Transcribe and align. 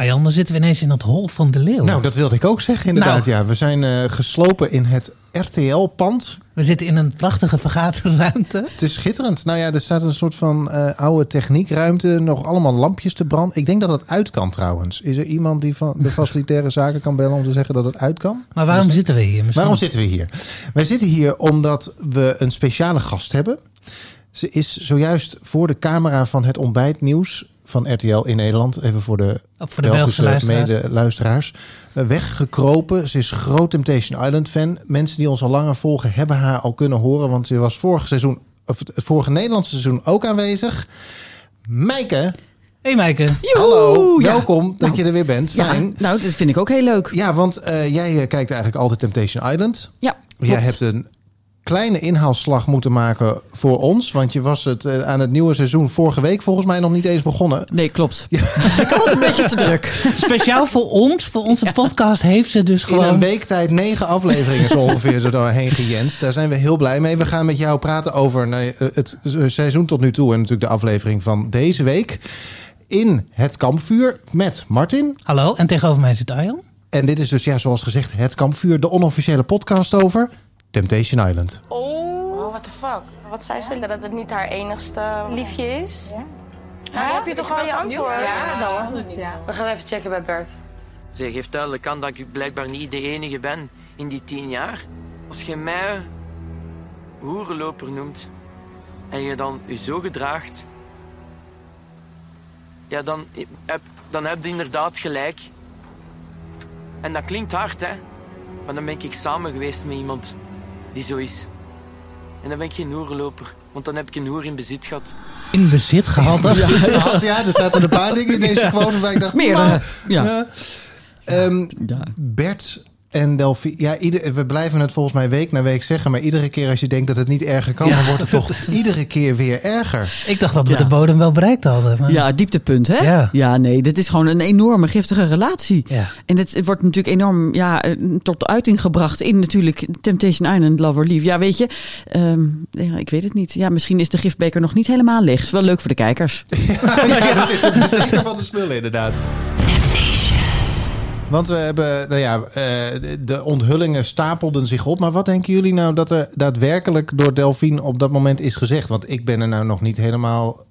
Arjan, 0.00 0.22
dan 0.22 0.32
zitten 0.32 0.54
we 0.54 0.60
ineens 0.60 0.82
in 0.82 0.90
het 0.90 1.02
hol 1.02 1.28
van 1.28 1.50
de 1.50 1.58
leeuw. 1.58 1.84
Nou, 1.84 2.02
dat 2.02 2.14
wilde 2.14 2.34
ik 2.34 2.44
ook 2.44 2.60
zeggen 2.60 2.88
inderdaad. 2.88 3.26
Nou. 3.26 3.30
Ja, 3.38 3.44
we 3.46 3.54
zijn 3.54 3.84
eh, 3.84 4.04
geslopen 4.06 4.70
in 4.72 4.84
het 4.84 5.12
RTL-pand. 5.32 6.38
We 6.52 6.64
zitten 6.64 6.86
in 6.86 6.96
een 6.96 7.12
prachtige 7.12 7.58
vergaderruimte. 7.58 8.64
Het 8.70 8.82
is 8.82 8.94
schitterend. 8.94 9.44
Nou 9.44 9.58
ja, 9.58 9.72
er 9.72 9.80
staat 9.80 10.02
een 10.02 10.14
soort 10.14 10.34
van 10.34 10.70
eh, 10.70 10.94
oude 10.98 11.26
techniekruimte. 11.26 12.08
Nog 12.08 12.44
allemaal 12.44 12.74
lampjes 12.74 13.14
te 13.14 13.24
branden. 13.24 13.56
Ik 13.56 13.66
denk 13.66 13.80
dat 13.80 13.90
het 13.90 14.02
uit 14.06 14.30
kan 14.30 14.50
trouwens. 14.50 15.00
Is 15.00 15.16
er 15.16 15.24
iemand 15.24 15.60
die 15.60 15.76
van 15.76 15.94
de 15.98 16.10
facilitaire 16.10 16.70
zaken 16.80 17.00
kan 17.00 17.16
bellen 17.16 17.36
om 17.36 17.44
te 17.44 17.52
zeggen 17.52 17.74
dat 17.74 17.84
het 17.84 17.96
uit 17.98 18.18
kan? 18.18 18.44
Maar 18.52 18.66
waarom 18.66 18.90
zitten 18.90 19.14
we 19.14 19.20
hier? 19.20 19.34
Misschien- 19.36 19.54
Waarom 19.54 19.76
zitten 19.76 19.98
we 19.98 20.04
hier? 20.04 20.28
Wij 20.74 20.84
zitten 20.84 21.08
hier 21.08 21.36
omdat 21.36 21.94
we 22.10 22.34
een 22.38 22.52
speciale 22.52 23.00
gast 23.00 23.32
hebben. 23.32 23.58
Ze 24.30 24.48
is 24.50 24.76
zojuist 24.76 25.36
voor 25.42 25.66
de 25.66 25.78
camera 25.78 26.26
van 26.26 26.44
het 26.44 26.58
ontbijtnieuws 26.58 27.44
van 27.70 27.92
RTL 27.92 28.22
in 28.24 28.36
Nederland. 28.36 28.82
Even 28.82 29.00
voor 29.00 29.16
de, 29.16 29.40
voor 29.58 29.82
de 29.82 29.88
Belgische 29.90 30.22
luisteraars. 30.22 30.68
mede-luisteraars. 30.70 31.54
eh, 31.92 32.04
weggekropen. 32.04 33.08
Ze 33.08 33.18
is 33.18 33.30
groot 33.30 33.70
Temptation 33.70 34.24
Island 34.24 34.48
fan. 34.48 34.78
Mensen 34.86 35.16
die 35.16 35.30
ons 35.30 35.42
al 35.42 35.50
langer 35.50 35.76
volgen 35.76 36.12
hebben 36.12 36.36
haar 36.36 36.58
al 36.58 36.72
kunnen 36.72 36.98
horen. 36.98 37.30
Want 37.30 37.46
ze 37.46 37.56
was 37.58 37.78
vorig 37.78 38.08
seizoen, 38.08 38.38
of 38.66 38.78
het 38.78 38.92
vorige 38.94 39.30
Nederlandse 39.30 39.70
seizoen 39.70 40.00
ook 40.04 40.24
aanwezig. 40.26 40.86
Mijke, 41.68 42.32
Hey 42.82 42.96
Maaike. 42.96 43.28
hallo. 43.52 44.20
ja. 44.20 44.26
Welkom 44.32 44.74
dat 44.78 44.96
je 44.96 45.04
er 45.04 45.12
weer 45.12 45.24
bent. 45.24 45.52
Ja, 45.52 45.64
Fijn. 45.64 45.94
nou, 45.98 46.20
dat 46.22 46.32
vind 46.34 46.50
ik 46.50 46.56
ook 46.56 46.68
heel 46.68 46.82
leuk. 46.84 47.08
Ja, 47.12 47.34
want 47.34 47.56
eh, 47.56 47.94
jij 47.94 48.08
eh, 48.10 48.28
kijkt 48.28 48.50
eigenlijk 48.50 48.76
altijd 48.82 48.98
Temptation 49.00 49.50
Island. 49.52 49.90
Ja, 49.98 50.16
Jij 50.38 50.48
klopt. 50.48 50.64
hebt 50.64 50.80
een 50.94 51.06
kleine 51.62 51.98
inhaalslag 51.98 52.66
moeten 52.66 52.92
maken 52.92 53.40
voor 53.52 53.80
ons. 53.80 54.12
Want 54.12 54.32
je 54.32 54.40
was 54.40 54.64
het 54.64 54.84
eh, 54.84 54.98
aan 54.98 55.20
het 55.20 55.30
nieuwe 55.30 55.54
seizoen 55.54 55.90
vorige 55.90 56.20
week 56.20 56.42
volgens 56.42 56.66
mij 56.66 56.80
nog 56.80 56.92
niet 56.92 57.04
eens 57.04 57.22
begonnen. 57.22 57.64
Nee, 57.72 57.88
klopt. 57.88 58.26
Ik 58.28 58.40
had 58.88 59.04
het 59.04 59.14
een 59.14 59.20
beetje 59.20 59.44
te 59.44 59.56
druk. 59.56 60.12
Speciaal 60.16 60.66
voor 60.66 60.90
ons, 60.90 61.24
voor 61.24 61.42
onze 61.42 61.72
podcast, 61.72 62.22
heeft 62.22 62.50
ze 62.50 62.62
dus 62.62 62.84
In 62.84 62.94
een 62.94 63.02
gewoon... 63.02 63.18
week 63.18 63.44
tijd 63.44 63.70
negen 63.70 64.06
afleveringen 64.06 64.68
zo 64.68 64.78
ongeveer 64.78 65.18
zo 65.18 65.30
doorheen 65.30 65.70
gejenst. 65.70 66.20
Daar 66.20 66.32
zijn 66.32 66.48
we 66.48 66.54
heel 66.54 66.76
blij 66.76 67.00
mee. 67.00 67.16
We 67.16 67.26
gaan 67.26 67.46
met 67.46 67.58
jou 67.58 67.78
praten 67.78 68.12
over 68.12 68.48
nou, 68.48 68.72
het 68.94 69.16
seizoen 69.46 69.86
tot 69.86 70.00
nu 70.00 70.12
toe. 70.12 70.32
En 70.32 70.38
natuurlijk 70.38 70.68
de 70.68 70.74
aflevering 70.74 71.22
van 71.22 71.50
deze 71.50 71.82
week. 71.82 72.20
In 72.86 73.28
het 73.30 73.56
kampvuur 73.56 74.20
met 74.30 74.64
Martin. 74.66 75.18
Hallo, 75.22 75.54
en 75.54 75.66
tegenover 75.66 76.00
mij 76.00 76.14
zit 76.14 76.30
Arjan. 76.30 76.60
En 76.90 77.06
dit 77.06 77.18
is 77.18 77.28
dus, 77.28 77.44
ja, 77.44 77.58
zoals 77.58 77.82
gezegd, 77.82 78.12
het 78.12 78.34
kampvuur. 78.34 78.80
De 78.80 78.90
onofficiële 78.90 79.42
podcast 79.42 79.94
over 79.94 80.30
Temptation 80.70 81.28
Island. 81.28 81.60
Oh, 81.68 82.50
what 82.50 82.62
the 82.62 82.70
fuck? 82.70 83.02
Wat 83.28 83.44
zei 83.44 83.62
ze? 83.62 83.78
Dat 83.78 84.02
het 84.02 84.12
niet 84.12 84.30
haar 84.30 84.48
enigste 84.48 85.26
liefje 85.30 85.66
is? 85.66 86.10
Ja? 86.12 86.24
Maar 86.92 87.14
heb 87.14 87.26
je 87.26 87.34
toch 87.34 87.52
al 87.52 87.64
je 87.64 87.76
antwoord? 87.76 88.10
Ja, 88.10 88.58
dat 88.58 88.80
was 88.80 89.02
het, 89.02 89.14
ja. 89.14 89.40
We 89.46 89.52
gaan 89.52 89.66
even 89.66 89.88
checken 89.88 90.10
bij 90.10 90.22
Bert. 90.22 90.48
Zij 91.12 91.30
geeft 91.30 91.52
duidelijk 91.52 91.86
aan 91.86 92.00
dat 92.00 92.18
ik 92.18 92.32
blijkbaar 92.32 92.70
niet 92.70 92.90
de 92.90 93.00
enige 93.00 93.38
ben 93.38 93.70
in 93.96 94.08
die 94.08 94.24
tien 94.24 94.48
jaar. 94.48 94.84
Als 95.28 95.42
je 95.42 95.56
mij 95.56 96.02
hoerenloper 97.18 97.90
noemt 97.90 98.28
en 99.08 99.22
je 99.22 99.36
dan 99.36 99.60
je 99.64 99.76
zo 99.76 100.00
gedraagt, 100.00 100.64
ja, 102.88 103.02
dan 103.02 103.26
heb, 103.64 103.80
dan 104.10 104.26
heb 104.26 104.44
je 104.44 104.48
inderdaad 104.48 104.98
gelijk. 104.98 105.40
En 107.00 107.12
dat 107.12 107.24
klinkt 107.24 107.52
hard, 107.52 107.80
hè? 107.80 107.92
Maar 108.64 108.74
dan 108.74 108.84
ben 108.84 109.02
ik 109.02 109.14
samen 109.14 109.52
geweest 109.52 109.84
met 109.84 109.96
iemand 109.96 110.34
die 110.92 111.02
zo 111.02 111.16
is. 111.16 111.46
En 112.42 112.48
dan 112.48 112.58
ben 112.58 112.66
ik 112.66 112.72
geen 112.74 112.92
hoerenloper, 112.92 113.54
want 113.72 113.84
dan 113.84 113.96
heb 113.96 114.08
ik 114.08 114.16
een 114.16 114.26
hoer 114.26 114.44
in 114.44 114.54
bezit 114.54 114.86
gehad. 114.86 115.14
In 115.52 115.68
bezit 115.68 116.06
gehad. 116.08 116.42
Ja, 116.56 117.18
ja, 117.20 117.46
er 117.46 117.52
zaten 117.52 117.82
een 117.82 117.88
paar 117.88 118.14
dingen 118.14 118.34
in 118.34 118.40
deze 118.40 118.66
quote 118.70 118.98
waar 119.00 119.12
ik 119.12 119.20
dacht... 119.20 119.34
Meerdere, 119.34 119.68
"Nou, 119.68 119.80
ja. 120.08 120.24
ja." 120.24 120.46
Ehm, 121.24 121.68
Ja. 121.86 121.98
Bert 122.16 122.82
en 123.10 123.36
Delphi. 123.36 123.74
Ja, 123.78 123.98
ieder, 123.98 124.34
we 124.34 124.46
blijven 124.46 124.80
het 124.80 124.92
volgens 124.92 125.14
mij 125.14 125.28
week 125.28 125.52
na 125.52 125.62
week 125.62 125.82
zeggen. 125.82 126.10
Maar 126.10 126.20
iedere 126.20 126.48
keer 126.48 126.70
als 126.70 126.80
je 126.80 126.86
denkt 126.86 127.06
dat 127.06 127.16
het 127.16 127.28
niet 127.28 127.42
erger 127.42 127.74
kan, 127.74 127.88
dan 127.88 128.04
wordt 128.06 128.20
het 128.20 128.30
toch 128.30 128.50
iedere 128.78 129.04
keer 129.04 129.36
weer 129.36 129.62
erger. 129.62 130.22
Ik 130.26 130.40
dacht 130.40 130.54
dat 130.54 130.64
we 130.66 130.72
Ja. 130.72 130.78
de 130.78 130.86
bodem 130.86 131.18
wel 131.18 131.32
bereikt 131.32 131.64
hadden. 131.64 131.96
Maar... 132.00 132.12
Ja, 132.12 132.32
dieptepunt, 132.32 132.86
hè? 132.86 133.28
Ja. 133.32 133.56
nee, 133.56 133.82
dit 133.82 133.98
is 133.98 134.08
gewoon 134.08 134.26
een 134.26 134.40
enorme 134.40 134.88
giftige 134.88 135.24
relatie. 135.24 135.84
Ja. 135.88 136.10
En 136.26 136.38
het 136.38 136.64
wordt 136.64 136.82
natuurlijk 136.82 137.14
enorm 137.14 137.54
ja, 137.54 137.82
eh, 137.82 137.96
tot 138.22 138.46
uiting 138.46 138.80
gebracht 138.80 139.20
in 139.20 139.38
natuurlijk 139.38 139.86
Temptation 140.00 140.54
Island, 140.54 140.80
Love 140.80 140.98
or 140.98 141.06
Leave. 141.06 141.24
Ja, 141.24 141.38
weet 141.38 141.58
je, 141.58 141.68
ehm, 142.08 142.40
ja, 142.70 142.98
ik 142.98 143.10
weet 143.10 143.22
het 143.22 143.34
niet. 143.34 143.52
Ja, 143.52 143.68
misschien 143.68 144.00
is 144.00 144.08
de 144.08 144.18
gifbeker 144.18 144.60
nog 144.60 144.74
niet 144.74 144.86
helemaal 144.86 145.22
leeg. 145.22 145.42
Is 145.42 145.50
wel 145.50 145.62
leuk 145.62 145.80
voor 145.80 145.88
de 145.88 145.94
kijkers. 145.94 146.44
ja, 146.48 147.36
er 147.36 147.46
zit 147.46 147.62
er 147.62 147.88
zeker 147.88 148.22
van 148.22 148.36
de 148.36 148.44
spullen 148.44 148.76
inderdaad. 148.76 149.12
Want 151.30 151.48
we 151.48 151.54
hebben, 151.54 152.08
nou 152.08 152.20
ja, 152.20 152.40
eh, 152.42 153.16
de 153.20 153.44
onthullingen 153.44 154.04
stapelden 154.04 154.66
zich 154.66 154.86
op. 154.86 154.98
Maar 154.98 155.10
wat 155.10 155.24
denken 155.24 155.52
jullie 155.52 155.74
nou 155.74 155.94
dat 155.94 156.10
er 156.10 156.28
daadwerkelijk 156.34 157.18
door 157.18 157.34
Delphine 157.34 157.82
op 157.82 157.98
dat 157.98 158.10
moment 158.10 158.40
is 158.40 158.56
gezegd? 158.56 158.88
Want 158.88 159.10
ik 159.10 159.24
ben 159.24 159.40
er 159.40 159.48
nou 159.48 159.64
nog 159.64 159.80
niet 159.80 159.96
helemaal 159.96 160.64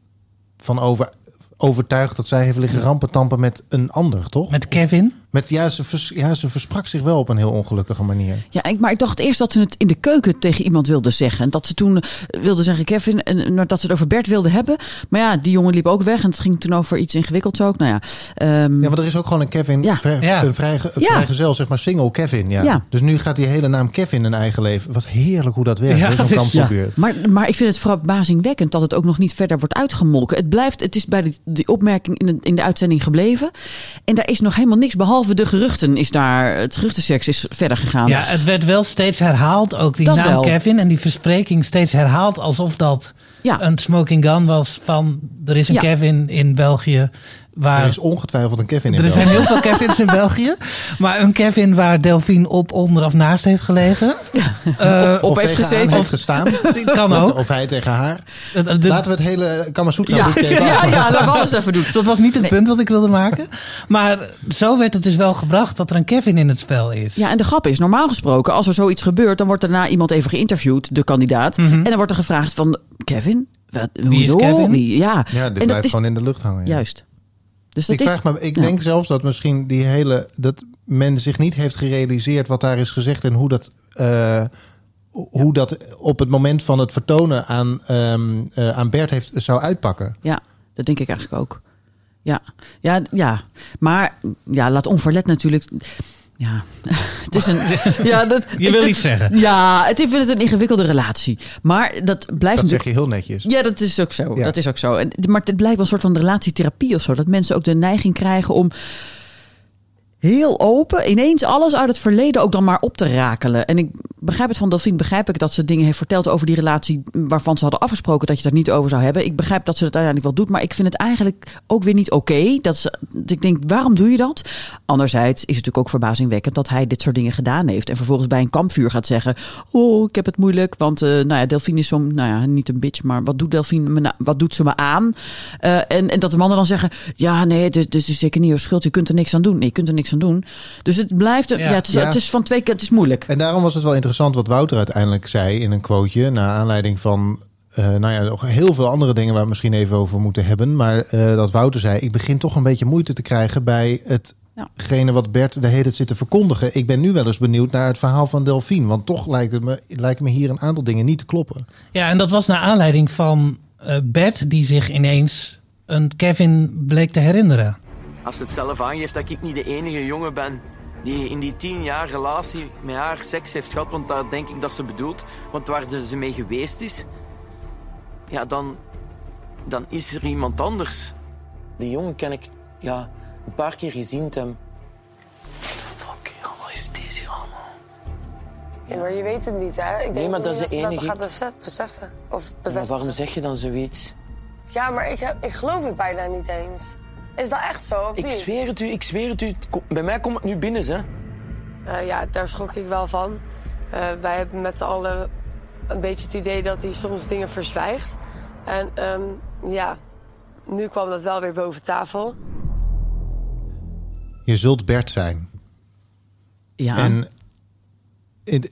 van 0.57 0.79
over, 0.79 1.09
overtuigd 1.57 2.15
dat 2.15 2.27
zij 2.27 2.43
heeft 2.43 2.57
liggen 2.57 2.81
rampentampen 2.81 3.39
met 3.39 3.63
een 3.69 3.89
ander, 3.89 4.29
toch? 4.29 4.51
Met 4.51 4.67
Kevin. 4.67 5.13
Met, 5.29 5.49
ja, 5.49 5.69
ze, 5.69 5.83
vers- 5.83 6.11
ja, 6.15 6.33
ze 6.33 6.49
versprak 6.49 6.87
zich 6.87 7.01
wel 7.01 7.19
op 7.19 7.29
een 7.29 7.37
heel 7.37 7.49
ongelukkige 7.51 8.03
manier. 8.03 8.35
Ja, 8.49 8.63
ik, 8.63 8.79
maar 8.79 8.91
ik 8.91 8.99
dacht 8.99 9.19
eerst 9.19 9.39
dat 9.39 9.51
ze 9.51 9.59
het 9.59 9.75
in 9.77 9.87
de 9.87 9.95
keuken 9.95 10.39
tegen 10.39 10.65
iemand 10.65 10.87
wilde 10.87 11.09
zeggen. 11.09 11.43
En 11.43 11.49
dat 11.49 11.67
ze 11.67 11.73
toen 11.73 11.97
eh, 11.97 12.41
wilde 12.41 12.63
zeggen 12.63 12.85
Kevin, 12.85 13.23
en 13.23 13.45
en 13.45 13.67
dat 13.67 13.79
ze 13.79 13.85
het 13.85 13.95
over 13.95 14.07
Bert 14.07 14.27
wilde 14.27 14.49
hebben. 14.49 14.75
Maar 15.09 15.21
ja, 15.21 15.37
die 15.37 15.51
jongen 15.51 15.73
liep 15.73 15.85
ook 15.85 16.01
weg 16.03 16.23
en 16.23 16.29
het 16.29 16.39
ging 16.39 16.59
toen 16.59 16.73
over 16.73 16.97
iets 16.97 17.15
ingewikkelds 17.15 17.61
ook. 17.61 17.77
Nou 17.77 17.91
ja, 17.91 18.01
ehm, 18.33 18.81
Ja, 18.81 18.87
want 18.87 18.99
er 18.99 19.05
is 19.05 19.15
ook 19.15 19.25
gewoon 19.25 19.41
een 19.41 19.47
Kevin, 19.49 19.83
Ja. 19.83 19.91
een 20.03 20.53
vrij, 20.53 20.79
vrijgezel, 20.95 21.53
zeg 21.53 21.67
maar 21.67 21.79
single 21.79 22.11
Kevin. 22.11 22.49
Ja. 22.49 22.63
Ja. 22.63 22.83
Dus 22.89 23.01
nu 23.01 23.17
gaat 23.17 23.35
die 23.35 23.45
hele 23.45 23.67
naam 23.67 23.91
Kevin 23.91 24.23
een 24.23 24.33
eigen 24.33 24.61
leven. 24.63 24.93
Wat 24.93 25.05
heerlijk 25.07 25.55
hoe 25.55 25.63
dat 25.63 25.79
werkt, 25.79 25.99
Ja, 25.99 26.09
het 26.09 26.31
is- 26.31 26.95
maar, 26.95 27.13
maar 27.29 27.47
ik 27.47 27.55
vind 27.55 27.69
het 27.69 27.79
verbazingwekkend 27.79 28.71
dat 28.71 28.81
het 28.81 28.93
ook 28.93 29.03
nog 29.05 29.17
niet 29.17 29.33
verder 29.33 29.59
wordt 29.59 29.73
uitgemolken. 29.75 30.37
Het 30.37 30.49
blijft, 30.49 30.79
het 30.79 30.95
is 30.95 31.05
bij 31.05 31.21
die, 31.21 31.37
die 31.45 31.67
opmerking 31.67 32.17
in 32.19 32.25
de, 32.25 32.37
in 32.41 32.55
de 32.55 32.63
uitzending 32.63 33.03
gebleven. 33.03 33.51
En 34.05 34.15
daar 34.15 34.27
is 34.29 34.39
nog 34.39 34.55
helemaal 34.55 34.77
niks, 34.77 34.95
behalve 34.95 35.17
de 35.27 35.45
geruchten 35.45 35.97
is 35.97 36.11
daar, 36.11 36.57
het 36.57 36.75
geruchtenseks 36.75 37.27
is 37.27 37.45
verder 37.49 37.77
gegaan. 37.77 38.07
Ja, 38.07 38.23
het 38.23 38.43
werd 38.43 38.65
wel 38.65 38.83
steeds 38.83 39.19
herhaald. 39.19 39.75
Ook 39.75 39.97
die 39.97 40.05
Dat 40.05 40.15
naam 40.15 40.27
wel. 40.27 40.41
Kevin 40.41 40.79
en 40.79 40.87
die 40.87 40.99
verspreking 40.99 41.65
steeds 41.65 41.91
herhaald. 41.91 42.39
Alsof 42.39 42.75
dat 42.75 43.13
Ja. 43.41 43.61
een 43.61 43.77
smoking 43.77 44.23
gun 44.25 44.45
was 44.45 44.79
van... 44.83 45.19
Er 45.45 45.57
is 45.57 45.67
een 45.67 45.73
Ja. 45.73 45.79
Kevin 45.81 46.29
in 46.29 46.55
België 46.55 47.09
waar... 47.59 47.81
Er 47.83 47.87
is 47.89 47.97
ongetwijfeld 47.97 48.59
een 48.59 48.65
Kevin 48.65 48.93
in 48.93 49.03
Er 49.03 49.11
zijn 49.11 49.27
heel 49.27 49.41
veel 49.43 49.59
Kevins 49.59 49.99
in 49.99 50.05
België. 50.05 50.55
Maar 50.97 51.21
een 51.21 51.33
Kevin 51.33 51.75
waar 51.75 52.01
Delphine 52.01 52.49
op, 52.49 52.71
onder 52.71 53.05
of 53.05 53.13
naast 53.13 53.43
heeft 53.45 53.61
gelegen. 53.61 54.13
Eh, 54.77 55.15
Op 55.21 55.35
heeft 55.35 55.47
tegen 55.49 55.63
gezeten. 55.63 55.87
haar 55.87 55.97
heeft 55.97 56.09
gestaan. 56.09 56.47
kan 56.85 57.13
ook. 57.13 57.35
Of 57.37 57.47
hij 57.47 57.67
tegen 57.67 57.91
haar. 57.91 58.19
De- 58.53 58.77
de- 58.77 58.87
Laten 58.87 59.11
we 59.11 59.17
het 59.17 59.27
hele 59.27 59.69
Kamasutra 59.71 60.15
Ja, 60.15 60.25
boekje 60.25 60.47
even 60.47 60.65
ja, 60.65 60.85
ja, 60.85 61.11
laten 61.11 61.25
we 61.25 61.31
alles 61.31 61.51
even 61.51 61.73
doen. 61.73 61.85
Dat 61.93 62.05
was 62.05 62.19
niet 62.19 62.35
het 62.35 62.47
punt 62.47 62.67
wat 62.67 62.79
ik 62.79 62.87
wilde 62.89 63.07
maken. 63.07 63.47
Maar 63.87 64.17
zo 64.49 64.77
werd 64.77 64.93
het 64.93 65.03
dus 65.03 65.15
wel 65.15 65.33
gebracht 65.33 65.77
dat 65.77 65.89
er 65.89 65.95
een 65.95 66.05
Kevin 66.05 66.37
in 66.37 66.49
het 66.49 66.59
spel 66.59 66.91
is. 66.91 67.15
Ja, 67.15 67.31
en 67.31 67.37
de 67.37 67.43
grap 67.43 67.67
is, 67.67 67.79
normaal 67.79 68.07
gesproken, 68.07 68.53
als 68.53 68.67
er 68.67 68.73
zoiets 68.73 69.01
gebeurt, 69.01 69.37
dan 69.37 69.47
wordt 69.47 69.61
daarna 69.61 69.87
iemand 69.87 70.11
even 70.11 70.29
geïnterviewd, 70.29 70.95
de 70.95 71.03
kandidaat. 71.03 71.57
En 71.57 71.83
dan 71.83 71.95
wordt 71.95 72.11
er 72.11 72.17
gevraagd 72.17 72.53
van, 72.53 72.77
Kevin? 73.03 73.47
Wat, 73.69 73.89
Mhm. 73.93 74.09
Wie 74.09 74.19
is 74.19 74.27
hoezo? 74.27 74.47
Kevin? 74.47 74.71
Wie- 74.71 74.97
ja, 74.97 75.25
Ja, 75.31 75.43
dit 75.49 75.53
en 75.53 75.53
dat 75.53 75.65
blijft 75.65 75.83
is 75.85 75.89
gewoon 75.89 76.05
in 76.05 76.13
de 76.13 76.21
lucht 76.23 76.41
hangen. 76.41 76.65
ja. 76.65 76.73
juist. 76.73 77.03
Dus 77.79 77.87
dat 77.87 77.99
Ik, 77.99 78.07
is, 78.07 78.19
vraag 78.19 78.33
me, 78.33 78.39
ik 78.39 78.55
ja. 78.55 78.61
denk 78.61 78.81
zelfs 78.81 79.07
dat 79.07 79.23
misschien 79.23 79.67
die 79.67 79.83
hele... 79.83 80.27
dat 80.35 80.63
men 80.83 81.19
zich 81.19 81.37
niet 81.37 81.53
heeft 81.53 81.75
gerealiseerd 81.75 82.47
wat 82.47 82.61
daar 82.61 82.77
is 82.77 82.89
gezegd... 82.89 83.23
en 83.23 83.33
hoe 83.33 83.49
dat, 83.49 83.71
eh, 83.89 84.45
hoe 85.11 85.53
dat 85.53 85.95
op 85.97 86.19
het 86.19 86.29
moment 86.29 86.63
van 86.63 86.79
het 86.79 86.91
vertonen 86.91 87.45
aan, 87.45 87.81
ehm, 87.87 88.41
eh, 88.53 88.69
aan 88.69 88.89
Bert 88.89 89.09
heeft, 89.09 89.31
zou 89.35 89.61
uitpakken. 89.61 90.15
Ja, 90.21 90.39
dat 90.73 90.85
denk 90.85 90.99
ik 90.99 91.07
eigenlijk 91.09 91.41
ook. 91.41 91.61
Ja, 92.21 92.41
ja, 92.79 93.01
ja. 93.11 93.41
maar 93.79 94.17
ja, 94.43 94.71
laat 94.71 94.87
onverlet 94.87 95.25
natuurlijk. 95.25 95.65
Ja, 96.39 96.63
het 97.25 97.35
is 97.35 97.45
een. 97.45 97.59
Ja, 98.11 98.25
dat, 98.25 98.45
Je 98.57 98.71
wil 98.71 98.87
iets 98.87 99.01
zeggen. 99.01 99.37
Ja, 99.37 99.83
het, 99.85 99.99
ik 99.99 100.09
vind 100.09 100.27
het 100.27 100.35
een 100.37 100.41
ingewikkelde 100.41 100.83
relatie. 100.83 101.37
Maar 101.61 101.93
dat 102.03 102.25
blijft 102.37 102.61
Dat 102.61 102.69
zeg 102.69 102.83
je 102.83 102.89
heel 102.89 103.07
netjes. 103.07 103.43
Ja, 103.47 103.61
dat 103.61 103.79
is 103.79 103.99
ook 103.99 104.13
zo. 104.13 104.37
Ja. 104.37 104.43
Dat 104.43 104.57
is 104.57 104.67
ook 104.67 104.77
zo. 104.77 104.93
En, 104.93 105.11
maar 105.27 105.41
het 105.43 105.55
blijkt 105.55 105.75
wel 105.75 105.85
een 105.85 105.87
soort 105.87 106.01
van 106.01 106.17
relatietherapie 106.17 106.95
of 106.95 107.01
zo. 107.01 107.15
Dat 107.15 107.27
mensen 107.27 107.55
ook 107.55 107.63
de 107.63 107.75
neiging 107.75 108.13
krijgen 108.13 108.53
om 108.53 108.71
heel 110.19 110.59
open 110.59 111.09
ineens 111.09 111.43
alles 111.43 111.75
uit 111.75 111.87
het 111.87 111.97
verleden 111.97 112.41
ook 112.41 112.51
dan 112.51 112.63
maar 112.63 112.79
op 112.79 112.97
te 112.97 113.13
rakelen. 113.13 113.65
En 113.65 113.77
ik, 113.77 113.89
begrijp 114.19 114.49
het 114.49 114.57
van 114.57 114.69
Delphine, 114.69 114.97
begrijp 114.97 115.29
ik 115.29 115.39
dat 115.39 115.53
ze 115.53 115.65
dingen 115.65 115.85
heeft 115.85 115.97
verteld 115.97 116.27
over 116.27 116.45
die 116.45 116.55
relatie 116.55 117.03
waarvan 117.11 117.55
ze 117.55 117.61
hadden 117.61 117.79
afgesproken 117.79 118.27
dat 118.27 118.41
je 118.41 118.49
er 118.49 118.55
niet 118.55 118.71
over 118.71 118.89
zou 118.89 119.01
hebben. 119.01 119.25
Ik 119.25 119.35
begrijp 119.35 119.65
dat 119.65 119.77
ze 119.77 119.85
het 119.85 119.95
uiteindelijk 119.95 120.35
wel 120.35 120.45
doet, 120.45 120.53
maar 120.53 120.63
ik 120.63 120.73
vind 120.73 120.87
het 120.87 120.97
eigenlijk 120.97 121.61
ook 121.67 121.83
weer 121.83 121.93
niet 121.93 122.11
oké. 122.11 122.59
dat 122.61 122.89
dat 123.09 123.31
ik 123.31 123.41
denk, 123.41 123.63
waarom 123.67 123.95
doe 123.95 124.09
je 124.09 124.17
dat? 124.17 124.49
Anderzijds 124.85 125.29
is 125.29 125.39
het 125.39 125.47
natuurlijk 125.47 125.77
ook 125.77 125.89
verbazingwekkend 125.89 126.55
dat 126.55 126.69
hij 126.69 126.87
dit 126.87 127.01
soort 127.01 127.15
dingen 127.15 127.31
gedaan 127.31 127.67
heeft 127.67 127.89
en 127.89 127.95
vervolgens 127.95 128.27
bij 128.27 128.39
een 128.39 128.49
kampvuur 128.49 128.91
gaat 128.91 129.07
zeggen, 129.07 129.35
oh, 129.71 130.07
ik 130.07 130.15
heb 130.15 130.25
het 130.25 130.37
moeilijk, 130.37 130.75
want 130.77 131.01
eh, 131.01 131.09
nou 131.09 131.33
ja, 131.33 131.45
Delphine 131.45 131.79
is 131.79 131.87
zo'n, 131.87 132.13
nou 132.13 132.29
ja, 132.29 132.45
niet 132.45 132.69
een 132.69 132.79
bitch, 132.79 133.03
maar 133.03 133.23
wat 133.23 133.39
doet 133.39 133.51
Delphine, 133.51 133.89
me 133.89 134.13
wat 134.17 134.39
doet 134.39 134.55
ze 134.55 134.63
me 134.63 134.75
aan? 134.75 135.13
Eh, 135.59 135.77
en, 135.77 136.09
en 136.09 136.19
dat 136.19 136.31
de 136.31 136.37
mannen 136.37 136.57
dan 136.57 136.65
zeggen, 136.65 136.89
ja, 137.15 137.45
nee, 137.45 137.69
is, 137.69 137.83
het 137.83 137.95
is 137.95 138.05
zeker 138.05 138.39
niet 138.39 138.49
jouw 138.49 138.57
schuld, 138.57 138.83
je 138.83 138.89
kunt 138.89 139.09
er 139.09 139.15
niks 139.15 139.33
aan 139.33 139.41
doen. 139.41 139.57
Nee, 139.57 139.67
je 139.67 139.71
kunt 139.71 139.87
er 139.87 139.93
niks 139.93 140.08
aan 140.13 140.19
doen. 140.19 140.43
Dus 140.81 140.95
het 140.97 141.15
blijft, 141.15 141.49
ja, 141.49 141.57
Ja. 141.57 141.73
het, 141.73 141.87
is, 141.87 141.93
Ja. 141.93 142.05
het 142.05 142.15
is 142.15 142.29
van 142.29 142.43
twee 142.43 142.57
kanten, 142.57 142.73
het 142.75 142.83
is 142.83 142.97
moeilijk. 142.97 143.23
En 143.27 143.37
daarom 143.37 143.63
was 143.63 143.73
het 143.73 143.83
wel 143.83 143.95
interessant 143.95 144.35
wat 144.35 144.47
Wouter 144.47 144.77
uiteindelijk 144.77 145.27
zei 145.27 145.59
in 145.59 145.71
een 145.71 145.81
quoteje. 145.81 146.29
Naar 146.29 146.49
aanleiding 146.49 146.99
van, 146.99 147.39
eh, 147.73 147.85
nou 147.95 148.13
ja, 148.13 148.21
nog 148.21 148.41
heel 148.41 148.73
veel 148.73 148.87
andere 148.89 149.13
dingen 149.13 149.33
waar 149.33 149.43
we 149.43 149.49
misschien 149.49 149.73
even 149.73 149.97
over 149.97 150.19
moeten 150.19 150.45
hebben. 150.45 150.75
Maar 150.75 150.97
eh, 150.99 151.35
dat 151.35 151.51
Wouter 151.51 151.79
zei, 151.79 151.99
ik 151.99 152.11
begin 152.11 152.37
toch 152.37 152.55
een 152.55 152.63
beetje 152.63 152.85
moeite 152.85 153.13
te 153.13 153.21
krijgen 153.21 153.63
bij 153.63 154.01
hetgene 154.05 155.11
wat 155.11 155.31
Bert 155.31 155.61
de 155.61 155.67
hele 155.67 155.83
tijd 155.83 155.95
zit 155.95 156.07
te 156.07 156.15
verkondigen. 156.15 156.75
Ik 156.75 156.87
ben 156.87 156.99
nu 156.99 157.11
wel 157.11 157.25
eens 157.25 157.37
benieuwd 157.37 157.71
naar 157.71 157.87
het 157.87 157.97
verhaal 157.97 158.27
van 158.27 158.43
Delphine. 158.43 158.87
Want 158.87 159.05
toch 159.05 159.27
lijkt 159.27 159.51
het 159.53 159.63
me, 159.63 159.81
lijken 159.87 160.23
me 160.23 160.29
hier 160.29 160.49
een 160.49 160.59
aantal 160.59 160.83
dingen 160.83 161.05
niet 161.05 161.17
te 161.17 161.25
kloppen. 161.25 161.67
Ja, 161.91 162.09
en 162.09 162.17
dat 162.17 162.29
was 162.29 162.47
naar 162.47 162.59
aanleiding 162.59 163.11
van 163.11 163.57
eh, 163.77 163.97
Bert, 164.03 164.49
die 164.49 164.65
zich 164.65 164.89
ineens 164.89 165.59
een 165.85 166.11
Kevin 166.15 166.83
bleek 166.87 167.11
te 167.11 167.19
herinneren. 167.19 167.77
Als 168.29 168.37
ze 168.37 168.43
het 168.43 168.53
zelf 168.53 168.81
aangeeft 168.81 169.13
dat 169.13 169.29
ik 169.29 169.41
niet 169.41 169.55
de 169.55 169.63
enige 169.63 170.05
jongen 170.05 170.33
ben 170.33 170.61
die 171.03 171.29
in 171.29 171.39
die 171.39 171.55
tien 171.55 171.83
jaar 171.83 172.09
relatie 172.09 172.71
met 172.81 172.95
haar 172.95 173.17
seks 173.17 173.53
heeft 173.53 173.71
gehad, 173.71 173.91
want 173.91 174.07
daar 174.07 174.29
denk 174.29 174.49
ik 174.49 174.61
dat 174.61 174.73
ze 174.73 174.83
bedoelt, 174.83 175.25
want 175.51 175.67
waar 175.67 175.83
ze 176.03 176.15
mee 176.15 176.33
geweest 176.33 176.81
is, 176.81 177.05
ja, 178.27 178.45
dan, 178.45 178.77
dan 179.65 179.85
is 179.87 180.15
er 180.15 180.23
iemand 180.25 180.61
anders. 180.61 181.13
Die 181.77 181.89
jongen 181.89 182.15
ken 182.15 182.31
ik 182.31 182.49
ja, 182.79 183.09
een 183.45 183.53
paar 183.53 183.75
keer 183.75 183.91
gezien. 183.91 184.31
Hem. 184.33 184.57
What 185.59 185.71
the 185.77 185.83
fuck, 185.83 186.33
wat 186.41 186.71
is 186.73 186.89
deze 186.91 187.27
allemaal? 187.27 187.69
Ja, 188.85 188.95
maar 188.95 189.13
je 189.13 189.23
weet 189.23 189.45
het 189.45 189.57
niet, 189.57 189.75
hè? 189.81 189.97
Ik 189.97 190.03
denk 190.03 190.13
Nee, 190.15 190.29
maar 190.29 190.41
dat 190.41 190.53
is 190.53 190.57
de 190.59 190.67
ze 190.75 190.81
dat 190.81 190.91
enige- 190.91 191.05
gaat 191.05 191.57
beseffen. 191.63 192.11
Of 192.29 192.51
Maar 192.63 192.85
waarom 192.85 193.11
zeg 193.11 193.33
je 193.33 193.41
dan 193.41 193.57
zoiets? 193.57 194.13
Ja, 194.65 194.89
maar 194.89 195.11
ik, 195.11 195.19
heb, 195.19 195.43
ik 195.43 195.53
geloof 195.53 195.83
het 195.83 195.95
bijna 195.95 196.25
niet 196.25 196.47
eens. 196.47 196.95
Is 197.41 197.49
dat 197.49 197.59
echt 197.69 197.81
zo, 197.83 198.01
of 198.01 198.17
Ik 198.17 198.23
niet? 198.25 198.33
zweer 198.33 198.67
het 198.67 198.79
u, 198.79 198.85
ik 198.85 199.03
zweer 199.03 199.29
het 199.29 199.41
u. 199.41 199.53
Bij 199.87 200.03
mij 200.03 200.19
komt 200.19 200.35
het 200.35 200.43
nu 200.43 200.55
binnen, 200.57 200.85
hè. 200.85 200.97
Eh, 201.85 202.05
ja, 202.07 202.25
daar 202.25 202.47
schrok 202.47 202.73
ik 202.75 202.87
wel 202.87 203.07
van. 203.07 203.37
Eh, 203.89 203.99
wij 204.21 204.37
hebben 204.37 204.61
met 204.61 204.77
z'n 204.77 204.83
allen 204.83 205.29
een 205.87 205.99
beetje 205.99 206.25
het 206.25 206.33
idee 206.35 206.61
dat 206.63 206.83
hij 206.83 206.93
soms 206.93 207.27
dingen 207.27 207.49
verzwijgt. 207.49 208.15
En 208.65 208.89
ehm, 208.93 209.21
ja, 209.71 209.97
nu 210.65 210.87
kwam 210.87 211.09
dat 211.09 211.21
wel 211.23 211.41
weer 211.41 211.53
boven 211.53 211.83
tafel. 211.83 212.35
Je 214.45 214.57
zult 214.57 214.85
Bert 214.85 215.11
zijn. 215.11 215.49
Ja. 216.75 216.97
En 216.97 217.27
in- 218.43 218.69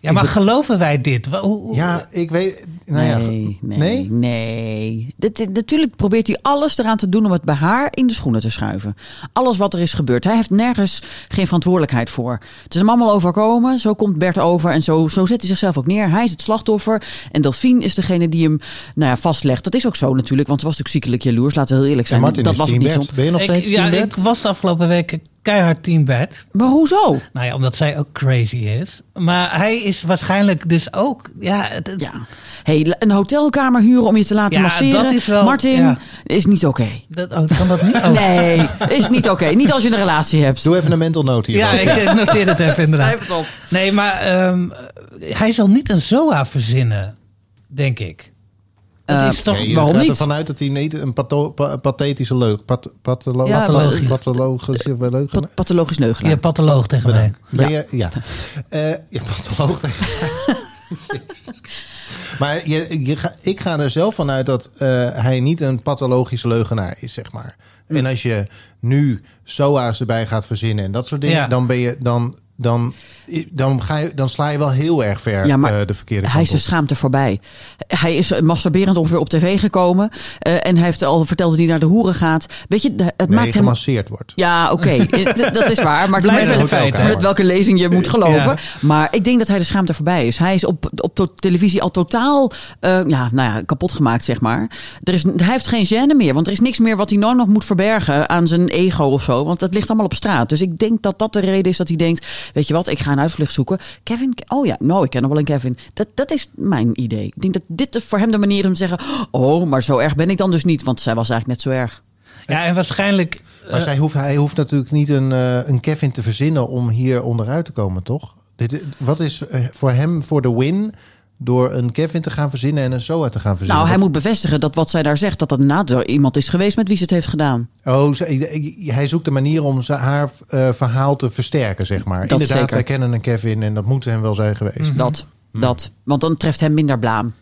Ja, 0.00 0.12
maar 0.12 0.24
geloven 0.24 0.78
wij 0.78 1.00
dit? 1.00 1.26
Hoe- 1.26 1.74
ja, 1.74 2.06
ik 2.10 2.30
weet. 2.30 2.66
Nou 2.88 3.06
ja, 3.06 3.16
nee, 3.18 3.58
nee, 3.60 4.10
nee? 4.10 5.14
natuurlijk 5.52 5.96
probeert 5.96 6.26
hij 6.26 6.38
alles 6.42 6.78
eraan 6.78 6.96
te 6.96 7.08
doen 7.08 7.24
om 7.24 7.32
het 7.32 7.42
bij 7.42 7.54
haar 7.54 7.88
in 7.90 8.06
de 8.06 8.12
schoenen 8.14 8.40
te 8.40 8.50
schuiven. 8.50 8.96
Alles 9.32 9.56
wat 9.56 9.74
er 9.74 9.80
is 9.80 9.92
gebeurd. 9.92 10.24
Hij 10.24 10.34
heeft 10.34 10.50
nergens 10.50 11.02
geen 11.28 11.44
verantwoordelijkheid 11.44 12.10
voor. 12.10 12.40
Het 12.62 12.74
is 12.74 12.80
hem 12.80 12.88
allemaal 12.88 13.12
overkomen. 13.12 13.78
Zo 13.78 13.94
komt 13.94 14.18
Bert 14.18 14.38
over 14.38 14.70
en 14.70 14.82
zo, 14.82 15.08
zo 15.08 15.26
zet 15.26 15.40
hij 15.40 15.48
zichzelf 15.48 15.78
ook 15.78 15.86
neer. 15.86 16.10
Hij 16.10 16.24
is 16.24 16.30
het 16.30 16.42
slachtoffer 16.42 17.02
en 17.30 17.42
Delphine 17.42 17.84
is 17.84 17.94
degene 17.94 18.28
die 18.28 18.44
hem 18.44 18.58
nou 18.94 19.10
ja, 19.10 19.16
vastlegt. 19.16 19.64
Dat 19.64 19.74
is 19.74 19.86
ook 19.86 19.96
zo 19.96 20.14
natuurlijk, 20.14 20.48
want 20.48 20.60
ze 20.60 20.66
was 20.66 20.76
natuurlijk 20.76 21.04
ziekelijk 21.04 21.22
jaloers. 21.22 21.54
Laten 21.54 21.74
we 21.74 21.80
heel 21.80 21.90
eerlijk 21.90 22.08
zijn. 22.08 22.20
Martin 22.20 22.42
dat 22.44 22.52
is 22.52 22.58
was 22.58 22.70
het 22.70 22.78
niet 22.78 22.92
zo. 22.92 23.02
Ben 23.14 23.24
je 23.24 23.30
nog 23.30 23.40
ik, 23.40 23.50
steeds 23.50 23.68
ja, 23.68 23.90
team 23.90 24.04
ik 24.04 24.14
was 24.14 24.42
de 24.42 24.48
afgelopen 24.48 24.88
weken 24.88 25.20
keihard 25.42 25.82
team 25.82 26.04
Bert. 26.04 26.46
Maar 26.52 26.68
hoezo? 26.68 27.18
Nou 27.32 27.46
ja, 27.46 27.54
omdat 27.54 27.76
zij 27.76 27.98
ook 27.98 28.12
crazy 28.12 28.56
is. 28.56 29.00
Maar 29.14 29.56
hij 29.56 29.82
is 29.82 30.02
waarschijnlijk 30.02 30.68
dus 30.68 30.92
ook... 30.92 31.30
Ja, 31.38 31.66
het, 31.68 31.86
het- 31.86 32.00
Ja. 32.00 32.12
Hey, 32.62 32.77
een 32.98 33.10
hotelkamer 33.10 33.80
huren 33.80 34.06
om 34.06 34.16
je 34.16 34.24
te 34.24 34.34
laten 34.34 34.56
Ja, 34.56 34.62
masseren. 34.62 35.02
dat 35.04 35.12
is 35.12 35.26
wel- 35.26 35.44
Martin, 35.44 35.76
ja. 35.76 35.98
is 36.24 36.46
niet 36.46 36.66
oké. 36.66 36.88
dat, 37.08 37.30
oh, 37.32 37.46
kan 37.58 37.68
dat 37.68 37.82
niet? 37.82 37.94
Oh. 37.94 38.10
Nee, 38.10 38.66
is 38.88 39.08
niet 39.08 39.28
oké. 39.30 39.46
Niet 39.46 39.72
als 39.72 39.82
je 39.82 39.88
een 39.90 39.96
relatie 39.96 40.44
hebt. 40.44 40.62
Doe 40.64 40.76
even 40.76 40.92
een 40.92 40.98
mental 40.98 41.22
note 41.22 41.50
hier. 41.50 41.60
Ja, 41.60 41.70
ik 41.72 41.86
eh, 41.88 42.14
noteer 42.14 42.46
het 42.48 42.58
even 42.60 42.82
inderdaad. 42.84 43.06
Schrijf 43.08 43.20
het 43.20 43.30
op. 43.38 43.46
Nee, 43.70 43.92
maar 43.92 44.20
ehm, 44.20 44.68
hij 45.20 45.52
zal 45.52 45.66
niet 45.68 45.90
een 45.90 46.00
ZOA 46.00 46.46
verzinnen, 46.46 47.16
denk 47.66 47.98
ik. 47.98 48.32
Dat 49.04 49.20
Eh, 49.20 49.26
is 49.26 49.42
toch... 49.42 49.54
Nee, 49.56 49.68
je 49.68 49.74
Waarom 49.74 49.92
gaat 49.92 50.00
niet? 50.02 50.10
ervan 50.10 50.32
uit 50.32 50.46
dat 50.46 50.58
hij 50.58 50.68
niet 50.68 50.94
een 50.94 51.12
patho- 51.12 51.50
pa- 51.50 51.76
pathetische 51.76 52.36
leug... 52.36 52.64
Pat, 52.64 52.92
patholo- 53.02 53.46
Ja, 53.46 53.58
pathologisch. 53.58 54.00
maar- 54.00 54.08
pathologische 54.08 54.96
leugen. 54.98 55.28
Pat- 55.40 55.54
pathologisch 55.54 55.98
neugelaar. 55.98 56.30
Je 56.30 56.36
patholoog 56.36 56.86
tegen 56.86 57.10
mij. 57.10 57.32
Ben 57.50 57.70
je... 57.70 57.86
Ja. 57.90 58.10
Eh 58.68 58.90
ja, 58.90 59.20
patholoog. 59.36 59.80
Jezus. 61.08 61.60
maar 62.38 62.68
je, 62.68 63.06
je 63.06 63.16
ga, 63.16 63.34
ik 63.40 63.60
ga 63.60 63.78
er 63.78 63.90
zelf 63.90 64.14
vanuit 64.14 64.46
dat 64.46 64.70
eh, 64.78 64.88
hij 65.12 65.40
niet 65.40 65.60
een 65.60 65.82
pathologische 65.82 66.48
leugenaar 66.48 66.96
is, 67.00 67.12
zeg 67.12 67.32
maar. 67.32 67.56
En 67.86 68.06
als 68.06 68.22
je 68.22 68.46
nu 68.80 69.22
SOA's 69.44 70.00
erbij 70.00 70.26
gaat 70.26 70.46
verzinnen 70.46 70.84
en 70.84 70.92
dat 70.92 71.06
soort 71.06 71.20
dingen... 71.20 71.36
Ja. 71.36 71.48
dan 71.48 71.66
ben 71.66 71.76
je... 71.76 71.96
Dan, 71.98 72.38
dan, 72.56 72.94
dan, 73.50 73.82
ga 73.82 73.96
je, 73.96 74.10
dan 74.14 74.28
sla 74.28 74.48
je 74.48 74.58
wel 74.58 74.70
heel 74.70 75.04
erg 75.04 75.20
ver 75.20 75.46
Ja, 75.46 75.56
maar 75.56 75.80
eh, 75.80 75.86
de 75.86 75.94
verkeerde 75.94 76.28
Hij 76.28 76.42
is 76.42 76.50
de 76.50 76.58
schaamte 76.58 76.94
voorbij. 76.94 77.40
Hij 77.86 78.16
is 78.16 78.30
eh, 78.30 78.40
masturberend 78.40 78.96
ongeveer 78.96 79.18
op 79.18 79.28
tv 79.28 79.60
gekomen. 79.60 80.10
eh, 80.38 80.66
en 80.66 80.76
hij 80.76 80.84
heeft 80.84 81.02
al 81.02 81.24
verteld 81.24 81.50
dat 81.50 81.58
hij 81.58 81.68
naar 81.68 81.78
de 81.78 81.86
hoeren 81.86 82.14
gaat. 82.14 82.46
Weet 82.68 82.82
je, 82.82 82.88
het 83.16 83.28
Nee, 83.28 83.38
maakt 83.38 83.54
hem... 83.54 83.62
gemasseerd 83.62 84.08
wordt. 84.08 84.32
Ja, 84.34 84.72
oké. 84.72 84.96
Dat 85.52 85.70
is 85.70 85.82
waar. 85.82 86.10
Maar 86.10 86.22
met, 86.24 86.50
een 86.60 86.68
feit, 86.68 87.02
met 87.02 87.22
welke 87.22 87.44
lezing 87.44 87.80
je 87.80 87.88
moet 87.88 88.08
geloven. 88.08 88.42
Ja. 88.42 88.56
Maar 88.80 89.08
ik 89.10 89.24
denk 89.24 89.38
dat 89.38 89.48
hij 89.48 89.58
de 89.58 89.64
schaamte 89.64 89.94
voorbij 89.94 90.26
is. 90.26 90.38
Hij 90.38 90.54
is 90.54 90.64
op, 90.64 90.90
op 90.96 91.14
to- 91.14 91.34
televisie 91.34 91.82
al 91.82 91.90
totaal 91.90 92.50
eh, 92.80 93.00
ja, 93.06 93.28
nou 93.32 93.54
ja, 93.54 93.62
kapot 93.66 93.92
gemaakt, 93.92 94.24
zeg 94.24 94.40
maar. 94.40 94.70
Er 95.02 95.14
is, 95.14 95.22
hij 95.22 95.32
heeft 95.50 95.66
geen 95.68 95.86
gêne 95.86 96.16
meer. 96.16 96.34
Want 96.34 96.46
er 96.46 96.52
is 96.52 96.60
niks 96.60 96.78
meer 96.78 96.96
wat 96.96 97.10
hij 97.10 97.18
nou 97.18 97.36
nog 97.36 97.46
moet 97.48 97.64
verbergen 97.64 98.28
aan 98.28 98.46
zijn 98.46 98.68
ego 98.68 99.04
of 99.04 99.22
zo. 99.22 99.44
Want 99.44 99.60
dat 99.60 99.74
ligt 99.74 99.88
allemaal 99.88 100.06
op 100.06 100.14
straat. 100.14 100.48
Dus 100.48 100.60
ik 100.60 100.78
denk 100.78 101.02
dat 101.02 101.18
dat 101.18 101.32
de 101.32 101.40
reden 101.40 101.70
is 101.70 101.76
dat 101.76 101.88
hij 101.88 101.96
denkt... 101.96 102.26
Weet 102.54 102.66
je 102.66 102.74
wat, 102.74 102.88
ik 102.88 102.98
ga 102.98 103.14
een 103.18 103.24
uitvlucht 103.24 103.52
zoeken. 103.52 103.78
Kevin, 104.02 104.38
oh 104.48 104.66
ja, 104.66 104.76
nou, 104.80 105.04
ik 105.04 105.10
ken 105.10 105.20
nog 105.20 105.30
wel 105.30 105.38
een 105.38 105.44
Kevin. 105.44 105.78
Dat, 105.94 106.06
dat 106.14 106.30
is 106.30 106.50
mijn 106.54 107.00
idee. 107.00 107.26
Ik 107.26 107.42
denk 107.42 107.52
dat 107.52 107.62
dit 107.66 108.02
voor 108.02 108.18
hem 108.18 108.30
de 108.30 108.38
manier 108.38 108.58
is 108.58 108.64
om 108.64 108.72
te 108.72 108.78
zeggen... 108.78 108.98
Oh, 109.30 109.68
maar 109.68 109.82
zo 109.82 109.98
erg 109.98 110.14
ben 110.14 110.30
ik 110.30 110.38
dan 110.38 110.50
dus 110.50 110.64
niet. 110.64 110.82
Want 110.82 111.00
zij 111.00 111.14
was 111.14 111.30
eigenlijk 111.30 111.64
net 111.64 111.72
zo 111.72 111.80
erg. 111.80 112.02
Ja, 112.46 112.64
en 112.64 112.74
waarschijnlijk... 112.74 113.42
Maar 113.70 113.80
zij 113.80 113.96
hoeft, 113.96 114.14
hij 114.14 114.36
hoeft 114.36 114.56
natuurlijk 114.56 114.90
niet 114.90 115.08
een, 115.08 115.32
eh, 115.32 115.68
een 115.68 115.80
Kevin 115.80 116.12
te 116.12 116.22
verzinnen 116.22 116.68
om 116.68 116.88
hier 116.88 117.22
onderuit 117.22 117.64
te 117.64 117.72
komen, 117.72 118.02
toch? 118.02 118.36
Dit, 118.56 118.82
wat 118.96 119.20
is 119.20 119.46
eh, 119.46 119.64
voor 119.72 119.90
hem 119.90 120.22
voor 120.22 120.42
de 120.42 120.54
win 120.54 120.94
door 121.38 121.72
een 121.72 121.92
Kevin 121.92 122.22
te 122.22 122.30
gaan 122.30 122.50
verzinnen 122.50 122.84
en 122.84 122.92
een 122.92 123.02
SOA 123.02 123.28
te 123.28 123.38
gaan 123.38 123.56
verzinnen? 123.56 123.76
Nou, 123.76 123.88
hij 123.88 123.98
moet 123.98 124.12
bevestigen 124.12 124.60
dat 124.60 124.74
wat 124.74 124.90
zij 124.90 125.02
daar 125.02 125.18
zegt... 125.18 125.38
dat 125.38 125.48
dat 125.48 125.58
inderdaad 125.58 126.08
iemand 126.08 126.36
is 126.36 126.48
geweest 126.48 126.76
met 126.76 126.88
wie 126.88 126.96
ze 126.96 127.02
het 127.02 127.12
heeft 127.12 127.26
gedaan. 127.26 127.68
Oh, 127.84 128.12
hij 128.84 129.06
zoekt 129.06 129.26
een 129.26 129.32
manier 129.32 129.64
om 129.64 129.80
haar 129.86 130.30
eh, 130.48 130.72
verhaal 130.72 131.16
te 131.16 131.30
versterken, 131.30 131.86
zeg 131.86 132.04
maar. 132.04 132.20
Dat 132.20 132.30
Inderdaad, 132.30 132.58
zeker. 132.58 132.74
wij 132.74 132.84
kennen 132.84 133.12
een 133.12 133.20
Kevin 133.20 133.62
en 133.62 133.74
dat 133.74 133.84
moet 133.84 134.04
hem 134.04 134.20
wel 134.20 134.34
zijn 134.34 134.56
geweest. 134.56 134.96
Dat, 134.96 135.26
dat. 135.52 135.90
Want 136.04 136.20
dan 136.20 136.36
treft 136.36 136.60
hem 136.60 136.74
minder 136.74 136.98
blaam. 136.98 137.34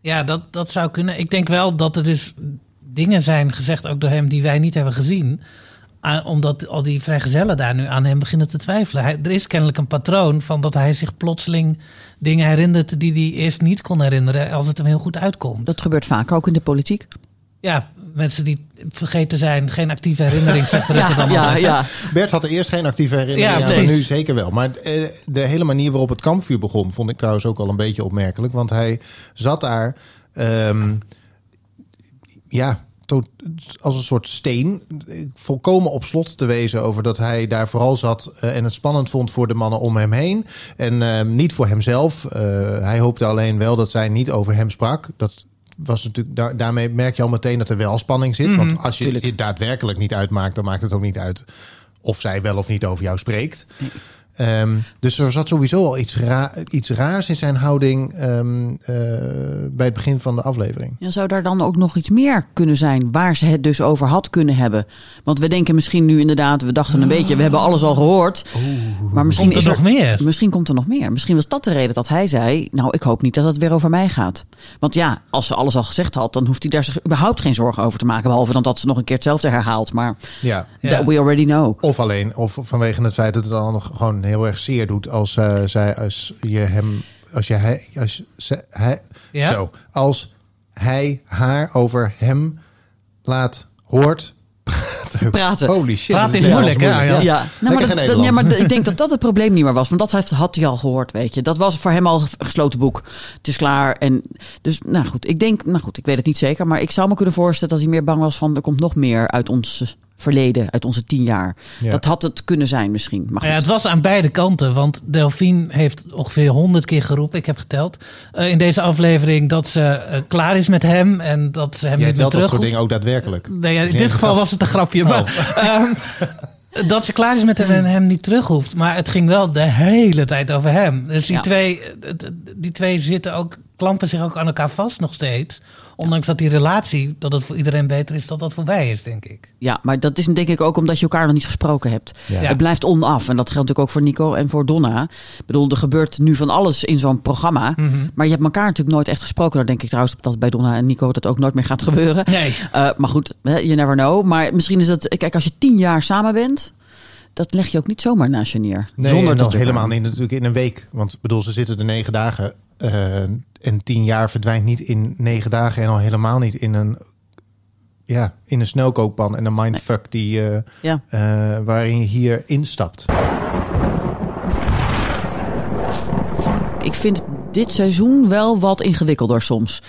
Ja, 0.00 0.22
dat, 0.22 0.52
dat 0.52 0.70
zou 0.70 0.90
kunnen. 0.90 1.18
Ik 1.18 1.30
denk 1.30 1.48
wel 1.48 1.76
dat 1.76 1.96
er 1.96 2.02
dus 2.02 2.34
dingen 2.80 3.22
zijn 3.22 3.52
gezegd, 3.52 3.86
ook 3.86 4.00
door 4.00 4.10
hem, 4.10 4.28
die 4.28 4.42
wij 4.42 4.58
niet 4.58 4.74
hebben 4.74 4.92
gezien. 4.92 5.40
Aan- 6.04 6.24
omdat 6.24 6.68
al 6.68 6.82
die 6.82 7.02
vrijgezellen 7.02 7.56
daar 7.56 7.74
nu 7.74 7.86
aan 7.86 8.04
hem 8.04 8.18
beginnen 8.18 8.48
te 8.48 8.58
twijfelen. 8.58 9.02
Hij, 9.02 9.18
er 9.22 9.30
is 9.30 9.46
kennelijk 9.46 9.78
een 9.78 9.86
patroon 9.86 10.42
van 10.42 10.60
dat 10.60 10.74
hij 10.74 10.92
zich 10.92 11.16
plotseling 11.16 11.78
dingen 12.18 12.48
herinnert 12.48 13.00
die 13.00 13.12
hij 13.12 13.42
eerst 13.42 13.60
niet 13.60 13.82
kon 13.82 14.00
herinneren 14.00 14.50
als 14.50 14.66
het 14.66 14.78
hem 14.78 14.86
heel 14.86 14.98
goed 14.98 15.16
uitkomt. 15.16 15.66
Dat 15.66 15.80
gebeurt 15.80 16.04
vaak 16.04 16.32
ook 16.32 16.46
in 16.46 16.52
de 16.52 16.60
politiek. 16.60 17.06
Ja, 17.60 17.90
mensen 18.14 18.44
die 18.44 18.66
vergeten 18.88 19.38
zijn, 19.38 19.70
geen 19.70 19.90
actieve 19.90 20.22
herinnering, 20.22 20.66
zegt 20.66 20.88
Rutte 20.90 21.08
Ja, 21.08 21.14
dan 21.14 21.30
ja, 21.30 21.56
ja. 21.56 21.84
Bert 22.12 22.30
had 22.30 22.42
er 22.42 22.50
eerst 22.50 22.68
geen 22.70 22.86
actieve 22.86 23.16
herinnering 23.16 23.68
Ja, 23.68 23.76
aan, 23.76 23.86
nu 23.86 24.02
zeker 24.02 24.34
wel. 24.34 24.50
Maar 24.50 24.70
eh, 24.70 25.08
de 25.26 25.40
hele 25.40 25.64
manier 25.64 25.90
waarop 25.90 26.08
het 26.08 26.20
kampvuur 26.20 26.58
begon, 26.58 26.92
vond 26.92 27.10
ik 27.10 27.16
trouwens 27.16 27.46
ook 27.46 27.58
al 27.58 27.68
een 27.68 27.76
beetje 27.76 28.04
opmerkelijk. 28.04 28.52
Want 28.52 28.70
hij 28.70 29.00
zat 29.34 29.60
daar, 29.60 29.96
ehm, 30.32 30.92
ja, 32.48 32.84
als 33.80 33.96
een 33.96 34.02
soort 34.02 34.28
steen, 34.28 34.82
volkomen 35.34 35.90
op 35.90 36.04
slot 36.04 36.36
te 36.36 36.44
wezen 36.44 36.82
over 36.82 37.02
dat 37.02 37.16
hij 37.16 37.46
daar 37.46 37.68
vooral 37.68 37.96
zat 37.96 38.32
eh, 38.40 38.56
en 38.56 38.64
het 38.64 38.72
spannend 38.72 39.10
vond 39.10 39.30
voor 39.30 39.46
de 39.46 39.54
mannen 39.54 39.80
om 39.80 39.96
hem 39.96 40.12
heen. 40.12 40.46
En 40.76 41.02
ehm, 41.02 41.34
niet 41.34 41.52
voor 41.52 41.66
hemzelf. 41.66 42.24
Eh, 42.24 42.40
hij 42.78 42.98
hoopte 42.98 43.24
alleen 43.24 43.58
wel 43.58 43.76
dat 43.76 43.90
zij 43.90 44.08
niet 44.08 44.30
over 44.30 44.54
hem 44.54 44.70
sprak. 44.70 45.08
Dat 45.16 45.44
was 45.76 46.04
natuurlijk, 46.04 46.36
daar, 46.36 46.56
daarmee 46.56 46.88
merk 46.88 47.16
je 47.16 47.22
al 47.22 47.28
meteen 47.28 47.58
dat 47.58 47.68
er 47.68 47.76
wel 47.76 47.98
spanning 47.98 48.36
zit. 48.36 48.56
Want 48.56 48.78
als 48.78 48.98
je 48.98 49.10
het 49.10 49.38
daadwerkelijk 49.38 49.98
niet 49.98 50.14
uitmaakt, 50.14 50.54
dan 50.54 50.64
maakt 50.64 50.82
het 50.82 50.92
ook 50.92 51.02
niet 51.02 51.18
uit 51.18 51.44
of 52.04 52.20
zij 52.20 52.42
wel 52.42 52.56
of 52.56 52.68
niet 52.68 52.84
over 52.84 53.04
jou 53.04 53.18
spreekt. 53.18 53.66
Ehm, 54.36 54.76
dus 54.98 55.18
er 55.18 55.32
zat 55.32 55.48
sowieso 55.48 55.84
al 55.86 55.98
iets, 55.98 56.16
ra 56.16 56.52
iets 56.70 56.90
raars 56.90 57.28
in 57.28 57.36
zijn 57.36 57.56
houding 57.56 58.12
ehm, 58.12 58.68
eh, 58.68 58.94
bij 59.70 59.86
het 59.86 59.94
begin 59.94 60.20
van 60.20 60.36
de 60.36 60.42
aflevering. 60.42 60.96
Ja, 60.98 61.10
zou 61.10 61.26
daar 61.26 61.42
dan 61.42 61.60
ook 61.60 61.76
nog 61.76 61.96
iets 61.96 62.10
meer 62.10 62.46
kunnen 62.52 62.76
zijn 62.76 63.12
waar 63.12 63.36
ze 63.36 63.44
het 63.46 63.62
dus 63.62 63.80
over 63.80 64.06
had 64.06 64.30
kunnen 64.30 64.56
hebben? 64.56 64.86
Want 65.24 65.38
we 65.38 65.48
denken 65.48 65.74
misschien 65.74 66.04
nu 66.04 66.20
inderdaad, 66.20 66.62
we 66.62 66.72
dachten 66.72 67.02
een 67.02 67.08
beetje, 67.08 67.36
we 67.36 67.42
hebben 67.42 67.60
alles 67.60 67.82
al 67.82 67.94
gehoord. 67.94 68.44
Maar 69.12 69.26
misschien 69.26 69.50
Komt 69.50 69.64
er 69.64 69.70
is 69.70 69.76
nog 69.76 69.86
meer? 69.92 70.20
Misschien 70.22 70.50
komt 70.50 70.68
er 70.68 70.74
nog 70.74 70.86
meer. 70.86 71.12
Misschien 71.12 71.36
was 71.36 71.48
dat 71.48 71.64
de 71.64 71.72
reden 71.72 71.94
dat 71.94 72.08
hij 72.08 72.26
zei, 72.26 72.68
nou 72.70 72.88
ik 72.90 73.02
hoop 73.02 73.22
niet 73.22 73.34
dat 73.34 73.44
het 73.44 73.58
weer 73.58 73.72
over 73.72 73.90
mij 73.90 74.08
gaat. 74.08 74.44
Want 74.78 74.94
ja, 74.94 75.22
als 75.30 75.46
ze 75.46 75.54
alles 75.54 75.76
al 75.76 75.82
gezegd 75.84 76.14
had, 76.14 76.32
dan 76.32 76.46
hoeft 76.46 76.62
hij 76.62 76.70
daar 76.70 76.84
zich 76.84 77.04
überhaupt 77.06 77.40
geen 77.40 77.54
zorgen 77.54 77.82
over 77.82 77.98
te 77.98 78.04
maken. 78.04 78.22
Behalve 78.28 78.52
dan 78.52 78.62
dat 78.62 78.78
ze 78.78 78.86
nog 78.86 78.96
een 78.96 79.04
keer 79.04 79.16
hetzelfde 79.16 79.48
herhaalt. 79.48 79.92
Maar 79.92 80.16
Ja. 80.40 80.66
Ja. 80.80 80.90
that 80.90 81.06
we 81.06 81.18
already 81.18 81.44
know. 81.44 81.78
Of 81.80 82.00
alleen, 82.00 82.36
of 82.36 82.58
vanwege 82.62 83.02
het 83.02 83.14
feit 83.14 83.34
dat 83.34 83.42
het 83.42 83.52
dan 83.52 83.72
nog 83.72 83.90
gewoon 83.94 84.20
heel 84.24 84.46
erg 84.46 84.58
zeer 84.58 84.86
doet 84.86 85.08
als 85.08 85.36
eh, 85.36 85.62
zij, 85.64 85.96
als 85.96 86.34
je 86.40 86.58
hem, 86.58 87.02
als 87.32 87.46
je 87.46 87.54
hij, 87.54 87.86
als 87.98 88.22
ze, 88.36 88.64
hij, 88.70 89.00
Ja? 89.32 89.52
zo, 89.52 89.70
als 89.92 90.34
hij 90.72 91.20
haar 91.24 91.70
over 91.72 92.12
hem 92.16 92.58
laat 93.22 93.66
hoort 93.84 94.34
praten. 94.62 95.30
Praten. 95.30 95.68
Holy 95.68 95.96
shit. 95.96 96.16
Praten 96.16 96.32
dat 96.32 96.42
is 96.42 96.48
moeilijk, 96.50 96.80
hè, 96.80 96.86
Ja. 96.88 96.98
Arjan? 96.98 97.22
Ja, 97.22 97.46
nou, 97.60 97.74
maar, 97.74 97.88
dat, 97.96 98.06
dat- 98.06 98.24
ja, 98.24 98.30
maar 98.30 98.46
ik 98.58 98.68
denk 98.68 98.84
dat 98.84 98.96
dat 98.96 99.10
het 99.10 99.18
probleem 99.18 99.52
niet 99.52 99.64
meer 99.64 99.72
was. 99.72 99.88
Want 99.88 100.00
dat 100.00 100.10
heeft, 100.12 100.30
had 100.30 100.54
hij 100.54 100.66
al 100.66 100.76
gehoord, 100.76 101.12
weet 101.12 101.34
je. 101.34 101.42
Dat 101.42 101.56
was 101.56 101.78
voor 101.78 101.90
hem 101.90 102.06
al 102.06 102.20
een 102.20 102.28
gesloten 102.38 102.78
boek. 102.78 103.02
Het 103.36 103.48
is 103.48 103.56
klaar. 103.56 103.92
En 103.96 104.22
dus, 104.60 104.80
nou 104.86 105.06
goed, 105.06 105.28
ik 105.28 105.38
denk, 105.38 105.64
nou 105.64 105.78
goed, 105.78 105.98
ik 105.98 106.06
weet 106.06 106.16
het 106.16 106.26
niet 106.26 106.38
zeker. 106.38 106.66
Maar 106.66 106.80
ik 106.80 106.90
zou 106.90 107.08
me 107.08 107.14
kunnen 107.14 107.34
voorstellen 107.34 107.74
dat 107.74 107.82
hij 107.82 107.88
meer 107.92 108.04
bang 108.04 108.20
was 108.20 108.36
van... 108.36 108.54
er 108.56 108.60
komt 108.62 108.80
nog 108.80 108.94
meer 108.94 109.28
uit 109.30 109.48
ons 109.48 109.96
verleden, 110.24 110.72
uit 110.72 110.84
onze 110.84 111.04
tien 111.04 111.22
jaar. 111.22 111.56
Ja. 111.80 111.90
Dat 111.90 112.04
had 112.04 112.22
het 112.22 112.44
kunnen 112.44 112.66
zijn 112.66 112.90
misschien. 112.90 113.22
Maar 113.30 113.42
Nou 113.42 113.46
Ja, 113.54 113.58
het 113.58 113.66
was 113.66 113.86
aan 113.86 114.00
beide 114.00 114.28
kanten, 114.28 114.74
want 114.74 115.00
Delphine 115.04 115.66
heeft 115.68 116.04
ongeveer 116.12 116.50
honderd 116.50 116.84
keer 116.84 117.02
geroepen, 117.02 117.38
ik 117.38 117.46
heb 117.46 117.58
geteld, 117.58 117.96
eh, 118.32 118.48
in 118.48 118.58
deze 118.58 118.80
aflevering 118.80 119.48
dat 119.48 119.66
ze 119.68 119.80
eh, 119.80 120.20
klaar 120.28 120.56
is 120.56 120.68
met 120.68 120.82
hem 120.82 121.20
en 121.20 121.52
dat 121.52 121.76
ze 121.76 121.88
hem 121.88 121.98
Jij 121.98 122.08
niet 122.08 122.16
meer 122.16 122.28
telt 122.28 122.32
dat 122.32 122.40
terug 122.40 122.48
soort 122.50 122.62
dingen 122.62 122.78
ook 122.78 122.88
daadwerkelijk. 122.88 123.48
Nee, 123.50 123.74
ja, 123.74 123.82
in 123.82 123.96
dit 123.96 124.12
geval 124.12 124.28
grap. 124.28 124.36
was 124.36 124.50
het 124.50 124.60
een 124.60 124.66
grapje. 124.66 125.04
Maar, 125.04 125.24
ehm, 125.56 125.92
dat 126.88 127.04
ze 127.04 127.12
klaar 127.12 127.36
is 127.36 127.44
met 127.44 127.58
hem 127.58 127.70
en 127.70 127.84
hem 127.84 128.06
niet 128.06 128.22
terug 128.22 128.46
hoeft. 128.46 128.76
Maar 128.76 128.96
het 128.96 129.08
ging 129.08 129.28
wel 129.28 129.52
de 129.52 129.60
hele 129.60 130.24
tijd 130.24 130.52
over 130.52 130.70
hem. 130.70 131.06
Dus 131.06 131.26
die, 131.26 131.36
Ja. 131.36 131.42
twee, 131.42 131.80
eh, 131.80 132.10
die 132.56 132.72
twee 132.72 133.00
zitten 133.00 133.34
ook, 133.34 133.56
klampen 133.76 134.08
zich 134.08 134.22
ook 134.22 134.36
aan 134.36 134.46
elkaar 134.46 134.70
vast 134.70 135.00
nog 135.00 135.14
steeds. 135.14 135.60
Ondanks 135.96 136.26
dat 136.26 136.38
die 136.38 136.48
relatie, 136.48 137.14
dat 137.18 137.32
het 137.32 137.44
voor 137.44 137.56
iedereen 137.56 137.86
beter 137.86 138.14
is 138.14 138.26
dat 138.26 138.38
dat 138.38 138.52
voorbij 138.52 138.90
is, 138.90 139.02
denk 139.02 139.24
ik. 139.24 139.52
Ja, 139.58 139.78
maar 139.82 140.00
dat 140.00 140.18
is 140.18 140.26
denk 140.26 140.48
ik 140.48 140.60
ook 140.60 140.76
omdat 140.76 140.96
je 140.96 141.02
elkaar 141.02 141.24
nog 141.24 141.34
niet 141.34 141.44
gesproken 141.44 141.90
hebt. 141.90 142.18
Ja. 142.26 142.40
Het 142.40 142.56
blijft 142.56 142.84
onaf. 142.84 143.28
En 143.28 143.36
dat 143.36 143.50
geldt 143.50 143.68
natuurlijk 143.68 143.78
ook 143.78 143.90
voor 143.90 144.02
Nico 144.02 144.34
en 144.34 144.48
voor 144.48 144.66
Donna. 144.66 145.02
Ik 145.38 145.46
bedoel, 145.46 145.68
er 145.68 145.76
gebeurt 145.76 146.18
nu 146.18 146.34
van 146.34 146.50
alles 146.50 146.84
in 146.84 146.98
zo'n 146.98 147.22
programma. 147.22 147.72
Mhm. 147.76 148.08
Maar 148.14 148.26
je 148.26 148.32
hebt 148.32 148.44
elkaar 148.44 148.66
natuurlijk 148.66 148.96
nooit 148.96 149.08
echt 149.08 149.20
gesproken. 149.20 149.56
Dan 149.56 149.66
denk 149.66 149.82
ik 149.82 149.88
trouwens 149.88 150.16
dat 150.20 150.38
bij 150.38 150.50
Donna 150.50 150.76
en 150.76 150.86
Nico 150.86 151.12
dat 151.12 151.26
ook 151.26 151.38
nooit 151.38 151.54
meer 151.54 151.64
gaat 151.64 151.82
gebeuren. 151.82 152.24
Nee. 152.30 152.56
Eh, 152.72 152.90
maar 152.96 153.10
goed, 153.10 153.34
you 153.42 153.74
never 153.74 153.96
know. 153.96 154.24
Maar 154.24 154.54
misschien 154.54 154.80
is 154.80 154.88
het... 154.88 155.14
Kijk, 155.16 155.34
als 155.34 155.44
je 155.44 155.52
tien 155.58 155.78
jaar 155.78 156.02
samen 156.02 156.32
bent... 156.32 156.72
Dat 157.32 157.54
leg 157.54 157.66
je 157.66 157.78
ook 157.78 157.86
niet 157.86 158.00
zomaar 158.00 158.30
naast 158.30 158.52
je 158.52 158.58
neer. 158.58 158.90
Nee, 158.96 159.10
zonder 159.10 159.36
dat 159.36 159.52
helemaal 159.52 159.86
niet 159.86 160.02
natuurlijk 160.02 160.32
in 160.32 160.44
een 160.44 160.52
week. 160.52 160.88
Want 160.90 161.12
ik 161.12 161.18
bedoel, 161.20 161.42
ze 161.42 161.52
zitten 161.52 161.78
er 161.78 161.84
negen 161.84 162.12
dagen. 162.12 162.54
Eh, 162.76 163.22
en 163.60 163.82
tien 163.82 164.04
jaar 164.04 164.30
verdwijnt 164.30 164.64
niet 164.64 164.80
in 164.80 165.14
negen 165.18 165.50
dagen. 165.50 165.82
En 165.82 165.88
al 165.88 165.98
helemaal 165.98 166.38
niet 166.38 166.54
in 166.54 166.74
een, 166.74 166.98
ja, 168.04 168.34
in 168.44 168.60
een 168.60 168.66
snelkookpan 168.66 169.36
en 169.36 169.44
een 169.44 169.54
mindfuck 169.54 170.06
die, 170.10 170.48
eh, 170.50 170.58
Ja. 170.82 171.00
eh, 171.08 171.58
waarin 171.64 171.98
je 171.98 172.04
hier 172.04 172.42
instapt. 172.46 173.04
Ik 176.82 176.94
vind 176.94 177.22
dit 177.54 177.72
seizoen 177.72 178.28
wel 178.28 178.58
wat 178.58 178.82
ingewikkelder 178.82 179.42
soms. 179.42 179.82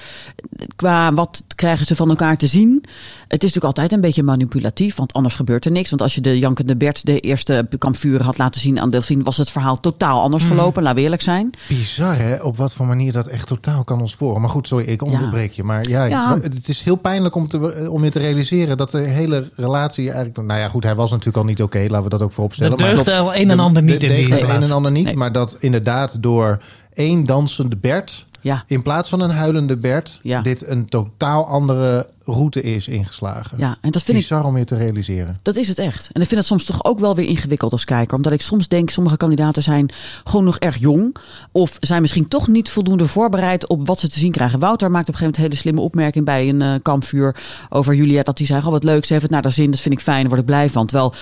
Qua 0.75 1.13
wat 1.13 1.43
krijgen 1.55 1.85
ze 1.85 1.95
van 1.95 2.09
elkaar 2.09 2.37
te 2.37 2.47
zien. 2.47 2.83
Het 3.27 3.43
is 3.43 3.53
natuurlijk 3.53 3.65
altijd 3.65 3.91
een 3.91 4.01
beetje 4.01 4.23
manipulatief, 4.23 4.95
want 4.95 5.13
anders 5.13 5.35
gebeurt 5.35 5.65
er 5.65 5.71
niks. 5.71 5.89
Want 5.89 6.01
als 6.01 6.15
je 6.15 6.21
de 6.21 6.39
Jankende 6.39 6.75
Bert 6.75 7.05
de 7.05 7.19
eerste 7.19 7.67
kampvuren 7.77 8.25
had 8.25 8.37
laten 8.37 8.61
zien 8.61 8.79
aan 8.79 8.89
Delphine... 8.89 9.23
was 9.23 9.37
het 9.37 9.51
verhaal 9.51 9.79
totaal 9.79 10.21
anders 10.21 10.43
gelopen, 10.45 10.81
laten 10.83 10.97
we 10.97 11.03
eerlijk 11.03 11.21
zijn. 11.21 11.49
Bizar 11.67 12.17
hè, 12.17 12.35
op 12.35 12.57
wat 12.57 12.73
voor 12.73 12.85
manier 12.85 13.11
dat 13.11 13.27
echt 13.27 13.47
totaal 13.47 13.83
kan 13.83 13.99
ontsporen. 13.99 14.41
Maar 14.41 14.49
goed, 14.49 14.67
sorry, 14.67 14.85
ik 14.85 15.01
onderbreek 15.01 15.51
je. 15.51 15.63
Maar 15.63 15.87
ja, 15.89 16.03
Ja. 16.05 16.37
het 16.41 16.67
is 16.69 16.81
heel 16.81 16.95
pijnlijk 16.95 17.35
om, 17.35 17.47
te, 17.47 17.87
om 17.91 18.03
je 18.03 18.09
te 18.09 18.19
realiseren 18.19 18.77
dat 18.77 18.91
de 18.91 18.97
hele 18.99 19.51
relatie 19.55 20.11
eigenlijk... 20.11 20.47
Nou 20.47 20.59
ja, 20.59 20.69
goed, 20.69 20.83
hij 20.83 20.95
was 20.95 21.09
natuurlijk 21.11 21.37
al 21.37 21.43
niet 21.45 21.61
oké, 21.61 21.79
laten 21.87 22.03
we 22.03 22.09
dat 22.09 22.21
ook 22.21 22.31
vooropstellen. 22.31 22.77
Maar 22.77 22.87
deugde 22.87 23.03
klopt, 23.03 23.19
al 23.19 23.35
een 23.35 23.49
en 23.49 23.57
de- 23.57 23.63
ander 23.63 23.85
de- 23.85 23.91
niet 23.91 24.03
in 24.03 24.09
die 24.09 24.33
het 24.33 24.41
een 24.49 24.63
en 24.63 24.71
ander 24.71 24.91
niet, 24.91 25.05
Nee. 25.05 25.15
maar 25.15 25.31
dat 25.31 25.55
inderdaad 25.59 26.17
door 26.23 26.61
één 26.95 27.25
dansende 27.25 27.75
Bert... 27.75 28.25
Ja, 28.41 28.63
in 28.67 28.81
plaats 28.81 29.09
van 29.09 29.19
een 29.19 29.29
huilende 29.29 29.77
Bert... 29.77 30.19
Ja. 30.21 30.41
dit 30.41 30.67
een 30.67 30.89
totaal 30.89 31.47
andere 31.47 32.09
route 32.25 32.61
is 32.61 32.87
ingeslagen. 32.87 33.57
ja, 33.57 33.77
en 33.81 33.91
dat 33.91 34.03
vind 34.03 34.17
ik 34.17 34.23
Bizar 34.27 34.45
om 34.45 34.57
je 34.57 34.63
te 34.63 34.75
realiseren. 34.77 35.37
Dat 35.41 35.55
is 35.55 35.67
het 35.67 35.79
echt. 35.79 36.09
En 36.11 36.21
ik 36.21 36.27
vind 36.27 36.39
het 36.39 36.49
soms 36.49 36.65
toch 36.65 36.83
ook 36.83 36.99
wel 36.99 37.15
weer 37.15 37.27
ingewikkeld 37.27 37.71
als 37.71 37.85
kijker. 37.85 38.15
Omdat 38.15 38.31
ik 38.33 38.41
soms 38.41 38.67
denk, 38.67 38.89
sommige 38.89 39.17
kandidaten 39.17 39.63
zijn 39.63 39.89
gewoon 40.23 40.45
nog 40.45 40.57
erg 40.57 40.77
jong. 40.79 41.15
Of 41.51 41.77
zijn 41.79 42.01
misschien 42.01 42.27
toch 42.27 42.47
niet 42.47 42.69
voldoende 42.69 43.07
voorbereid 43.07 43.67
op 43.67 43.87
wat 43.87 43.99
ze 43.99 44.07
te 44.07 44.19
zien 44.19 44.31
krijgen. 44.31 44.59
Wouter 44.59 44.91
maakt 44.91 45.07
op 45.07 45.13
een 45.13 45.19
gegeven 45.19 45.25
moment 45.25 45.37
een 45.37 45.43
hele 45.43 45.55
slimme 45.61 45.81
opmerking 45.81 46.25
bij 46.25 46.49
een 46.49 46.61
eh, 46.61 46.73
kampvuur 46.81 47.35
over 47.69 47.93
Juliette. 47.95 48.23
Dat 48.23 48.37
hij 48.37 48.47
zei, 48.47 48.59
oh 48.65 48.67
wat 48.71 48.83
leuk, 48.83 49.05
ze 49.05 49.11
heeft 49.11 49.23
het 49.23 49.31
naar 49.31 49.41
de 49.41 49.49
zin. 49.49 49.71
Dat 49.71 49.79
vind 49.79 49.93
ik 49.95 50.01
fijn, 50.01 50.19
daar 50.19 50.27
word 50.29 50.39
ik 50.39 50.45
blij 50.45 50.69
van. 50.69 50.85
Terwijl 50.87 51.13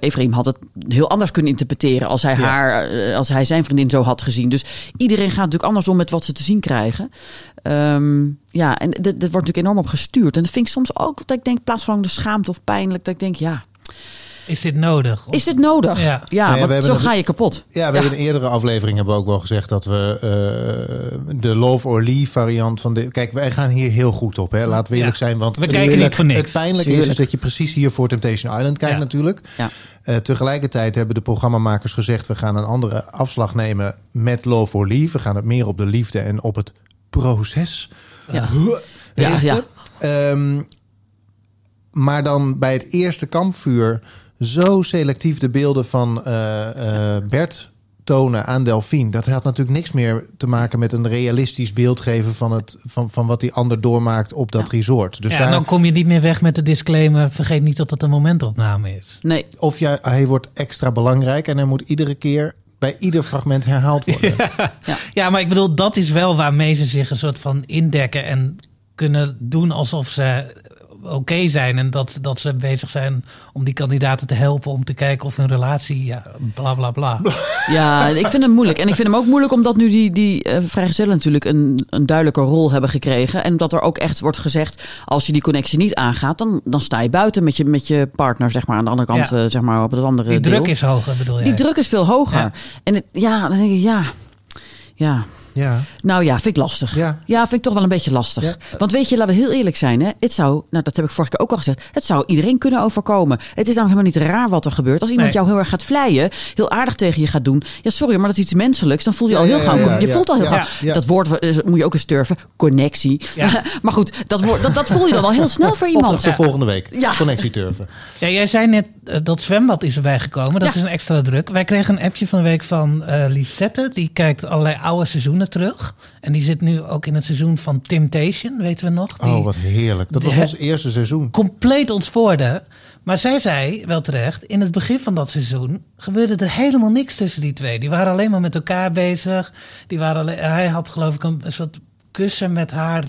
Ephraim 0.00 0.32
had 0.32 0.44
het 0.44 0.56
heel 0.88 1.10
anders 1.10 1.30
kunnen 1.30 1.50
interpreteren 1.50 2.08
als 2.08 2.22
hij, 2.22 2.36
Ja. 2.36 2.40
haar, 2.42 2.88
eh, 2.88 3.16
als 3.16 3.28
hij 3.28 3.44
zijn 3.44 3.64
vriendin 3.64 3.90
zo 3.90 4.02
had 4.02 4.22
gezien. 4.22 4.48
Dus 4.48 4.64
iedereen 4.96 5.28
gaat 5.28 5.36
natuurlijk 5.36 5.64
anders 5.64 5.88
om 5.88 5.96
met 5.96 6.10
wat 6.10 6.24
ze 6.24 6.32
te 6.32 6.42
zien 6.42 6.60
krijgen. 6.60 7.10
Ehm, 7.62 8.24
ja, 8.50 8.78
en 8.78 8.90
dat 8.90 9.04
wordt 9.04 9.20
natuurlijk 9.20 9.56
enorm 9.56 9.78
op 9.78 9.86
gestuurd. 9.86 10.36
En 10.36 10.42
dat 10.42 10.52
vind 10.52 10.66
ik 10.66 10.72
soms 10.72 10.96
ook 10.96 11.26
dat 11.26 11.36
ik 11.36 11.44
denk, 11.44 11.64
plaatsvervangende 11.64 12.08
schaamte 12.12 12.50
of 12.50 12.64
pijnlijk. 12.64 13.04
Dat 13.04 13.14
ik 13.14 13.20
denk, 13.20 13.34
ja, 13.36 13.64
Is 14.46 14.60
dit 14.60 14.74
nodig? 14.74 15.26
Of- 15.26 15.34
is 15.34 15.44
dit 15.44 15.58
nodig? 15.58 16.00
Ja. 16.02 16.22
Ja, 16.24 16.46
Nou 16.48 16.58
ja, 16.60 16.66
want 16.66 16.84
zo 16.84 16.94
ga 16.94 17.12
je 17.14 17.22
kapot. 17.22 17.64
Ja, 17.68 17.90
we 17.92 17.98
hebben 17.98 18.02
in 18.04 18.18
een 18.18 18.24
eerdere 18.26 18.48
aflevering 18.48 18.96
hebben 18.96 19.14
we 19.14 19.20
ook 19.20 19.26
wel 19.26 19.40
gezegd 19.40 19.68
dat 19.68 19.84
we 19.84 20.18
eh, 20.20 21.18
de 21.40 21.54
Love 21.56 21.88
or 21.88 22.02
Leave 22.02 22.30
variant 22.30 22.80
van 22.80 22.94
de. 22.94 23.08
Kijk, 23.10 23.32
wij 23.32 23.50
gaan 23.50 23.70
hier 23.70 23.90
heel 23.90 24.12
goed 24.12 24.38
op, 24.38 24.50
hè? 24.50 24.66
Laten 24.66 24.92
we 24.92 24.98
eerlijk 24.98 25.16
Ja. 25.18 25.26
zijn. 25.26 25.38
Want 25.38 25.56
We 25.56 25.62
het- 25.62 25.72
kijken 25.72 25.98
niet 25.98 26.14
voor 26.14 26.24
niks. 26.24 26.40
Het 26.40 26.52
pijnlijke 26.52 26.92
is, 26.92 27.06
is 27.06 27.16
dat 27.16 27.30
je 27.30 27.36
precies 27.36 27.74
hier 27.74 27.90
voor 27.90 28.08
Temptation 28.08 28.56
Island 28.58 28.78
kijkt, 28.78 28.94
Ja. 28.94 29.00
natuurlijk. 29.00 29.40
Ja. 29.56 29.70
Eh, 30.02 30.16
tegelijkertijd 30.16 30.94
hebben 30.94 31.14
de 31.14 31.20
programmamakers 31.20 31.92
gezegd: 31.92 32.26
we 32.26 32.34
gaan 32.34 32.56
een 32.56 32.64
andere 32.64 33.04
afslag 33.10 33.54
nemen 33.54 33.94
met 34.10 34.44
Love 34.44 34.76
or 34.76 34.86
Leave. 34.88 35.12
We 35.12 35.18
gaan 35.18 35.36
het 35.36 35.44
meer 35.44 35.66
op 35.66 35.78
de 35.78 35.86
liefde 35.86 36.18
en 36.18 36.42
op 36.42 36.54
het 36.54 36.72
proces 37.18 37.90
Ja. 38.32 38.48
Ja, 39.14 39.38
ja. 39.40 39.62
Ehm, 39.98 40.62
maar 41.90 42.24
dan 42.24 42.58
bij 42.58 42.72
het 42.72 42.92
eerste 42.92 43.26
kampvuur 43.26 44.02
zo 44.40 44.82
selectief 44.82 45.38
de 45.38 45.48
beelden 45.48 45.86
van 45.86 46.24
eh, 46.24 47.16
eh, 47.16 47.22
Bert 47.24 47.70
tonen 48.04 48.46
aan 48.46 48.64
Delphine. 48.64 49.10
Dat 49.10 49.26
had 49.26 49.44
natuurlijk 49.44 49.76
niks 49.76 49.92
meer 49.92 50.24
te 50.36 50.46
maken 50.46 50.78
met 50.78 50.92
een 50.92 51.08
realistisch 51.08 51.72
beeld 51.72 52.00
geven 52.00 52.34
van, 52.34 52.52
het, 52.52 52.76
van, 52.84 53.10
van 53.10 53.26
wat 53.26 53.40
die 53.40 53.52
ander 53.52 53.80
doormaakt 53.80 54.32
op 54.32 54.52
dat 54.52 54.68
resort. 54.68 55.22
Dus 55.22 55.32
ja, 55.32 55.38
daar, 55.38 55.50
dan 55.50 55.64
kom 55.64 55.84
je 55.84 55.92
niet 55.92 56.06
meer 56.06 56.20
weg 56.20 56.40
met 56.40 56.54
de 56.54 56.62
disclaimer. 56.62 57.30
Vergeet 57.30 57.62
niet 57.62 57.76
dat 57.76 57.90
het 57.90 58.02
een 58.02 58.10
momentopname 58.10 58.96
is. 58.96 59.18
Nee, 59.22 59.46
of 59.58 59.78
jij, 59.78 59.98
hij 60.02 60.26
wordt 60.26 60.48
extra 60.54 60.90
belangrijk 60.92 61.48
en 61.48 61.56
hij 61.56 61.66
moet 61.66 61.82
iedere 61.86 62.14
keer 62.14 62.54
bij 62.78 62.96
ieder 62.98 63.22
fragment 63.22 63.64
herhaald 63.64 64.04
worden. 64.04 64.34
Ja, 65.12 65.30
maar 65.30 65.40
ik 65.40 65.48
bedoel, 65.48 65.74
dat 65.74 65.96
is 65.96 66.10
wel 66.10 66.36
waarmee 66.36 66.74
ze 66.74 66.84
zich 66.84 67.10
een 67.10 67.16
soort 67.16 67.38
van 67.38 67.62
indekken 67.64 68.24
en 68.24 68.56
kunnen 68.94 69.36
doen 69.40 69.70
alsof 69.70 70.08
ze 70.08 70.44
oké 71.10 71.48
zijn. 71.48 71.78
En 71.78 71.90
dat, 71.90 72.18
dat 72.20 72.38
ze 72.38 72.54
bezig 72.54 72.90
zijn 72.90 73.24
om 73.52 73.64
die 73.64 73.74
kandidaten 73.74 74.26
te 74.26 74.34
helpen 74.34 74.70
om 74.70 74.84
te 74.84 74.94
kijken 74.94 75.26
of 75.26 75.36
hun 75.36 75.46
relatie, 75.48 76.04
ja, 76.04 76.22
bla 76.54 76.74
bla 76.74 76.90
bla. 76.90 77.20
ja, 77.70 78.06
ik 78.08 78.26
vind 78.26 78.42
hem 78.42 78.52
moeilijk. 78.52 78.78
En 78.78 78.88
ik 78.88 78.94
vind 78.94 79.06
hem 79.08 79.16
ook 79.16 79.26
moeilijk 79.26 79.52
omdat 79.52 79.76
nu 79.76 79.88
die, 79.90 80.10
die 80.10 80.42
eh, 80.42 80.62
vrijgezellen 80.64 81.14
natuurlijk 81.14 81.44
een, 81.44 81.84
een 81.88 82.06
duidelijke 82.06 82.40
rol 82.40 82.72
hebben 82.72 82.90
gekregen. 82.90 83.44
En 83.44 83.56
dat 83.56 83.72
er 83.72 83.80
ook 83.80 83.98
echt 83.98 84.20
wordt 84.20 84.38
gezegd, 84.38 84.84
als 85.04 85.26
je 85.26 85.32
die 85.32 85.42
connectie 85.42 85.78
niet 85.78 85.94
aangaat, 85.94 86.38
dan, 86.38 86.60
dan 86.64 86.80
sta 86.80 87.00
je 87.00 87.10
buiten 87.10 87.44
met 87.44 87.56
je, 87.56 87.64
met 87.64 87.86
je 87.86 88.08
partner, 88.14 88.50
zeg 88.50 88.66
maar, 88.66 88.76
aan 88.78 88.84
de 88.84 88.90
andere 88.90 89.08
kant, 89.08 89.28
Ja. 89.28 89.36
eh, 89.44 89.50
zeg 89.50 89.62
maar, 89.62 89.82
op 89.82 89.90
het 89.90 90.02
andere 90.02 90.28
Die 90.28 90.40
deel. 90.40 90.52
druk 90.52 90.66
is 90.66 90.80
hoger, 90.80 91.16
bedoel 91.16 91.38
je? 91.38 91.44
Die 91.44 91.54
druk 91.54 91.76
is 91.76 91.88
veel 91.88 92.06
hoger. 92.06 92.38
Ja. 92.38 92.52
En 92.82 92.94
het, 92.94 93.04
ja, 93.12 93.48
dan 93.48 93.56
denk 93.58 93.72
ik, 93.72 93.80
ja, 93.82 94.02
ja. 94.94 95.24
Ja. 95.56 95.80
Nou 96.02 96.24
ja, 96.24 96.32
vind 96.34 96.46
ik 96.56 96.56
lastig. 96.56 96.94
Ja. 96.96 97.18
vind 97.26 97.52
ik 97.52 97.62
toch 97.62 97.72
wel 97.74 97.82
een 97.82 97.88
beetje 97.88 98.12
lastig. 98.12 98.42
Ja. 98.42 98.54
Want 98.78 98.92
weet 98.92 99.08
je, 99.08 99.16
laten 99.16 99.34
we 99.34 99.40
heel 99.40 99.52
eerlijk 99.52 99.76
zijn. 99.76 100.02
Hè? 100.02 100.10
Het 100.20 100.32
zou, 100.32 100.62
nou 100.70 100.84
dat 100.84 100.96
heb 100.96 101.04
ik 101.04 101.10
vorige 101.10 101.36
keer 101.36 101.40
ook 101.44 101.50
al 101.50 101.56
gezegd. 101.56 101.82
Het 101.92 102.04
zou 102.04 102.24
iedereen 102.26 102.58
kunnen 102.58 102.82
overkomen. 102.82 103.38
Het 103.54 103.68
is 103.68 103.74
namelijk 103.74 103.98
helemaal 104.00 104.22
niet 104.24 104.30
raar 104.32 104.48
wat 104.48 104.64
er 104.64 104.72
gebeurt. 104.72 105.00
Als 105.00 105.10
iemand 105.10 105.26
Nee. 105.28 105.36
jou 105.36 105.48
heel 105.48 105.58
erg 105.58 105.68
gaat 105.68 105.82
vleien, 105.82 106.30
heel 106.54 106.70
aardig 106.70 106.94
tegen 106.94 107.20
je 107.20 107.26
gaat 107.26 107.44
doen. 107.44 107.62
Ja, 107.82 107.90
sorry, 107.90 108.16
maar 108.16 108.26
dat 108.28 108.36
is 108.36 108.42
iets 108.42 108.54
menselijks. 108.54 109.04
Dan 109.04 109.14
voel 109.14 109.28
je 109.28 109.34
Ja, 109.34 109.40
al 109.40 109.46
heel 109.46 109.56
ja, 109.56 109.62
gauw. 109.62 109.78
ja, 109.78 109.98
je 109.98 110.06
ja, 110.06 110.12
voelt 110.12 110.28
al 110.28 110.34
heel 110.36 110.44
ja, 110.44 110.50
gauw. 110.50 110.86
ja. 110.88 110.94
Dat 110.94 111.06
woord 111.06 111.38
eh, 111.38 111.56
moet 111.64 111.78
je 111.78 111.84
ook 111.84 111.94
eens 111.94 112.06
durven. 112.06 112.36
Connectie. 112.56 113.20
Ja. 113.34 113.62
maar 113.82 113.92
goed, 113.92 114.12
dat, 114.26 114.42
woord, 114.44 114.62
dat, 114.62 114.74
dat 114.74 114.86
voel 114.86 115.06
je 115.06 115.12
dan 115.12 115.24
al 115.24 115.32
heel 115.32 115.48
snel 115.48 115.74
voor 115.74 115.88
iemand. 115.88 116.22
Voor 116.22 116.32
volgende 116.34 116.66
week. 116.66 116.88
Ja. 116.92 117.12
Connectieturven. 117.18 117.88
Ja, 118.18 118.28
jij 118.28 118.46
zei 118.46 118.66
net 118.66 118.86
eh, 119.04 119.16
dat 119.22 119.40
zwembad 119.40 119.82
is 119.82 119.96
erbij 119.96 120.18
gekomen. 120.20 120.52
Dat 120.60 120.62
Ja. 120.62 120.74
is 120.74 120.82
een 120.82 120.88
extra 120.88 121.22
druk. 121.22 121.48
Wij 121.50 121.64
kregen 121.64 121.96
een 121.98 122.02
appje 122.04 122.26
van 122.28 122.38
de 122.42 122.44
week 122.48 122.62
van 122.62 123.04
eh 123.04 123.24
Lisette. 123.28 123.90
Die 123.92 124.10
kijkt 124.12 124.44
allerlei 124.44 124.76
oude 124.82 125.04
seizoenen 125.06 125.45
terug. 125.48 125.94
En 126.20 126.32
die 126.32 126.42
zit 126.42 126.60
nu 126.60 126.82
ook 126.82 127.06
in 127.06 127.14
het 127.14 127.24
seizoen 127.24 127.58
van 127.58 127.80
Temptation, 127.82 128.58
weten 128.58 128.86
we 128.86 128.92
nog. 128.92 129.16
Die 129.18 129.30
Oh, 129.32 129.44
wat 129.44 129.54
heerlijk. 129.56 130.12
Dat 130.12 130.22
was 130.22 130.36
ons 130.36 130.56
eerste 130.56 130.90
seizoen. 130.90 131.30
compleet 131.30 131.90
ontspoorde. 131.90 132.62
Maar 133.02 133.18
zij 133.18 133.38
zei, 133.38 133.84
wel 133.86 134.00
terecht, 134.00 134.44
in 134.44 134.60
het 134.60 134.70
begin 134.70 134.98
van 134.98 135.14
dat 135.14 135.30
seizoen 135.30 135.82
gebeurde 135.96 136.36
er 136.44 136.50
helemaal 136.52 136.90
niks 136.90 137.16
tussen 137.16 137.40
die 137.40 137.52
twee. 137.52 137.78
Die 137.78 137.90
waren 137.90 138.12
alleen 138.12 138.30
maar 138.30 138.40
met 138.40 138.54
elkaar 138.54 138.92
bezig. 138.92 139.52
Die 139.86 139.98
waren 139.98 140.20
alleen, 140.20 140.38
hij 140.38 140.66
had 140.68 140.90
geloof 140.90 141.14
ik 141.14 141.22
een, 141.22 141.40
een 141.44 141.52
soort 141.52 141.78
kussen 142.10 142.52
met 142.52 142.70
haar 142.70 143.04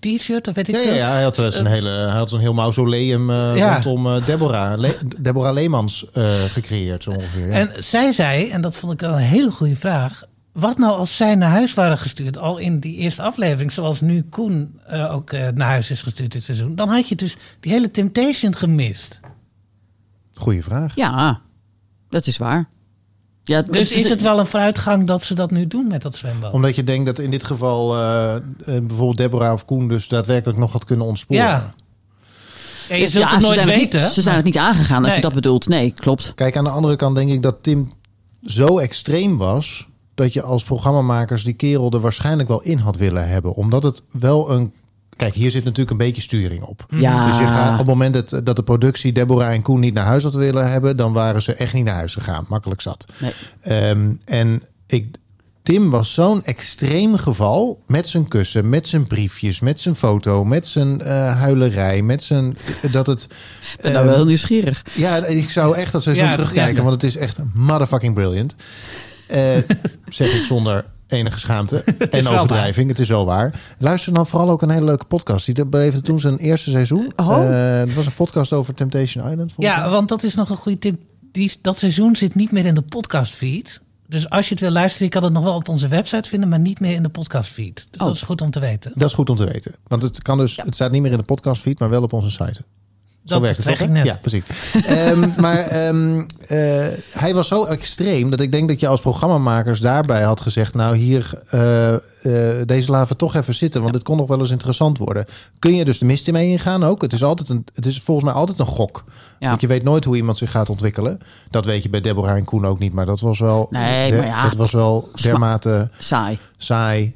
t-shirt 0.00 0.48
of 0.48 0.54
weet 0.54 0.68
ik 0.68 0.74
Ja, 0.74 0.80
veel. 0.82 0.90
ja, 0.92 0.96
ja, 0.98 1.10
hij 1.12 1.22
had 1.22 1.38
eh, 1.38 1.46
zijn 1.48 1.66
hele, 1.66 1.88
hij 1.90 2.16
had 2.16 2.30
zo'n 2.30 2.40
heel 2.40 2.54
mausoleum 2.54 3.30
eh, 3.30 3.56
Ja. 3.56 3.80
rondom 3.82 4.20
Deborah, 4.24 4.78
Le- 4.78 4.98
Deborah 5.18 5.54
Leemans 5.54 6.06
gecreëerd, 6.48 7.02
zo 7.02 7.10
ongeveer. 7.10 7.46
Ja. 7.46 7.52
En 7.52 7.70
zij 7.84 8.12
zei, 8.12 8.48
en 8.50 8.60
dat 8.60 8.76
vond 8.76 8.92
ik 8.92 9.00
wel 9.00 9.12
een 9.12 9.18
hele 9.18 9.50
goede 9.50 9.76
vraag. 9.76 10.22
Wat 10.56 10.78
nou 10.78 10.96
als 10.98 11.16
zij 11.16 11.34
naar 11.34 11.50
huis 11.50 11.74
waren 11.74 11.98
gestuurd, 11.98 12.38
al 12.38 12.58
in 12.58 12.80
die 12.80 12.96
eerste 12.96 13.22
aflevering, 13.22 13.72
zoals 13.72 14.00
nu 14.00 14.22
Koen 14.22 14.80
eh, 14.86 15.14
ook 15.14 15.32
eh, 15.32 15.48
naar 15.48 15.68
huis 15.68 15.90
is 15.90 16.02
gestuurd 16.02 16.32
dit 16.32 16.42
seizoen. 16.44 16.74
Dan 16.74 16.88
had 16.88 17.08
je 17.08 17.14
dus 17.14 17.36
die 17.60 17.72
hele 17.72 17.90
Temptation 17.90 18.54
gemist. 18.54 19.20
Goeie 20.34 20.62
vraag. 20.62 20.94
Ja, 20.94 21.40
dat 22.08 22.26
is 22.26 22.36
waar. 22.36 22.68
Ja, 23.44 23.62
Dus 23.62 23.92
is 23.92 24.08
het 24.08 24.22
wel 24.22 24.38
een 24.38 24.46
vooruitgang 24.46 25.06
dat 25.06 25.24
ze 25.24 25.34
dat 25.34 25.50
nu 25.50 25.66
doen 25.66 25.86
met 25.86 26.02
dat 26.02 26.16
zwembad? 26.16 26.52
Omdat 26.52 26.76
je 26.76 26.84
denkt 26.84 27.06
dat 27.06 27.18
in 27.18 27.30
dit 27.30 27.44
geval 27.44 27.94
eh, 27.96 28.34
bijvoorbeeld 28.64 29.16
Deborah 29.16 29.52
of 29.52 29.64
Koen 29.64 29.88
dus 29.88 30.08
daadwerkelijk 30.08 30.58
nog 30.58 30.72
had 30.72 30.84
kunnen 30.84 31.06
ontsporen. 31.06 31.44
Ja. 31.44 31.74
Ja, 32.88 32.94
je 32.94 33.08
zult 33.08 33.24
Ja, 33.24 33.30
het 33.30 33.40
ze 33.40 33.46
nooit 33.46 33.54
zijn 33.54 33.68
het 33.68 33.78
weten. 33.80 34.00
Niet, 34.00 34.10
ze 34.12 34.22
zijn 34.22 34.36
het 34.36 34.44
niet 34.44 34.56
aangegaan 34.56 34.96
als 34.98 35.06
Nee. 35.06 35.16
je 35.16 35.22
dat 35.22 35.34
bedoelt. 35.34 35.68
Nee, 35.68 35.90
klopt. 35.90 36.32
Kijk, 36.34 36.56
aan 36.56 36.64
de 36.64 36.70
andere 36.70 36.96
kant 36.96 37.16
denk 37.16 37.30
ik 37.30 37.42
dat 37.42 37.62
Tim 37.62 37.92
zo 38.44 38.78
extreem 38.78 39.36
was... 39.36 39.86
dat 40.16 40.32
je 40.32 40.42
als 40.42 40.64
programmamakers 40.64 41.44
die 41.44 41.54
kerel 41.54 41.92
er 41.92 42.00
waarschijnlijk 42.00 42.48
wel 42.48 42.62
in 42.62 42.78
had 42.78 42.96
willen 42.96 43.28
hebben. 43.28 43.54
Omdat 43.54 43.82
het 43.82 44.02
wel 44.10 44.50
een... 44.50 44.72
Kijk, 45.16 45.34
hier 45.34 45.50
zit 45.50 45.64
natuurlijk 45.64 45.90
een 45.90 46.06
beetje 46.06 46.22
sturing 46.22 46.62
op. 46.62 46.86
Ja. 46.88 47.26
Dus 47.26 47.38
je 47.38 47.46
gaat, 47.46 47.72
op 47.72 47.78
het 47.78 47.86
moment 47.86 48.14
dat, 48.14 48.46
dat 48.46 48.56
de 48.56 48.62
productie 48.62 49.12
Deborah 49.12 49.52
en 49.52 49.62
Koen 49.62 49.80
niet 49.80 49.94
naar 49.94 50.04
huis 50.04 50.22
had 50.22 50.34
willen 50.34 50.70
hebben... 50.70 50.96
dan 50.96 51.12
waren 51.12 51.42
ze 51.42 51.54
echt 51.54 51.74
niet 51.74 51.84
naar 51.84 51.94
huis 51.94 52.14
gegaan. 52.14 52.44
Makkelijk 52.48 52.80
zat. 52.80 53.06
Nee. 53.18 53.32
Ehm, 53.60 54.12
en 54.24 54.62
ik, 54.86 55.16
Tim 55.66 55.90
was 55.90 56.14
zo'n 56.14 56.44
extreem 56.44 57.16
geval 57.16 57.82
met 57.86 58.08
zijn 58.08 58.28
kussen, 58.28 58.68
met 58.68 58.88
zijn 58.88 59.06
briefjes, 59.06 59.60
met 59.60 59.80
zijn 59.80 59.94
foto, 59.94 60.44
met 60.44 60.66
zijn 60.66 61.00
eh, 61.00 61.38
huilerij, 61.38 62.02
met 62.02 62.22
zijn 62.22 62.56
dat 62.90 63.06
het. 63.06 63.22
Ik 63.22 63.80
ben 63.80 63.92
nou 63.92 63.96
ehm, 63.96 64.06
wel 64.06 64.14
heel 64.14 64.24
nieuwsgierig. 64.24 64.84
ja, 64.94 65.26
ik 65.26 65.50
zou 65.50 65.76
echt 65.76 65.92
dat 65.92 66.02
seizoen 66.02 66.26
Ja, 66.26 66.32
terugkijken, 66.32 66.76
ja. 66.76 66.82
want 66.82 66.94
het 66.94 67.02
is 67.02 67.16
echt 67.16 67.38
motherfucking 67.52 68.14
brilliant. 68.14 68.54
Eh, 69.28 69.56
zeg 70.08 70.34
ik 70.34 70.44
zonder 70.44 70.84
enige 71.08 71.38
schaamte 71.38 71.76
en 72.10 72.28
overdrijving. 72.28 72.88
Het 72.88 72.98
is 72.98 73.08
wel 73.08 73.24
waar. 73.26 73.60
Luister 73.78 74.14
dan 74.14 74.26
vooral 74.26 74.50
ook 74.50 74.62
een 74.62 74.70
hele 74.70 74.84
leuke 74.84 75.04
podcast. 75.04 75.46
Die 75.54 75.66
beleefde 75.66 76.00
toen 76.00 76.20
zijn 76.20 76.36
eerste 76.36 76.70
seizoen. 76.70 77.12
Oh. 77.16 77.42
Eh, 77.42 77.78
het 77.78 77.94
was 77.94 78.06
een 78.06 78.14
podcast 78.14 78.52
over 78.52 78.74
Temptation 78.74 79.30
Island. 79.30 79.52
Ja, 79.56 79.90
want 79.90 80.08
dat 80.08 80.22
is 80.22 80.34
nog 80.34 80.50
een 80.50 80.56
goede 80.56 80.78
tip. 80.78 81.00
Die, 81.32 81.52
dat 81.62 81.78
seizoen 81.78 82.16
zit 82.16 82.34
niet 82.34 82.52
meer 82.52 82.66
in 82.66 82.74
de 82.74 82.82
podcastfeed. 82.82 83.80
Dus 84.08 84.28
als 84.30 84.46
je 84.46 84.50
het 84.54 84.62
wil 84.62 84.70
luisteren, 84.70 85.06
je 85.06 85.12
kan 85.12 85.22
het 85.24 85.32
nog 85.32 85.44
wel 85.44 85.54
op 85.54 85.68
onze 85.68 85.88
website 85.88 86.28
vinden, 86.28 86.48
maar 86.48 86.58
niet 86.58 86.80
meer 86.80 86.94
in 86.94 87.02
de 87.02 87.08
podcastfeed. 87.08 87.74
Dus 87.90 88.00
Oh. 88.00 88.06
dat 88.06 88.14
is 88.14 88.22
goed 88.22 88.40
om 88.40 88.50
te 88.50 88.60
weten. 88.60 88.92
Dat 88.94 89.08
is 89.08 89.14
goed 89.14 89.30
om 89.30 89.36
te 89.36 89.44
weten. 89.44 89.74
Want 89.86 90.02
het, 90.02 90.22
kan 90.22 90.38
dus, 90.38 90.56
het 90.56 90.74
staat 90.74 90.90
niet 90.90 91.02
meer 91.02 91.12
in 91.12 91.18
de 91.18 91.24
podcastfeed, 91.24 91.78
maar 91.78 91.90
wel 91.90 92.02
op 92.02 92.12
onze 92.12 92.30
site. 92.30 92.64
Dat 93.26 93.40
werkt 93.40 93.56
het 93.56 93.66
zeg 93.66 93.80
ik 93.80 93.88
net. 93.88 94.04
Ja, 94.04 94.18
precies. 94.20 94.42
Ehm, 94.86 95.28
maar 95.40 95.58
ehm, 95.58 96.18
eh, 96.48 96.86
hij 97.12 97.34
was 97.34 97.48
zo 97.48 97.64
extreem 97.64 98.30
dat 98.30 98.40
ik 98.40 98.52
denk 98.52 98.68
dat 98.68 98.80
je 98.80 98.88
als 98.88 99.00
programmamakers 99.00 99.80
daarbij 99.80 100.22
had 100.22 100.40
gezegd: 100.40 100.74
Nou, 100.74 100.96
hier, 100.96 101.42
eh, 101.50 101.94
eh, 101.94 102.00
deze 102.66 102.90
laten 102.90 103.08
we 103.08 103.16
toch 103.16 103.34
even 103.34 103.54
zitten, 103.54 103.80
want 103.80 103.92
dit 103.92 104.02
kon 104.02 104.16
nog 104.16 104.26
wel 104.28 104.38
eens 104.40 104.50
interessant 104.50 104.98
worden. 104.98 105.26
Kun 105.58 105.74
je 105.74 105.84
dus 105.84 105.98
de 105.98 106.04
mist 106.04 106.26
in 106.26 106.32
mee 106.32 106.48
ingaan 106.50 106.84
ook? 106.84 107.02
Het 107.02 107.12
is, 107.12 107.22
altijd 107.24 107.48
een, 107.48 107.64
het 107.74 107.86
is 107.86 108.00
volgens 108.00 108.26
mij 108.26 108.34
altijd 108.34 108.58
een 108.58 108.66
gok. 108.66 109.04
Ja. 109.38 109.48
Want 109.48 109.60
je 109.60 109.66
weet 109.66 109.82
nooit 109.82 110.04
hoe 110.04 110.16
iemand 110.16 110.36
zich 110.38 110.50
gaat 110.50 110.70
ontwikkelen. 110.70 111.18
Dat 111.50 111.64
weet 111.64 111.82
je 111.82 111.88
bij 111.88 112.00
Deborah 112.00 112.36
en 112.36 112.44
Koen 112.44 112.66
ook 112.66 112.78
niet, 112.78 112.92
maar 112.92 113.06
dat 113.06 113.20
was 113.20 113.38
wel, 113.38 113.66
Nee, 113.70 114.10
de- 114.10 114.16
maar 114.16 114.26
ja. 114.26 114.42
dat 114.42 114.54
was 114.54 114.72
wel 114.72 115.08
dermate 115.22 115.88
Saai. 115.98 116.38
saai. 116.56 117.14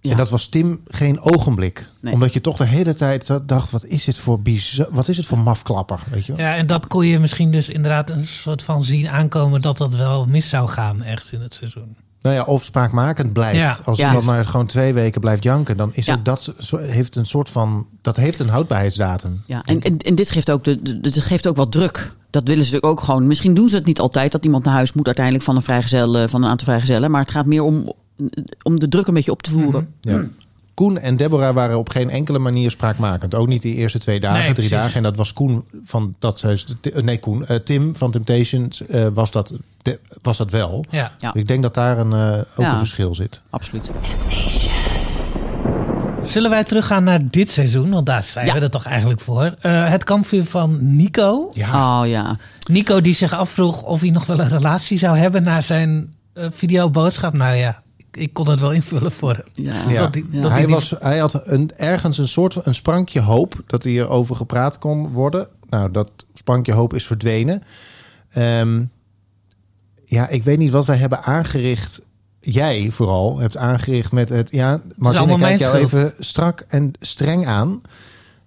Ja. 0.00 0.10
En 0.10 0.16
dat 0.16 0.30
was 0.30 0.46
Tim 0.48 0.80
geen 0.88 1.20
ogenblik. 1.20 1.90
Nee. 2.00 2.12
Omdat 2.14 2.32
je 2.32 2.40
toch 2.40 2.56
de 2.56 2.64
hele 2.64 2.94
tijd 2.94 3.30
dacht: 3.46 3.70
wat 3.70 3.84
is 3.84 4.04
dit 4.04 4.18
voor 4.18 4.40
bizar, 4.40 4.86
wat 4.90 5.08
is 5.08 5.16
het 5.16 5.26
voor 5.26 5.38
mafklapper? 5.38 6.00
Weet 6.10 6.26
je 6.26 6.32
wel? 6.34 6.46
Ja, 6.46 6.56
en 6.56 6.66
dat 6.66 6.86
kon 6.86 7.06
je 7.06 7.18
misschien 7.18 7.50
dus 7.50 7.68
inderdaad 7.68 8.10
een 8.10 8.24
soort 8.24 8.62
van 8.62 8.84
zien 8.84 9.08
aankomen 9.08 9.60
dat 9.60 9.78
dat 9.78 9.94
wel 9.94 10.26
mis 10.26 10.48
zou 10.48 10.68
gaan 10.68 11.02
echt 11.02 11.32
in 11.32 11.40
het 11.40 11.54
seizoen. 11.54 11.96
Nou 12.22 12.34
ja, 12.34 12.42
of 12.42 12.64
spraakmakend 12.64 13.32
blijft. 13.32 13.56
Ja. 13.56 13.78
Als 13.84 13.98
Ja. 13.98 14.06
iemand 14.06 14.24
maar 14.24 14.44
gewoon 14.44 14.66
twee 14.66 14.92
weken 14.94 15.20
blijft 15.20 15.42
janken, 15.42 15.76
dan 15.76 15.90
is 15.94 16.06
Ja. 16.06 16.14
ook 16.14 16.24
dat 16.24 16.54
heeft 16.76 17.16
een 17.16 17.26
soort 17.26 17.48
van 17.48 17.86
dat 18.02 18.16
heeft 18.16 18.38
een 18.38 18.48
houdbaarheidsdatum. 18.48 19.42
Ja, 19.46 19.62
en, 19.64 19.80
en, 19.80 19.98
en 19.98 20.14
dit 20.14 20.30
geeft 20.30 20.50
ook, 20.50 20.64
de, 20.64 21.00
dit 21.00 21.20
geeft 21.22 21.46
ook 21.48 21.56
wat 21.56 21.72
druk. 21.72 22.12
Dat 22.30 22.48
willen 22.48 22.64
ze 22.64 22.72
natuurlijk 22.72 23.00
ook 23.00 23.04
gewoon. 23.06 23.26
Misschien 23.26 23.54
doen 23.54 23.68
ze 23.68 23.76
het 23.76 23.86
niet 23.86 24.00
altijd 24.00 24.32
dat 24.32 24.44
iemand 24.44 24.64
naar 24.64 24.74
huis 24.74 24.92
moet 24.92 25.06
uiteindelijk 25.06 25.44
van 25.44 25.56
een 25.56 25.62
vrijgezel, 25.62 26.16
eh, 26.18 26.28
van 26.28 26.42
een 26.42 26.50
aantal 26.50 26.66
vrijgezellen. 26.66 27.10
Maar 27.10 27.20
het 27.20 27.30
gaat 27.30 27.46
meer 27.46 27.62
om, 27.62 27.92
om 28.62 28.78
de 28.80 28.88
druk 28.88 29.06
een 29.06 29.14
beetje 29.14 29.30
op 29.30 29.42
te 29.42 29.50
voeren. 29.50 29.94
Ja. 30.00 30.24
Koen 30.74 30.98
en 30.98 31.16
Deborah 31.16 31.54
waren 31.54 31.78
op 31.78 31.88
geen 31.88 32.10
enkele 32.10 32.38
manier 32.38 32.70
spraakmakend. 32.70 33.34
Ook 33.34 33.46
niet 33.48 33.62
die 33.62 33.74
eerste 33.74 33.98
twee 33.98 34.20
dagen, 34.20 34.44
Nee, 34.44 34.52
drie 34.54 34.68
dagen. 34.68 34.94
En 34.96 35.02
dat 35.02 35.16
was 35.16 35.32
Koen 35.32 35.64
van 35.84 36.14
dat 36.18 36.38
ze 36.38 36.58
nee 37.02 37.18
Koen, 37.18 37.46
eh, 37.46 37.56
Tim 37.56 37.96
van 37.96 38.10
Temptations 38.10 38.86
eh, 38.86 39.06
was 39.14 39.30
dat 39.30 39.52
de- 39.82 39.98
was 40.22 40.36
dat 40.38 40.50
wel. 40.50 40.84
Ja. 40.90 41.12
Ja. 41.18 41.34
Ik 41.34 41.46
denk 41.48 41.62
dat 41.62 41.74
daar 41.74 41.98
een 41.98 42.12
eh, 42.12 42.38
ook 42.38 42.44
Ja. 42.64 42.72
een 42.72 42.78
verschil 42.78 43.14
zit. 43.14 43.40
Absoluut. 43.50 43.90
Zullen 46.22 46.50
wij 46.50 46.64
teruggaan 46.64 47.04
naar 47.04 47.28
dit 47.28 47.50
seizoen? 47.50 47.90
Want 47.90 48.06
daar 48.06 48.22
zijn 48.22 48.46
Ja. 48.46 48.54
we 48.54 48.60
er 48.60 48.70
toch 48.70 48.84
eigenlijk 48.84 49.20
voor. 49.20 49.54
Eh, 49.60 49.88
het 49.90 50.04
kampvuur 50.04 50.44
van 50.44 50.96
Nico. 50.96 51.50
Ja, 51.52 52.00
Oh 52.00 52.06
ja. 52.08 52.36
Nico 52.70 53.00
die 53.00 53.14
zich 53.14 53.32
afvroeg 53.32 53.82
of 53.82 54.00
hij 54.00 54.10
nog 54.10 54.26
wel 54.26 54.40
een 54.40 54.48
relatie 54.48 54.98
zou 54.98 55.16
hebben 55.16 55.42
na 55.42 55.60
zijn 55.60 56.14
eh, 56.32 56.46
videoboodschap. 56.50 57.32
Nou 57.34 57.56
ja, 57.56 57.82
ik, 58.12 58.32
kon 58.32 58.48
het 58.50 58.60
wel 58.60 58.72
invullen 58.72 59.12
voor 59.12 59.32
hem. 59.32 59.44
ja. 59.52 59.88
Ja. 59.88 60.00
Dat 60.00 60.12
die- 60.12 60.26
Ja. 60.30 60.42
dat 60.42 60.50
hij, 60.50 60.66
die- 60.66 60.74
was, 60.74 60.94
hij 61.00 61.18
had 61.18 61.46
een, 61.46 61.70
ergens 61.76 62.18
een 62.18 62.28
soort 62.28 62.66
een 62.66 62.74
sprankje 62.74 63.20
hoop 63.20 63.62
dat 63.66 63.84
hierover 63.84 64.36
gepraat 64.36 64.78
kon 64.78 65.08
worden. 65.12 65.48
Nou, 65.68 65.90
dat 65.90 66.10
sprankje 66.34 66.72
hoop 66.72 66.94
is 66.94 67.06
verdwenen. 67.06 67.62
Ehm, 68.30 68.82
ja, 70.04 70.28
ik 70.28 70.42
weet 70.44 70.58
niet 70.58 70.70
wat 70.70 70.84
wij 70.86 70.96
hebben 70.96 71.22
aangericht. 71.22 72.00
Jij 72.40 72.88
vooral 72.90 73.38
hebt 73.38 73.56
aangericht 73.56 74.12
met 74.12 74.28
het. 74.28 74.50
Ja, 74.50 74.80
Martin, 74.96 75.20
allemaal 75.20 75.36
ik 75.38 75.42
kijk 75.42 75.58
jou 75.58 75.86
schuld. 75.86 75.92
even 75.92 76.24
strak 76.24 76.64
en 76.68 76.92
streng 77.00 77.46
aan. 77.46 77.82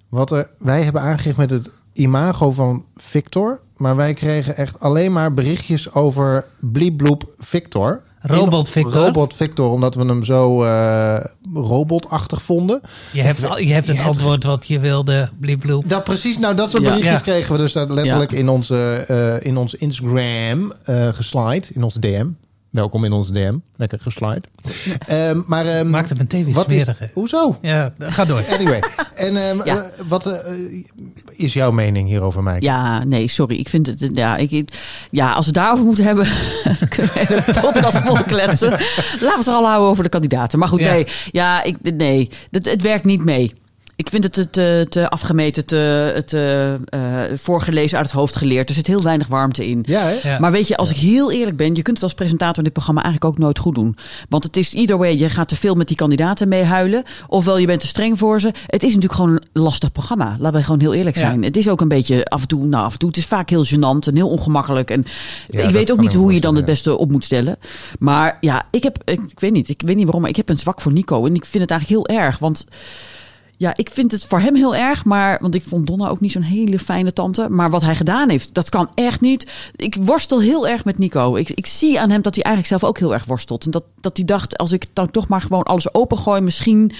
Wat 0.09 0.31
er, 0.31 0.49
wij 0.57 0.83
hebben 0.83 1.01
aangericht 1.01 1.37
met 1.37 1.49
het 1.49 1.69
imago 1.93 2.51
van 2.51 2.85
Victor. 2.95 3.61
Maar 3.77 3.95
wij 3.95 4.13
kregen 4.13 4.55
echt 4.57 4.79
alleen 4.79 5.11
maar 5.11 5.33
berichtjes 5.33 5.93
over 5.93 6.45
bliebloep 6.59 7.33
Victor. 7.39 8.03
Robot 8.25 8.69
Victor. 8.69 9.05
Robot 9.05 9.33
Victor, 9.33 9.71
omdat 9.71 9.95
we 9.95 10.05
hem 10.05 10.23
zo 10.23 10.63
eh, 10.63 11.19
robotachtig 11.53 12.41
vonden. 12.41 12.81
Je 13.11 13.21
hebt, 13.21 13.45
al- 13.49 13.59
je 13.59 13.73
hebt 13.73 13.87
het 13.87 13.99
antwoord 13.99 14.43
wat 14.43 14.67
je 14.67 14.79
wilde, 14.79 15.29
bliebloep. 15.39 15.89
Dat 15.89 16.03
precies, 16.03 16.37
nou 16.37 16.55
dat 16.55 16.69
soort 16.69 16.83
Ja. 16.83 16.89
berichtjes 16.89 17.17
Ja. 17.17 17.23
kregen 17.23 17.51
we 17.51 17.57
dus 17.57 17.73
daar 17.73 17.89
letterlijk 17.91 18.31
in, 18.31 18.49
onze, 18.49 19.05
eh, 19.07 19.45
in 19.47 19.57
ons 19.57 19.75
Instagram 19.75 20.73
eh 20.85 21.07
geslide, 21.13 21.67
in 21.73 21.83
onze 21.83 21.99
DM. 21.99 22.25
Welkom 22.73 23.03
in 23.03 23.11
onze 23.11 23.31
DM, 23.33 23.57
lekker 23.75 23.99
geslide. 23.99 24.41
Ehm, 25.07 25.41
maar 25.47 25.65
ehm, 25.65 25.89
Maakt 25.89 26.09
het 26.09 26.17
meteen 26.17 26.45
weer 26.45 26.53
wat 26.53 26.71
is? 26.71 26.87
Hoezo? 27.13 27.57
Ja, 27.61 27.93
ga 27.99 28.25
door. 28.25 28.43
Anyway, 28.57 28.83
en 29.15 29.35
ehm, 29.49 29.61
Ja. 29.65 29.77
eh, 29.77 29.83
wat 30.07 30.25
eh, 30.25 30.83
is 31.31 31.53
jouw 31.53 31.71
mening 31.71 32.07
hierover, 32.07 32.43
Mike? 32.43 32.61
Ja, 32.61 33.03
nee, 33.03 33.27
sorry. 33.27 33.55
Ik 33.55 33.69
vind 33.69 33.87
het. 33.87 34.07
Ja, 34.13 34.37
ik, 34.37 34.63
ja 35.09 35.27
als 35.33 35.45
we 35.45 35.51
het 35.51 35.53
daarover 35.53 35.85
moeten 35.85 36.03
hebben. 36.03 36.25
kunnen 36.89 37.13
we 37.13 37.43
de 37.45 37.59
podcast 37.61 37.97
vol 37.97 38.23
kletsen. 38.23 38.69
Laten 38.69 39.19
we 39.19 39.33
het 39.37 39.47
er 39.47 39.53
al 39.53 39.65
houden 39.65 39.89
over 39.89 40.03
de 40.03 40.09
kandidaten. 40.09 40.59
Maar 40.59 40.67
goed, 40.67 40.79
Ja. 40.79 40.91
nee. 40.91 41.07
Ja, 41.31 41.63
ik, 41.63 41.77
nee. 41.95 42.29
Het, 42.51 42.65
het 42.69 42.81
werkt 42.81 43.05
niet 43.05 43.23
mee. 43.23 43.53
Ik 43.95 44.09
vind 44.09 44.23
het 44.23 44.33
te, 44.33 44.49
te, 44.49 44.85
te 44.89 45.09
afgemeten, 45.09 45.65
te, 45.65 46.23
te 46.25 46.75
eh, 46.85 46.99
voorgelezen 47.35 47.97
uit 47.97 48.05
het 48.05 48.15
hoofd 48.15 48.35
geleerd. 48.35 48.69
Er 48.69 48.75
zit 48.75 48.87
heel 48.87 49.01
weinig 49.03 49.27
warmte 49.27 49.67
in. 49.67 49.83
Ja. 49.87 50.39
Maar 50.39 50.51
weet 50.51 50.67
je, 50.67 50.77
als 50.77 50.89
ik 50.89 50.95
heel 50.95 51.31
eerlijk 51.31 51.57
ben, 51.57 51.75
je 51.75 51.81
kunt 51.81 51.95
het 51.95 52.03
als 52.03 52.13
presentator 52.13 52.57
in 52.57 52.63
dit 52.63 52.73
programma 52.73 53.03
eigenlijk 53.03 53.33
ook 53.33 53.39
nooit 53.43 53.59
goed 53.59 53.75
doen. 53.75 53.97
Want 54.29 54.43
het 54.43 54.57
is 54.57 54.73
either 54.73 54.97
way, 54.97 55.17
je 55.17 55.29
gaat 55.29 55.47
te 55.47 55.55
veel 55.55 55.75
met 55.75 55.87
die 55.87 55.97
kandidaten 55.97 56.47
meehuilen. 56.47 57.03
Ofwel 57.27 57.57
je 57.57 57.65
bent 57.65 57.79
te 57.79 57.87
streng 57.87 58.17
voor 58.17 58.39
ze. 58.39 58.51
Het 58.67 58.83
is 58.83 58.87
natuurlijk 58.87 59.13
gewoon 59.13 59.31
een 59.31 59.61
lastig 59.61 59.91
programma. 59.91 60.35
Laten 60.39 60.59
we 60.59 60.65
gewoon 60.65 60.79
heel 60.79 60.93
eerlijk 60.93 61.15
Ja. 61.15 61.21
zijn. 61.21 61.43
Het 61.43 61.57
is 61.57 61.69
ook 61.69 61.81
een 61.81 61.87
beetje 61.87 62.25
af 62.25 62.41
en 62.41 62.47
toe, 62.47 62.65
nou 62.65 62.85
af 62.85 62.93
en 62.93 62.99
toe, 62.99 63.09
het 63.09 63.17
is 63.17 63.25
vaak 63.25 63.49
heel 63.49 63.65
gênant 63.65 64.07
en 64.07 64.15
heel 64.15 64.29
ongemakkelijk. 64.29 64.89
En 64.89 65.05
Ja, 65.47 65.61
ik 65.63 65.69
weet 65.69 65.91
ook 65.91 65.99
niet 65.99 66.13
hoe 66.13 66.33
je 66.33 66.39
dan 66.41 66.55
het 66.55 66.65
beste 66.65 66.97
op 66.97 67.11
moet 67.11 67.23
stellen. 67.23 67.57
Maar 67.99 68.37
ja, 68.41 68.65
ik 68.71 68.83
heb, 68.83 68.97
ik, 69.05 69.19
ik 69.27 69.39
weet 69.39 69.51
niet, 69.51 69.69
ik 69.69 69.81
weet 69.85 69.95
niet 69.95 70.03
waarom, 70.03 70.21
maar 70.21 70.29
ik 70.31 70.35
heb 70.37 70.49
een 70.49 70.57
zwak 70.57 70.81
voor 70.81 70.91
Nico. 70.91 71.25
En 71.25 71.35
ik 71.35 71.45
vind 71.45 71.63
het 71.63 71.71
eigenlijk 71.71 72.07
heel 72.07 72.17
erg, 72.17 72.39
want... 72.39 72.65
Ja, 73.63 73.73
ik 73.75 73.89
vind 73.89 74.11
het 74.11 74.25
voor 74.25 74.39
hem 74.39 74.55
heel 74.55 74.75
erg, 74.75 75.05
maar 75.05 75.37
want 75.41 75.55
ik 75.55 75.63
vond 75.63 75.87
Donna 75.87 76.07
ook 76.09 76.19
niet 76.19 76.31
zo'n 76.31 76.41
hele 76.41 76.79
fijne 76.79 77.13
tante. 77.13 77.49
Maar 77.49 77.69
wat 77.69 77.81
hij 77.81 77.95
gedaan 77.95 78.29
heeft, 78.29 78.53
dat 78.53 78.69
kan 78.69 78.89
echt 78.93 79.21
niet. 79.21 79.47
Ik 79.75 79.97
worstel 80.01 80.41
heel 80.41 80.67
erg 80.67 80.85
met 80.85 80.97
Nico. 80.97 81.35
Ik, 81.35 81.49
ik 81.49 81.65
zie 81.65 81.99
aan 81.99 82.09
hem 82.09 82.21
dat 82.21 82.35
hij 82.35 82.43
eigenlijk 82.43 82.79
zelf 82.79 82.91
ook 82.91 82.99
heel 82.99 83.13
erg 83.13 83.25
worstelt. 83.25 83.65
En 83.65 83.71
dat, 83.71 83.83
dat 84.01 84.17
hij 84.17 84.25
dacht, 84.25 84.57
als 84.57 84.71
ik 84.71 84.85
dan 84.93 85.11
toch 85.11 85.27
maar 85.27 85.41
gewoon 85.41 85.63
alles 85.63 85.93
opengooi, 85.93 86.41
misschien 86.41 86.91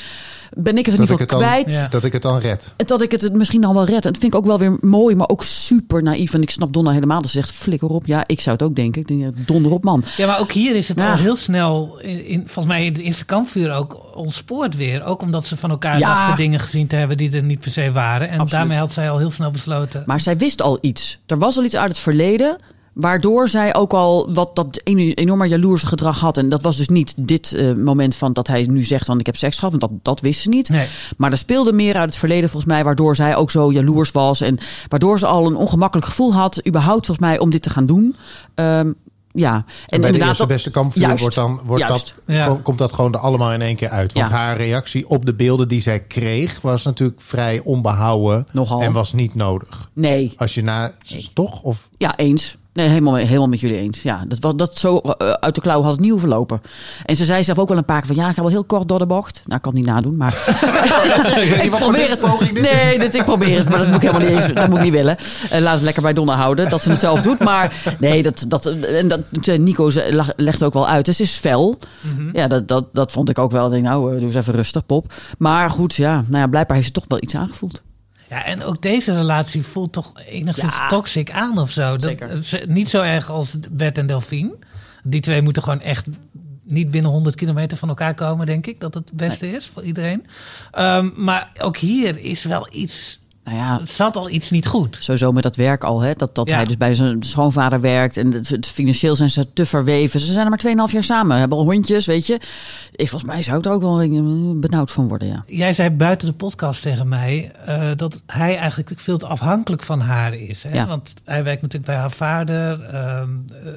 ben 0.55 0.77
ik 0.77 0.85
het 0.85 0.95
in 0.95 1.01
ieder 1.01 1.17
geval 1.17 1.17
het 1.19 1.29
dan, 1.29 1.39
kwijt. 1.39 1.71
Ja. 1.71 1.87
dat 1.87 2.03
ik 2.03 2.13
het 2.13 2.21
dan 2.21 2.37
red. 2.39 2.73
En 2.77 2.85
dat 2.85 3.01
ik 3.01 3.11
het 3.11 3.21
het 3.21 3.33
misschien 3.33 3.61
dan 3.61 3.73
wel 3.73 3.83
red. 3.85 4.05
En 4.05 4.11
dat 4.11 4.21
vind 4.21 4.33
ik 4.33 4.35
ook 4.39 4.45
wel 4.45 4.59
weer 4.59 4.77
mooi, 4.81 5.15
maar 5.15 5.29
ook 5.29 5.43
super 5.43 6.03
naïef. 6.03 6.33
En 6.33 6.41
ik 6.41 6.49
snap 6.49 6.73
Donna 6.73 6.91
helemaal. 6.91 7.21
Dat 7.21 7.31
ze 7.31 7.37
zegt, 7.39 7.51
flikker 7.51 7.87
op. 7.89 8.05
Ja, 8.05 8.23
ik 8.25 8.41
zou 8.41 8.55
het 8.55 8.65
ook 8.65 8.75
denken. 8.75 9.01
Ik 9.01 9.07
denk, 9.07 9.47
donder 9.47 9.71
op 9.71 9.83
man. 9.83 10.03
Ja, 10.17 10.27
maar 10.27 10.39
ook 10.39 10.51
hier 10.51 10.75
is 10.75 10.87
het 10.87 10.97
Ja. 10.99 11.11
al 11.11 11.17
heel 11.17 11.35
snel, 11.35 11.99
in, 12.01 12.25
in- 12.25 12.39
volgens 12.39 12.65
mij 12.65 12.85
in 12.85 12.93
het 12.93 13.01
eerste 13.01 13.25
kampvuur 13.25 13.71
ook, 13.73 14.15
ontspoord 14.15 14.75
weer. 14.75 15.03
Ook 15.05 15.21
omdat 15.21 15.45
ze 15.45 15.57
van 15.57 15.69
elkaar 15.69 15.99
Ja. 15.99 16.13
dachten 16.15 16.35
dingen 16.35 16.59
gezien 16.59 16.87
te 16.87 16.95
hebben 16.95 17.17
die 17.17 17.31
er 17.35 17.43
niet 17.43 17.59
per 17.59 17.71
se 17.71 17.91
waren. 17.91 18.27
En 18.27 18.31
Absoluut. 18.33 18.51
daarmee 18.51 18.77
had 18.77 18.93
zij 18.93 19.09
al 19.09 19.17
heel 19.17 19.31
snel 19.31 19.51
besloten. 19.51 20.03
Maar 20.05 20.19
zij 20.19 20.37
wist 20.37 20.61
al 20.61 20.77
iets. 20.81 21.19
Er 21.25 21.37
was 21.37 21.57
al 21.57 21.63
iets 21.63 21.75
uit 21.75 21.89
het 21.89 21.97
verleden. 21.99 22.57
Waardoor 22.93 23.47
zij 23.47 23.75
ook 23.75 23.93
al 23.93 24.33
wat 24.33 24.55
dat 24.55 24.81
enorme 24.83 25.47
jaloerse 25.47 25.87
gedrag 25.87 26.19
had. 26.19 26.37
En 26.37 26.49
dat 26.49 26.61
was 26.61 26.77
dus 26.77 26.87
niet 26.87 27.13
dit 27.17 27.53
eh, 27.53 27.73
moment 27.73 28.15
van 28.15 28.33
dat 28.33 28.47
hij 28.47 28.65
nu 28.65 28.83
zegt 28.83 29.05
van 29.05 29.19
ik 29.19 29.25
heb 29.25 29.35
seks 29.35 29.55
gehad. 29.59 29.69
Want 29.79 29.81
dat, 29.81 30.03
dat 30.03 30.19
wist 30.21 30.41
ze 30.41 30.49
niet. 30.49 30.69
Nee. 30.69 30.87
Maar 31.17 31.31
er 31.31 31.37
speelde 31.37 31.71
meer 31.73 31.95
uit 31.95 32.09
het 32.09 32.15
verleden 32.19 32.49
volgens 32.49 32.71
mij. 32.73 32.83
Waardoor 32.83 33.15
zij 33.15 33.35
ook 33.35 33.51
zo 33.51 33.71
jaloers 33.71 34.11
was. 34.11 34.41
En 34.41 34.57
waardoor 34.87 35.19
ze 35.19 35.25
al 35.25 35.45
een 35.45 35.55
ongemakkelijk 35.55 36.07
gevoel 36.07 36.33
had. 36.33 36.67
Überhaupt 36.67 37.05
volgens 37.05 37.27
mij 37.27 37.39
om 37.39 37.49
dit 37.49 37.61
te 37.61 37.69
gaan 37.69 37.85
doen. 37.85 38.15
Ehm, 38.55 38.91
ja. 39.31 39.53
En, 39.55 39.63
En, 39.87 40.01
bij 40.01 40.11
de 40.11 40.25
eerste 40.25 40.45
beste 40.45 40.71
kampvuur 40.71 41.17
wordt 41.17 41.35
dan, 41.35 41.59
wordt 41.65 41.83
Juist. 41.87 42.15
dat, 42.25 42.35
Ja. 42.35 42.59
komt 42.63 42.77
dat 42.77 42.93
gewoon 42.93 43.13
er 43.13 43.19
allemaal 43.19 43.53
in 43.53 43.61
één 43.61 43.75
keer 43.75 43.89
uit. 43.89 44.13
Want 44.13 44.27
Ja. 44.29 44.33
haar 44.35 44.57
reactie 44.57 45.09
op 45.09 45.25
de 45.25 45.33
beelden 45.33 45.67
die 45.67 45.81
zij 45.81 45.99
kreeg... 45.99 46.61
was 46.61 46.83
natuurlijk 46.83 47.21
vrij 47.21 47.61
onbehouden 47.63 48.45
Nogal. 48.51 48.81
en 48.81 48.91
was 48.91 49.13
niet 49.13 49.35
nodig. 49.35 49.89
Nee, 49.93 50.33
Als 50.37 50.53
je 50.53 50.63
na... 50.63 50.91
Toch? 51.33 51.61
Of 51.61 51.89
Ja, 51.97 52.17
eens. 52.17 52.57
Nee, 52.73 52.87
helemaal, 52.87 53.15
helemaal 53.15 53.47
met 53.47 53.59
jullie 53.59 53.77
eens. 53.77 54.01
Ja, 54.01 54.23
dat, 54.27 54.39
was- 54.39 54.55
dat 54.55 54.77
zo 54.77 54.97
eh, 54.97 55.29
uit 55.29 55.55
de 55.55 55.61
klauw 55.61 55.81
had 55.81 55.91
het 55.91 55.99
niet 55.99 56.09
hoeven 56.11 56.29
lopen. 56.29 56.61
En 57.05 57.15
ze 57.15 57.25
zei 57.25 57.43
zelf 57.43 57.59
ook 57.59 57.67
wel 57.69 57.77
een 57.77 57.85
paar 57.85 57.97
keer 58.01 58.07
van... 58.07 58.23
ja, 58.23 58.29
ik 58.29 58.35
ga 58.35 58.41
wel 58.41 58.51
heel 58.51 58.63
kort 58.63 58.87
door 58.87 58.99
de 58.99 59.05
bocht. 59.05 59.41
Nou, 59.45 59.55
ik 59.55 59.61
kan 59.61 59.73
het 59.75 59.81
niet 59.81 59.91
nadoen, 59.93 60.15
maar... 60.17 60.33
ik 61.63 61.69
probeer 61.69 62.09
het. 62.09 62.21
Nee, 62.61 62.99
dit, 62.99 63.15
ik 63.15 63.23
probeer 63.23 63.57
het, 63.57 63.69
maar 63.69 63.77
dat 63.77 63.87
moet 63.87 63.95
ik 63.95 64.01
helemaal 64.01 64.27
niet 64.27 64.37
eens. 64.37 64.53
Dat 64.53 64.67
moet 64.67 64.77
ik 64.77 64.83
niet 64.83 64.93
willen. 64.93 65.17
Eh, 65.49 65.59
laat 65.61 65.73
het 65.73 65.83
lekker 65.83 66.01
bij 66.03 66.13
Donna 66.13 66.35
houden, 66.35 66.69
dat 66.69 66.81
ze 66.81 66.89
het 66.89 66.99
zelf 66.99 67.21
doet. 67.21 67.39
Maar 67.39 67.73
nee, 67.99 68.23
dat, 68.23 68.45
dat, 68.47 68.65
en 68.65 69.07
dat, 69.07 69.19
Nico 69.57 69.89
ze- 69.89 70.09
lag- 70.15 70.33
legt 70.35 70.63
ook 70.63 70.73
wel 70.73 70.87
uit. 70.87 71.07
Het 71.07 71.19
is 71.19 71.31
fel. 71.37 71.79
Ja, 72.33 72.47
dat, 72.47 72.67
dat, 72.67 72.85
dat 72.93 73.11
vond 73.11 73.29
ik 73.29 73.39
ook 73.39 73.51
wel. 73.51 73.65
Ik 73.65 73.71
denk, 73.71 73.83
nou, 73.83 74.07
eh, 74.09 74.15
doe 74.17 74.25
eens 74.25 74.35
even 74.35 74.53
rustig, 74.53 74.85
pop. 74.85 75.13
Maar 75.37 75.69
goed, 75.69 75.95
ja, 75.95 76.13
nou 76.27 76.41
ja, 76.41 76.47
blijkbaar 76.47 76.75
heeft 76.75 76.87
ze 76.87 76.93
toch 76.93 77.05
wel 77.07 77.19
iets 77.21 77.35
aangevoeld. 77.35 77.81
Ja, 78.33 78.45
en 78.45 78.63
ook 78.63 78.81
deze 78.81 79.13
relatie 79.15 79.63
voelt 79.63 79.91
toch 79.93 80.11
enigszins 80.25 80.77
Ja. 80.77 80.87
toxic 80.87 81.31
aan 81.31 81.57
of 81.57 81.71
zo. 81.71 81.97
Dat, 81.97 82.21
is 82.21 82.55
niet 82.67 82.89
zo 82.89 83.01
erg 83.01 83.29
als 83.29 83.57
Bert 83.71 83.97
en 83.97 84.07
Delphine. 84.07 84.55
Die 85.03 85.21
twee 85.21 85.41
moeten 85.41 85.63
gewoon 85.63 85.81
echt 85.81 86.07
niet 86.63 86.91
binnen 86.91 87.11
100 87.11 87.35
kilometer 87.35 87.77
van 87.77 87.89
elkaar 87.89 88.13
komen, 88.13 88.45
denk 88.45 88.67
ik. 88.67 88.79
Dat 88.79 88.93
het 88.93 89.07
het 89.07 89.17
beste 89.17 89.51
is 89.51 89.69
voor 89.73 89.83
iedereen. 89.83 90.25
Ehm, 90.71 91.09
maar 91.15 91.51
ook 91.61 91.77
hier 91.77 92.19
is 92.19 92.43
wel 92.43 92.67
iets... 92.71 93.19
Nou 93.45 93.57
ja, 93.57 93.79
Het 93.79 93.89
zat 93.89 94.15
al 94.15 94.29
iets 94.29 94.49
niet 94.49 94.67
goed. 94.67 94.97
Sowieso 95.01 95.31
met 95.31 95.43
dat 95.43 95.55
werk 95.55 95.83
al, 95.83 96.01
hè? 96.01 96.13
dat, 96.13 96.35
dat 96.35 96.49
Ja. 96.49 96.55
hij 96.55 96.65
dus 96.65 96.77
bij 96.77 96.93
zijn 96.93 97.23
schoonvader 97.23 97.81
werkt. 97.81 98.17
En 98.17 98.31
het, 98.33 98.49
het 98.49 98.67
financieel 98.67 99.15
zijn 99.15 99.29
ze 99.31 99.53
te 99.53 99.65
verweven. 99.65 100.19
Ze 100.19 100.31
zijn 100.31 100.45
er 100.45 100.49
maar 100.73 100.87
2,5 100.89 100.93
jaar 100.93 101.03
samen. 101.03 101.37
Hebben 101.37 101.57
al 101.57 101.63
hondjes, 101.63 102.05
weet 102.05 102.27
je. 102.27 102.33
Ik, 102.95 103.09
volgens 103.09 103.31
mij 103.31 103.43
zou 103.43 103.57
ik 103.57 103.65
er 103.65 103.71
ook 103.71 103.81
wel 103.81 103.97
benauwd 104.59 104.91
van 104.91 105.07
worden, 105.07 105.27
ja. 105.27 105.43
Jij 105.47 105.73
zei 105.73 105.89
buiten 105.89 106.27
de 106.27 106.33
podcast 106.33 106.81
tegen 106.81 107.07
mij 107.07 107.51
eh, 107.65 107.91
dat 107.95 108.21
hij 108.25 108.57
eigenlijk 108.57 108.99
veel 108.99 109.17
te 109.17 109.27
afhankelijk 109.27 109.83
van 109.83 109.99
haar 109.99 110.33
is. 110.35 110.63
Hè? 110.63 110.73
Ja. 110.73 110.87
Want 110.87 111.13
hij 111.25 111.43
werkt 111.43 111.61
natuurlijk 111.61 111.91
bij 111.91 111.99
haar 112.01 112.11
vader 112.11 112.83
ehm, 112.83 113.29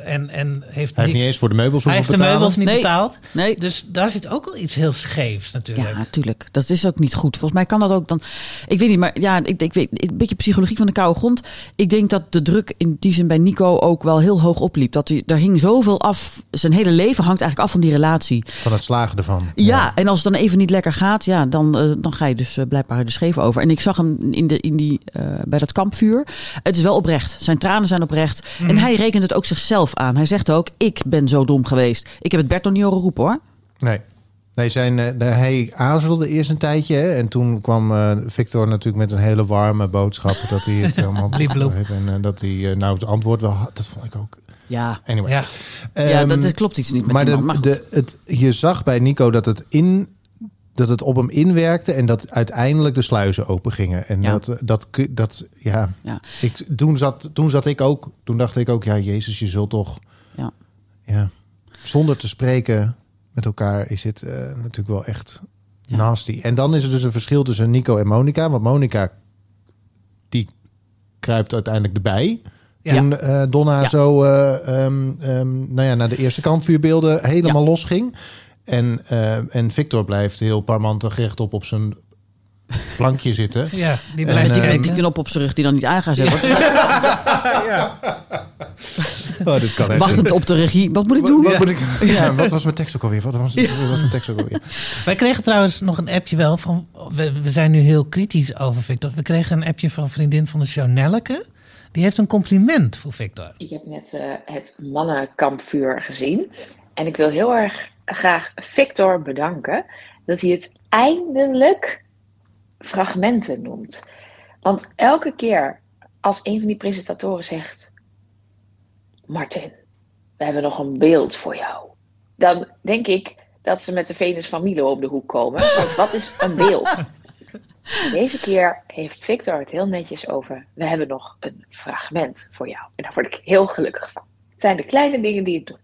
en, 0.05 0.29
en 0.31 0.53
heeft 0.53 0.65
hij 0.67 0.75
heeft 0.75 0.97
niks- 0.97 1.13
niet 1.13 1.23
eens 1.23 1.39
voor 1.39 1.49
de 1.49 1.55
meubels 1.55 1.85
hij 1.85 1.95
heeft 1.95 2.11
de 2.11 2.17
meubels 2.17 2.57
niet 2.57 2.67
Nee. 2.67 2.77
betaald. 2.77 3.19
Nee. 3.33 3.59
Dus 3.59 3.85
daar 3.89 4.11
zit 4.11 4.29
ook 4.29 4.45
wel 4.45 4.57
iets 4.57 4.75
heel 4.75 4.93
scheefs 4.93 5.53
natuurlijk. 5.53 5.89
Ja, 5.89 5.99
natuurlijk. 5.99 6.49
Dat 6.51 6.71
is 6.71 6.87
ook 6.87 6.99
niet 6.99 7.15
goed. 7.15 7.33
Volgens 7.37 7.53
mij 7.53 7.67
kan 7.67 7.81
dat 7.81 7.91
ook 7.91 8.09
dan. 8.09 8.21
Ik 8.67 8.79
weet 8.79 8.89
niet, 8.89 8.99
maar 8.99 9.21
ja, 9.21 9.41
ik, 9.45 9.56
ik 9.63 9.75
weet 9.75 9.89
een 9.91 10.17
beetje 10.17 10.35
psychologie 10.35 10.77
van 10.77 10.87
de 10.87 10.93
koude 10.93 11.19
grond. 11.19 11.41
Ik 11.77 11.91
denk 11.91 12.11
dat 12.11 12.33
de 12.33 12.43
druk 12.43 12.75
in 12.77 12.97
die 13.01 13.13
zin 13.13 13.27
bij 13.27 13.39
Nico 13.39 13.79
ook 13.79 14.03
wel 14.03 14.21
heel 14.21 14.41
hoog 14.41 14.61
opliep. 14.61 14.93
Dat 14.93 15.09
hij, 15.09 15.23
daar 15.27 15.39
hing 15.39 15.61
zoveel 15.61 16.01
af. 16.01 16.43
Zijn 16.51 16.73
hele 16.73 16.91
leven 16.91 17.25
hangt 17.25 17.41
eigenlijk 17.41 17.61
af 17.61 17.71
van 17.71 17.81
die 17.81 17.91
relatie. 17.91 18.45
Van 18.47 18.73
het 18.73 18.83
slagen 18.83 19.19
ervan. 19.19 19.47
Ja, 19.55 19.95
en 19.95 20.09
als 20.09 20.23
het 20.23 20.33
dan 20.33 20.43
even 20.43 20.59
niet 20.59 20.71
lekker 20.71 20.93
gaat, 20.93 21.25
ja, 21.25 21.47
dan, 21.47 21.79
eh, 21.79 21.93
dan 21.99 22.13
ga 22.13 22.27
je 22.27 22.35
dus 22.35 22.57
eh, 22.57 22.65
blijkbaar 22.69 23.05
de 23.05 23.11
scheef 23.11 23.39
over. 23.39 23.63
En 23.63 23.71
ik 23.71 23.81
zag 23.81 23.97
hem 23.97 24.33
in 24.33 24.47
de, 24.47 24.59
in 24.59 24.77
die, 24.77 25.01
eh, 25.05 25.23
bij 25.45 25.59
dat 25.59 25.73
kampvuur. 25.73 26.27
Het 26.63 26.77
is 26.77 26.83
wel 26.83 26.97
oprecht. 26.97 27.37
Zijn 27.43 27.59
tranen 27.59 27.89
zijn 27.89 28.03
oprecht. 28.03 28.49
En 28.67 28.79
hij 28.79 28.95
rekent 28.95 29.23
het 29.23 29.35
ook 29.35 29.45
zichzelf 29.45 29.95
aan. 29.95 30.17
Hij 30.17 30.27
zegt 30.27 30.51
ook, 30.51 30.69
ik 30.77 31.03
ben 31.07 31.29
zo 31.29 31.45
dom 31.45 31.65
geweest. 31.65 32.09
Ik 32.21 32.31
heb 32.31 32.41
het 32.41 32.49
Bert 32.49 32.65
nog 32.65 32.73
niet 32.73 32.83
horen 32.83 33.01
roepen 33.01 33.25
hoor. 33.25 33.41
Nee. 33.79 34.01
Nee, 34.57 34.69
zijn, 34.69 34.99
eh, 34.99 35.19
de- 35.19 35.25
hij 35.25 35.71
aarzelde 35.75 36.29
eerst 36.29 36.51
een 36.51 36.57
tijdje. 36.57 36.95
Hè, 36.97 37.13
en 37.15 37.29
toen 37.29 37.61
kwam 37.61 37.93
eh, 37.93 38.17
Victor 38.27 38.69
natuurlijk 38.69 38.97
met 38.97 39.11
een 39.19 39.25
hele 39.25 39.47
warme 39.47 39.89
boodschap. 39.89 40.37
Dat 40.51 40.65
hij 40.65 40.75
het 40.75 40.97
helemaal 41.05 41.29
begreep. 41.29 41.89
En 41.89 42.09
eh, 42.09 42.15
dat 42.21 42.41
hij 42.41 42.75
nou 42.79 42.95
het 42.95 43.05
antwoord 43.05 43.41
wel 43.41 43.51
had. 43.51 43.77
Dat 43.77 43.87
vond 43.87 44.05
ik 44.05 44.17
ook. 44.17 44.39
Ja, 44.67 45.01
Anyway. 45.07 45.31
Ja. 45.31 45.43
ja 45.95 46.03
Ehm, 46.21 46.29
dat, 46.29 46.43
dat 46.43 46.53
klopt 46.55 46.79
iets 46.79 46.93
niet 46.93 47.05
met 47.05 47.13
maar 47.13 47.25
die 47.25 47.35
de, 47.35 47.41
man. 47.43 47.47
Maar 47.47 47.55
goed. 47.55 47.65
de, 47.65 47.87
het, 47.91 48.19
je 48.25 48.53
zag 48.53 48.85
bij 48.85 48.99
Nico 48.99 49.31
dat 49.31 49.45
het, 49.45 49.65
in, 49.69 50.09
dat 50.75 50.89
het 50.89 51.03
op 51.03 51.17
hem 51.17 51.31
inwerkte 51.31 51.93
en 51.93 52.07
dat 52.07 52.31
uiteindelijk 52.31 52.95
de 52.95 53.03
sluizen 53.03 53.47
open 53.49 53.73
gingen. 53.73 54.07
En 54.09 54.23
Ja. 54.23 54.31
dat, 54.31 54.45
dat, 54.47 54.59
dat, 54.65 55.09
dat, 55.11 55.47
ja, 55.59 55.93
Ja. 56.03 56.21
ik, 56.41 56.67
toen, 56.77 56.97
zat, 56.97 57.31
toen 57.33 57.51
zat 57.51 57.67
ik 57.67 57.81
ook, 57.81 58.11
toen 58.25 58.39
dacht 58.39 58.57
ik 58.57 58.69
ook, 58.69 58.85
ja, 58.85 58.99
Jezus, 58.99 59.39
je 59.39 59.47
zult 59.47 59.71
toch, 59.71 59.99
Ja. 60.37 60.51
ja, 61.05 61.31
zonder 61.83 62.17
te 62.17 62.29
spreken 62.29 62.97
met 63.37 63.45
elkaar 63.45 63.91
is 63.91 64.03
het 64.03 64.23
eh, 64.23 64.33
natuurlijk 64.35 64.89
wel 64.89 65.05
echt 65.05 65.41
Ja. 65.83 65.97
nasty. 65.97 66.41
En 66.43 66.55
dan 66.55 66.75
is 66.75 66.85
er 66.85 66.91
dus 66.91 67.03
een 67.03 67.13
verschil 67.13 67.43
tussen 67.43 67.71
Nico 67.71 67.97
en 67.99 68.07
Monica, 68.07 68.51
want 68.51 68.63
Monica, 68.63 69.11
die 70.29 70.49
kruipt 71.21 71.53
uiteindelijk 71.53 71.95
erbij. 71.95 72.43
Ja. 72.83 72.95
Toen 72.95 73.19
eh, 73.19 73.43
Donna 73.51 73.81
Ja. 73.81 73.89
zo 73.89 74.23
eh, 74.25 74.85
ehm, 74.85 75.11
ehm, 75.21 75.75
nou 75.75 75.89
ja, 75.89 75.95
naar 75.95 76.09
de 76.09 76.17
eerste 76.17 76.41
kampvuurbeelden 76.41 77.25
helemaal 77.25 77.65
los 77.65 77.85
ging. 77.85 78.17
En, 78.65 79.01
eh, 79.09 79.55
en 79.55 79.71
Victor 79.71 80.05
blijft 80.05 80.41
heel 80.41 80.61
parmantig 80.61 81.17
rechtop 81.17 81.53
op 81.53 81.65
zijn 81.65 81.95
plankje 82.97 83.35
zitten. 83.35 83.69
Ja, 83.77 83.99
die 84.17 84.27
En, 84.27 84.33
blijft 84.33 84.49
Met 84.49 84.59
die, 84.59 84.67
eh, 84.67 84.73
met 84.75 84.83
die 84.83 84.93
knop 84.93 85.19
op 85.19 85.29
zijn 85.29 85.45
rug 85.45 85.53
die 85.53 85.65
dan 85.65 85.75
niet 85.75 85.85
aan 85.85 86.03
gaat 86.03 86.17
zetten. 86.17 86.41
Oh, 89.45 89.61
dit 89.61 89.75
kan 89.75 89.91
echt. 89.91 89.99
Wachtend 89.99 90.31
op 90.31 90.47
de 90.47 90.55
regie. 90.55 90.91
Wat 90.93 91.07
moet 91.07 91.17
ik 91.17 91.23
Wat, 91.23 91.31
doen? 91.31 91.43
wat, 91.43 91.59
moet 91.59 91.69
ik, 91.69 91.79
ja, 92.17 92.35
wat 92.35 92.51
was 92.51 92.63
mijn 92.63 92.75
tekst 92.75 92.97
ook 92.97 93.03
alweer? 93.03 93.21
Wat 93.21 93.35
was, 93.35 93.55
wat 93.55 93.89
was 93.89 93.99
mijn 93.99 94.11
tekst 94.11 94.29
ook 94.29 94.39
alweer? 94.39 94.61
Wij 95.05 95.15
kregen 95.15 95.43
trouwens 95.43 95.81
nog 95.81 95.99
een 95.99 96.09
appje 96.09 96.37
wel 96.37 96.57
van. 96.57 96.87
We, 97.15 97.43
we 97.43 97.51
zijn 97.51 97.71
nu 97.71 97.79
heel 97.79 98.05
kritisch 98.05 98.59
over 98.59 98.83
Victor. 98.83 99.11
We 99.15 99.23
kregen 99.23 99.61
een 99.61 99.69
appje 99.69 99.91
van 99.91 100.05
een 100.05 100.11
vriendin 100.11 100.47
van 100.47 100.61
de 100.61 100.67
show 100.67 100.87
Nelleke. 100.87 101.47
Die 101.93 102.03
heeft 102.03 102.19
een 102.19 102.27
compliment 102.27 102.97
voor 102.97 103.13
Victor. 103.13 103.53
Ik 103.57 103.71
heb 103.71 103.87
net 103.87 104.13
eh, 104.13 104.21
het 104.45 104.75
mannenkampvuur 104.79 106.03
gezien. 106.03 106.53
En 106.95 107.07
ik 107.07 107.17
wil 107.17 107.29
heel 107.29 107.55
erg 107.55 107.89
graag 108.05 108.53
Victor 108.55 109.23
bedanken 109.23 109.85
dat 110.27 110.41
hij 110.41 110.51
het 110.51 110.81
eindelijk 110.89 112.05
fragmenten 112.79 113.63
noemt. 113.63 114.03
Want 114.61 114.89
elke 114.97 115.35
keer 115.35 115.81
als 116.21 116.41
een 116.43 116.59
van 116.59 116.67
die 116.67 116.77
presentatoren 116.77 117.45
zegt: 117.45 117.93
Martin, 119.27 119.73
we 120.37 120.45
hebben 120.45 120.63
nog 120.63 120.79
een 120.79 120.99
beeld 120.99 121.37
voor 121.37 121.57
jou. 121.57 121.89
Dan 122.37 122.67
denk 122.81 123.07
ik 123.07 123.35
dat 123.63 123.83
ze 123.83 123.93
met 123.93 124.07
de 124.07 124.15
Venus 124.15 124.47
van 124.49 124.63
Milo 124.63 124.91
op 124.91 125.01
de 125.01 125.07
hoek 125.07 125.29
komen. 125.29 125.61
Want 125.77 125.95
wat 125.95 126.13
is 126.13 126.31
een 126.39 126.55
beeld? 126.57 126.89
Deze 128.13 128.41
keer 128.41 128.83
heeft 128.87 129.25
Victor 129.25 129.59
het 129.59 129.71
heel 129.71 129.87
netjes 129.87 130.29
over. 130.29 130.67
We 130.75 130.87
hebben 130.87 131.09
nog 131.09 131.37
een 131.41 131.65
fragment 131.71 132.49
voor 132.53 132.69
jou. 132.69 132.85
En 132.95 133.03
daar 133.05 133.13
word 133.15 133.27
ik 133.27 133.41
heel 133.45 133.67
gelukkig 133.67 134.11
van. 134.13 134.23
Het 134.51 134.61
zijn 134.61 134.77
de 134.77 134.85
kleine 134.85 135.21
dingen 135.21 135.45
die 135.45 135.57
het 135.57 135.67
doen. 135.67 135.79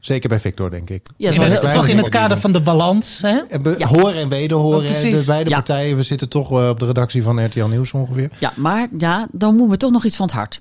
Zeker 0.00 0.28
bij 0.28 0.40
Victor, 0.40 0.70
denk 0.70 0.90
ik. 0.90 1.06
Ja, 1.16 1.32
zo 1.32 1.42
heel- 1.42 1.60
toch 1.72 1.88
in 1.88 1.96
het 1.96 2.08
kader 2.08 2.38
van 2.40 2.52
de 2.52 2.60
balans. 2.60 3.22
Hè? 3.22 3.38
En 3.48 3.62
be- 3.62 3.74
Ja. 3.78 3.86
Horen 3.86 4.14
en 4.14 4.28
wederhoren. 4.28 4.90
Oh, 4.90 5.00
de 5.00 5.22
beide 5.26 5.50
Ja. 5.50 5.56
partijen. 5.56 5.96
We 5.96 6.02
zitten 6.02 6.28
toch 6.28 6.50
eh, 6.52 6.68
op 6.68 6.78
de 6.78 6.86
redactie 6.86 7.22
van 7.22 7.44
RTL 7.44 7.64
Nieuws 7.64 7.92
ongeveer. 7.92 8.30
Ja, 8.38 8.52
maar 8.56 8.88
ja, 8.98 9.28
dan 9.32 9.50
moeten 9.50 9.70
we 9.70 9.76
toch 9.76 9.90
nog 9.90 10.04
iets 10.04 10.16
van 10.16 10.26
het 10.26 10.34
hart. 10.34 10.60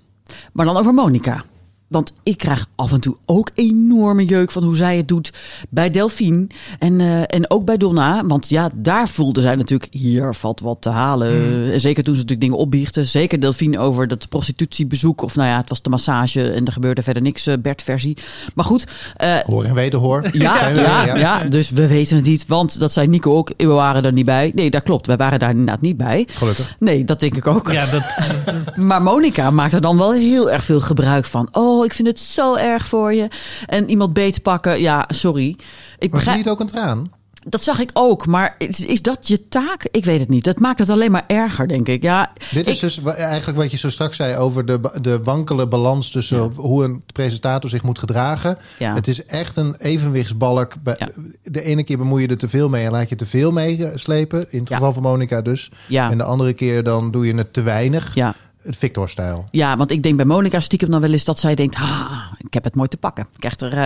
Maar 0.54 0.65
dan 0.65 0.78
over 0.78 0.94
Monica. 0.94 1.44
Want 1.91 2.13
ik 2.23 2.38
krijg 2.38 2.67
af 2.75 2.91
en 2.91 3.01
toe 3.01 3.15
ook 3.25 3.49
enorme 3.54 4.25
jeuk 4.25 4.51
van 4.51 4.63
hoe 4.63 4.75
zij 4.75 4.97
het 4.97 5.08
doet 5.08 5.34
bij 5.69 5.89
Delphine. 5.89 6.47
En, 6.80 7.01
eh, 7.01 7.21
en 7.21 7.49
ook 7.49 7.65
bij 7.65 7.77
Donna. 7.77 8.25
Want 8.25 8.49
ja, 8.49 8.69
daar 8.73 9.10
voelde 9.10 9.41
zij 9.41 9.56
natuurlijk, 9.56 9.93
hier 9.93 10.34
valt 10.34 10.60
wat 10.60 10.82
te 10.82 10.89
halen. 10.89 11.43
Hmm. 11.43 11.80
Zeker 11.80 12.04
toen 12.04 12.15
ze 12.15 12.21
natuurlijk 12.21 12.41
dingen 12.41 12.58
opbiechten. 12.58 13.08
Zeker 13.08 13.39
Delphine 13.39 13.80
over 13.80 14.08
dat 14.08 14.30
prostitutiebezoek. 14.30 15.21
Of 15.21 15.36
nou 15.36 15.49
ja, 15.49 15.58
het 15.58 15.69
was 15.69 15.82
de 15.82 15.89
massage 15.89 16.51
en 16.51 16.65
er 16.65 16.71
gebeurde 16.71 17.01
verder 17.01 17.23
niks, 17.23 17.47
eh, 17.47 17.54
Bert-versie. 17.62 18.17
Maar 18.56 18.65
goed, 18.65 18.88
eh, 19.17 19.36
Hoor 19.36 19.63
en 19.63 19.73
wederhoor. 19.73 20.30
ja, 20.32 20.67
ja, 20.67 21.04
weer, 21.04 21.17
ja, 21.17 21.43
dus 21.43 21.69
we 21.69 21.88
weten 21.88 22.15
het 22.15 22.25
niet. 22.25 22.45
Want 22.47 22.80
dat 22.80 22.91
zei 22.91 23.08
Nico 23.08 23.38
ook, 23.38 23.51
we 23.58 23.65
waren 23.65 24.06
er 24.06 24.13
niet 24.13 24.25
bij. 24.25 24.51
Nee, 24.56 24.69
dat 24.69 24.84
klopt. 24.84 25.08
We 25.08 25.15
waren 25.15 25.39
daar 25.39 25.49
inderdaad 25.49 25.82
niet 25.82 25.97
bij. 25.97 26.27
Gelukkig. 26.32 26.75
Nee, 26.80 27.06
dat 27.06 27.19
denk 27.19 27.36
ik 27.36 27.47
ook. 27.47 27.71
Ja, 27.71 27.86
dat, 27.86 28.04
Maar 28.88 29.01
Monica 29.01 29.49
maakt 29.49 29.73
er 29.73 29.82
dan 29.82 29.97
wel 29.97 30.12
heel 30.12 30.51
erg 30.51 30.63
veel 30.63 30.80
gebruik 30.80 31.25
van. 31.25 31.47
Oh, 31.51 31.81
ik 31.86 31.94
vind 31.94 32.08
het 32.08 32.20
zo 32.20 32.56
erg 32.56 32.88
voor 32.88 33.13
je. 33.13 33.28
En 33.65 33.89
iemand 33.89 34.13
beet 34.13 34.41
pakken, 34.41 34.80
ja, 34.82 35.06
sorry. 35.08 35.56
Ik 36.00 36.12
begrijp, 36.12 36.38
niet 36.38 36.50
ook 36.50 36.60
een 36.60 36.67
traan? 36.67 37.12
dat 37.46 37.63
zag 37.63 37.80
ik 37.80 37.89
ook. 37.94 38.26
Maar 38.26 38.56
is, 38.58 38.80
is 38.86 39.02
dat 39.02 39.28
je 39.28 39.48
taak? 39.48 39.88
Ik 39.91 40.06
weet 40.06 40.20
het 40.20 40.30
niet. 40.30 40.44
Dat 40.44 40.60
maakt 40.60 40.80
het 40.80 40.89
alleen 40.89 41.12
maar 41.12 41.24
erger, 41.28 41.67
denk 41.67 41.88
ik. 41.88 42.04
Ja, 42.04 42.32
Dit 42.52 42.67
is 42.67 42.74
ik- 42.76 42.80
dus 42.82 43.04
eigenlijk 43.04 43.58
wat 43.58 43.72
je 43.72 43.78
zo 43.78 43.89
straks 43.89 44.15
zei 44.17 44.36
over 44.36 44.65
de, 44.65 44.80
de 45.02 45.24
wankele 45.24 45.67
balans 45.67 46.12
tussen 46.12 46.39
hoe 46.56 46.84
een 46.84 47.04
presentator 47.13 47.70
zich 47.70 47.84
moet 47.84 48.00
gedragen. 48.00 48.58
Ja. 48.80 48.94
Het 48.94 49.08
is 49.08 49.26
echt 49.26 49.56
een 49.56 49.76
evenwichtsbalk. 49.76 50.74
Ja. 50.84 51.10
De 51.44 51.63
ene 51.63 51.84
keer 51.84 51.98
bemoei 51.98 52.22
je 52.22 52.28
er 52.28 52.38
te 52.38 52.50
veel 52.50 52.70
mee 52.70 52.86
en 52.86 52.91
laat 52.91 53.10
je 53.10 53.15
te 53.15 53.26
veel 53.26 53.52
meeslepen. 53.52 54.46
In 54.52 54.60
het 54.60 54.74
geval 54.74 54.94
van 54.94 55.02
Monica 55.04 55.41
dus. 55.41 55.72
Ja. 55.88 56.12
En 56.12 56.17
de 56.17 56.24
andere 56.24 56.54
keer 56.54 56.84
dan 56.84 57.12
doe 57.12 57.26
je 57.28 57.36
het 57.36 57.54
te 57.54 57.62
weinig. 57.62 58.15
ja. 58.15 58.36
Het 58.63 58.76
Victor-stijl. 58.76 59.45
Ja, 59.52 59.78
want 59.78 59.91
ik 59.91 60.04
denk 60.04 60.15
bij 60.15 60.26
Monica 60.26 60.60
stiekem 60.60 60.89
dan 60.91 61.02
wel 61.02 61.12
eens 61.12 61.24
dat 61.26 61.39
zij 61.39 61.56
denkt... 61.56 61.76
Ah, 61.76 62.12
ik 62.38 62.54
heb 62.54 62.63
het 62.63 62.76
mooi 62.76 62.88
te 62.89 62.97
pakken. 62.97 63.24
Ik 63.34 63.39
krijg 63.39 63.60
er, 63.60 63.78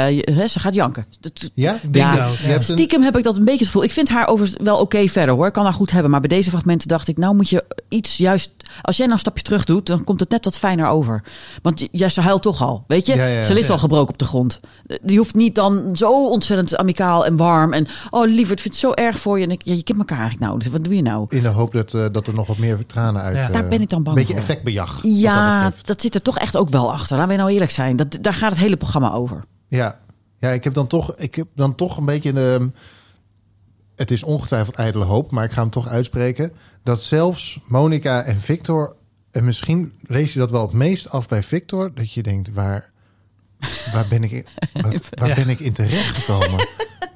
eh, 0.41 0.47
ze 0.47 0.59
gaat 0.59 0.73
janken. 0.73 1.05
Ja? 1.53 1.79
Bingo. 1.87 2.15
Ja, 2.15 2.29
een- 2.47 2.63
Stiekem 2.63 3.01
heb 3.01 3.17
ik 3.17 3.23
dat 3.23 3.37
een 3.37 3.43
beetje 3.43 3.57
het 3.59 3.67
gevoel. 3.67 3.83
Ik 3.83 3.91
vind 3.91 4.09
haar 4.09 4.27
overigens 4.27 4.63
wel 4.63 4.79
oké 4.79 5.07
verder 5.07 5.35
hoor. 5.35 5.47
Ik 5.47 5.53
kan 5.53 5.63
haar 5.63 5.73
goed 5.73 5.91
hebben. 5.91 6.11
Maar 6.11 6.19
bij 6.19 6.29
deze 6.29 6.49
fragmenten 6.49 6.87
dacht 6.87 7.07
ik, 7.07 7.17
nou 7.17 7.35
moet 7.35 7.49
je 7.49 7.63
iets 7.89 8.17
juist. 8.17 8.51
Als 8.81 8.95
jij 8.97 9.05
nou 9.05 9.17
een 9.17 9.23
stapje 9.25 9.43
terug 9.43 9.65
doet, 9.65 9.85
dan 9.87 10.03
komt 10.03 10.19
het 10.19 10.29
net 10.29 10.45
wat 10.45 10.57
fijner 10.57 10.87
over. 10.87 11.23
Want 11.61 11.87
jij 11.91 12.09
ze 12.09 12.21
huilt 12.21 12.41
toch 12.41 12.61
al. 12.61 12.83
Weet 12.87 13.05
je? 13.05 13.15
Ja, 13.15 13.25
ja, 13.25 13.43
ze 13.43 13.53
ligt 13.53 13.67
ja. 13.67 13.73
al 13.73 13.79
gebroken 13.79 14.13
op 14.13 14.19
de 14.19 14.25
grond. 14.25 14.59
Die 15.01 15.17
hoeft 15.17 15.35
niet 15.35 15.55
dan 15.55 15.95
zo 15.95 16.29
ontzettend 16.29 16.77
amicaal 16.77 17.25
en 17.25 17.37
warm. 17.37 17.73
En 17.73 17.87
oh 18.09 18.27
lieverd, 18.27 18.61
vind 18.61 18.73
het 18.73 18.83
zo 18.83 18.91
erg 18.91 19.19
voor 19.19 19.37
je. 19.39 19.45
En 19.45 19.51
ik, 19.51 19.61
ja, 19.65 19.73
je 19.73 19.83
kent 19.83 19.99
elkaar 19.99 20.19
eigenlijk 20.19 20.47
nou. 20.49 20.59
Dus 20.63 20.71
wat 20.71 20.83
doe 20.83 20.95
je 20.95 21.01
nou? 21.01 21.25
In 21.29 21.41
de 21.41 21.47
hoop 21.47 21.71
dat, 21.71 21.93
eh, 21.93 22.05
dat 22.11 22.27
er 22.27 22.33
nog 22.33 22.47
wat 22.47 22.57
meer 22.57 22.85
tranen 22.85 23.21
uit... 23.21 23.35
Ja. 23.35 23.47
eh, 23.47 23.53
Daar 23.53 23.67
ben 23.67 23.81
ik 23.81 23.89
dan 23.89 24.03
bang 24.03 24.17
Een 24.17 24.21
beetje 24.23 24.33
voor. 24.33 24.41
effectbejag. 24.41 24.63
Ja, 25.03 25.71
dat 25.81 26.01
zit 26.01 26.15
er 26.15 26.21
toch 26.21 26.37
echt 26.37 26.57
ook 26.57 26.69
wel 26.69 26.91
achter. 26.91 27.17
Laten 27.17 27.31
we 27.31 27.37
nou 27.37 27.51
eerlijk 27.51 27.71
zijn. 27.71 27.95
Dat, 27.95 28.17
daar 28.21 28.33
gaat 28.33 28.51
het 28.51 28.59
hele 28.59 28.77
programma 28.77 29.11
over. 29.11 29.43
Ja, 29.67 29.99
ja 30.37 30.49
ik, 30.49 30.63
heb 30.63 30.73
dan 30.73 30.87
toch, 30.87 31.15
ik 31.15 31.35
heb 31.35 31.47
dan 31.55 31.75
toch 31.75 31.97
een 31.97 32.05
beetje 32.05 32.33
de. 32.33 32.71
Het 33.95 34.11
is 34.11 34.23
ongetwijfeld 34.23 34.75
ijdele 34.75 35.03
hoop, 35.05 35.31
maar 35.31 35.43
ik 35.43 35.51
ga 35.51 35.61
hem 35.61 35.69
toch 35.69 35.87
uitspreken. 35.87 36.51
Dat 36.83 37.01
zelfs 37.01 37.59
Monica 37.67 38.21
en 38.23 38.39
Victor. 38.39 38.95
En 39.31 39.43
misschien 39.43 39.93
lees 40.01 40.33
je 40.33 40.39
dat 40.39 40.51
wel 40.51 40.61
het 40.61 40.71
meest 40.73 41.09
af 41.09 41.27
bij 41.27 41.43
Victor. 41.43 41.93
Dat 41.93 42.11
je 42.13 42.23
denkt, 42.23 42.53
waar, 42.53 42.91
waar, 43.93 44.05
ben, 44.09 44.23
ik 44.23 44.31
in, 44.31 44.45
wat- 44.81 45.09
waar 45.09 45.27
Ja. 45.29 45.35
ben 45.35 45.49
ik 45.49 45.59
in 45.59 45.73
terecht 45.73 46.17
gekomen? 46.17 46.67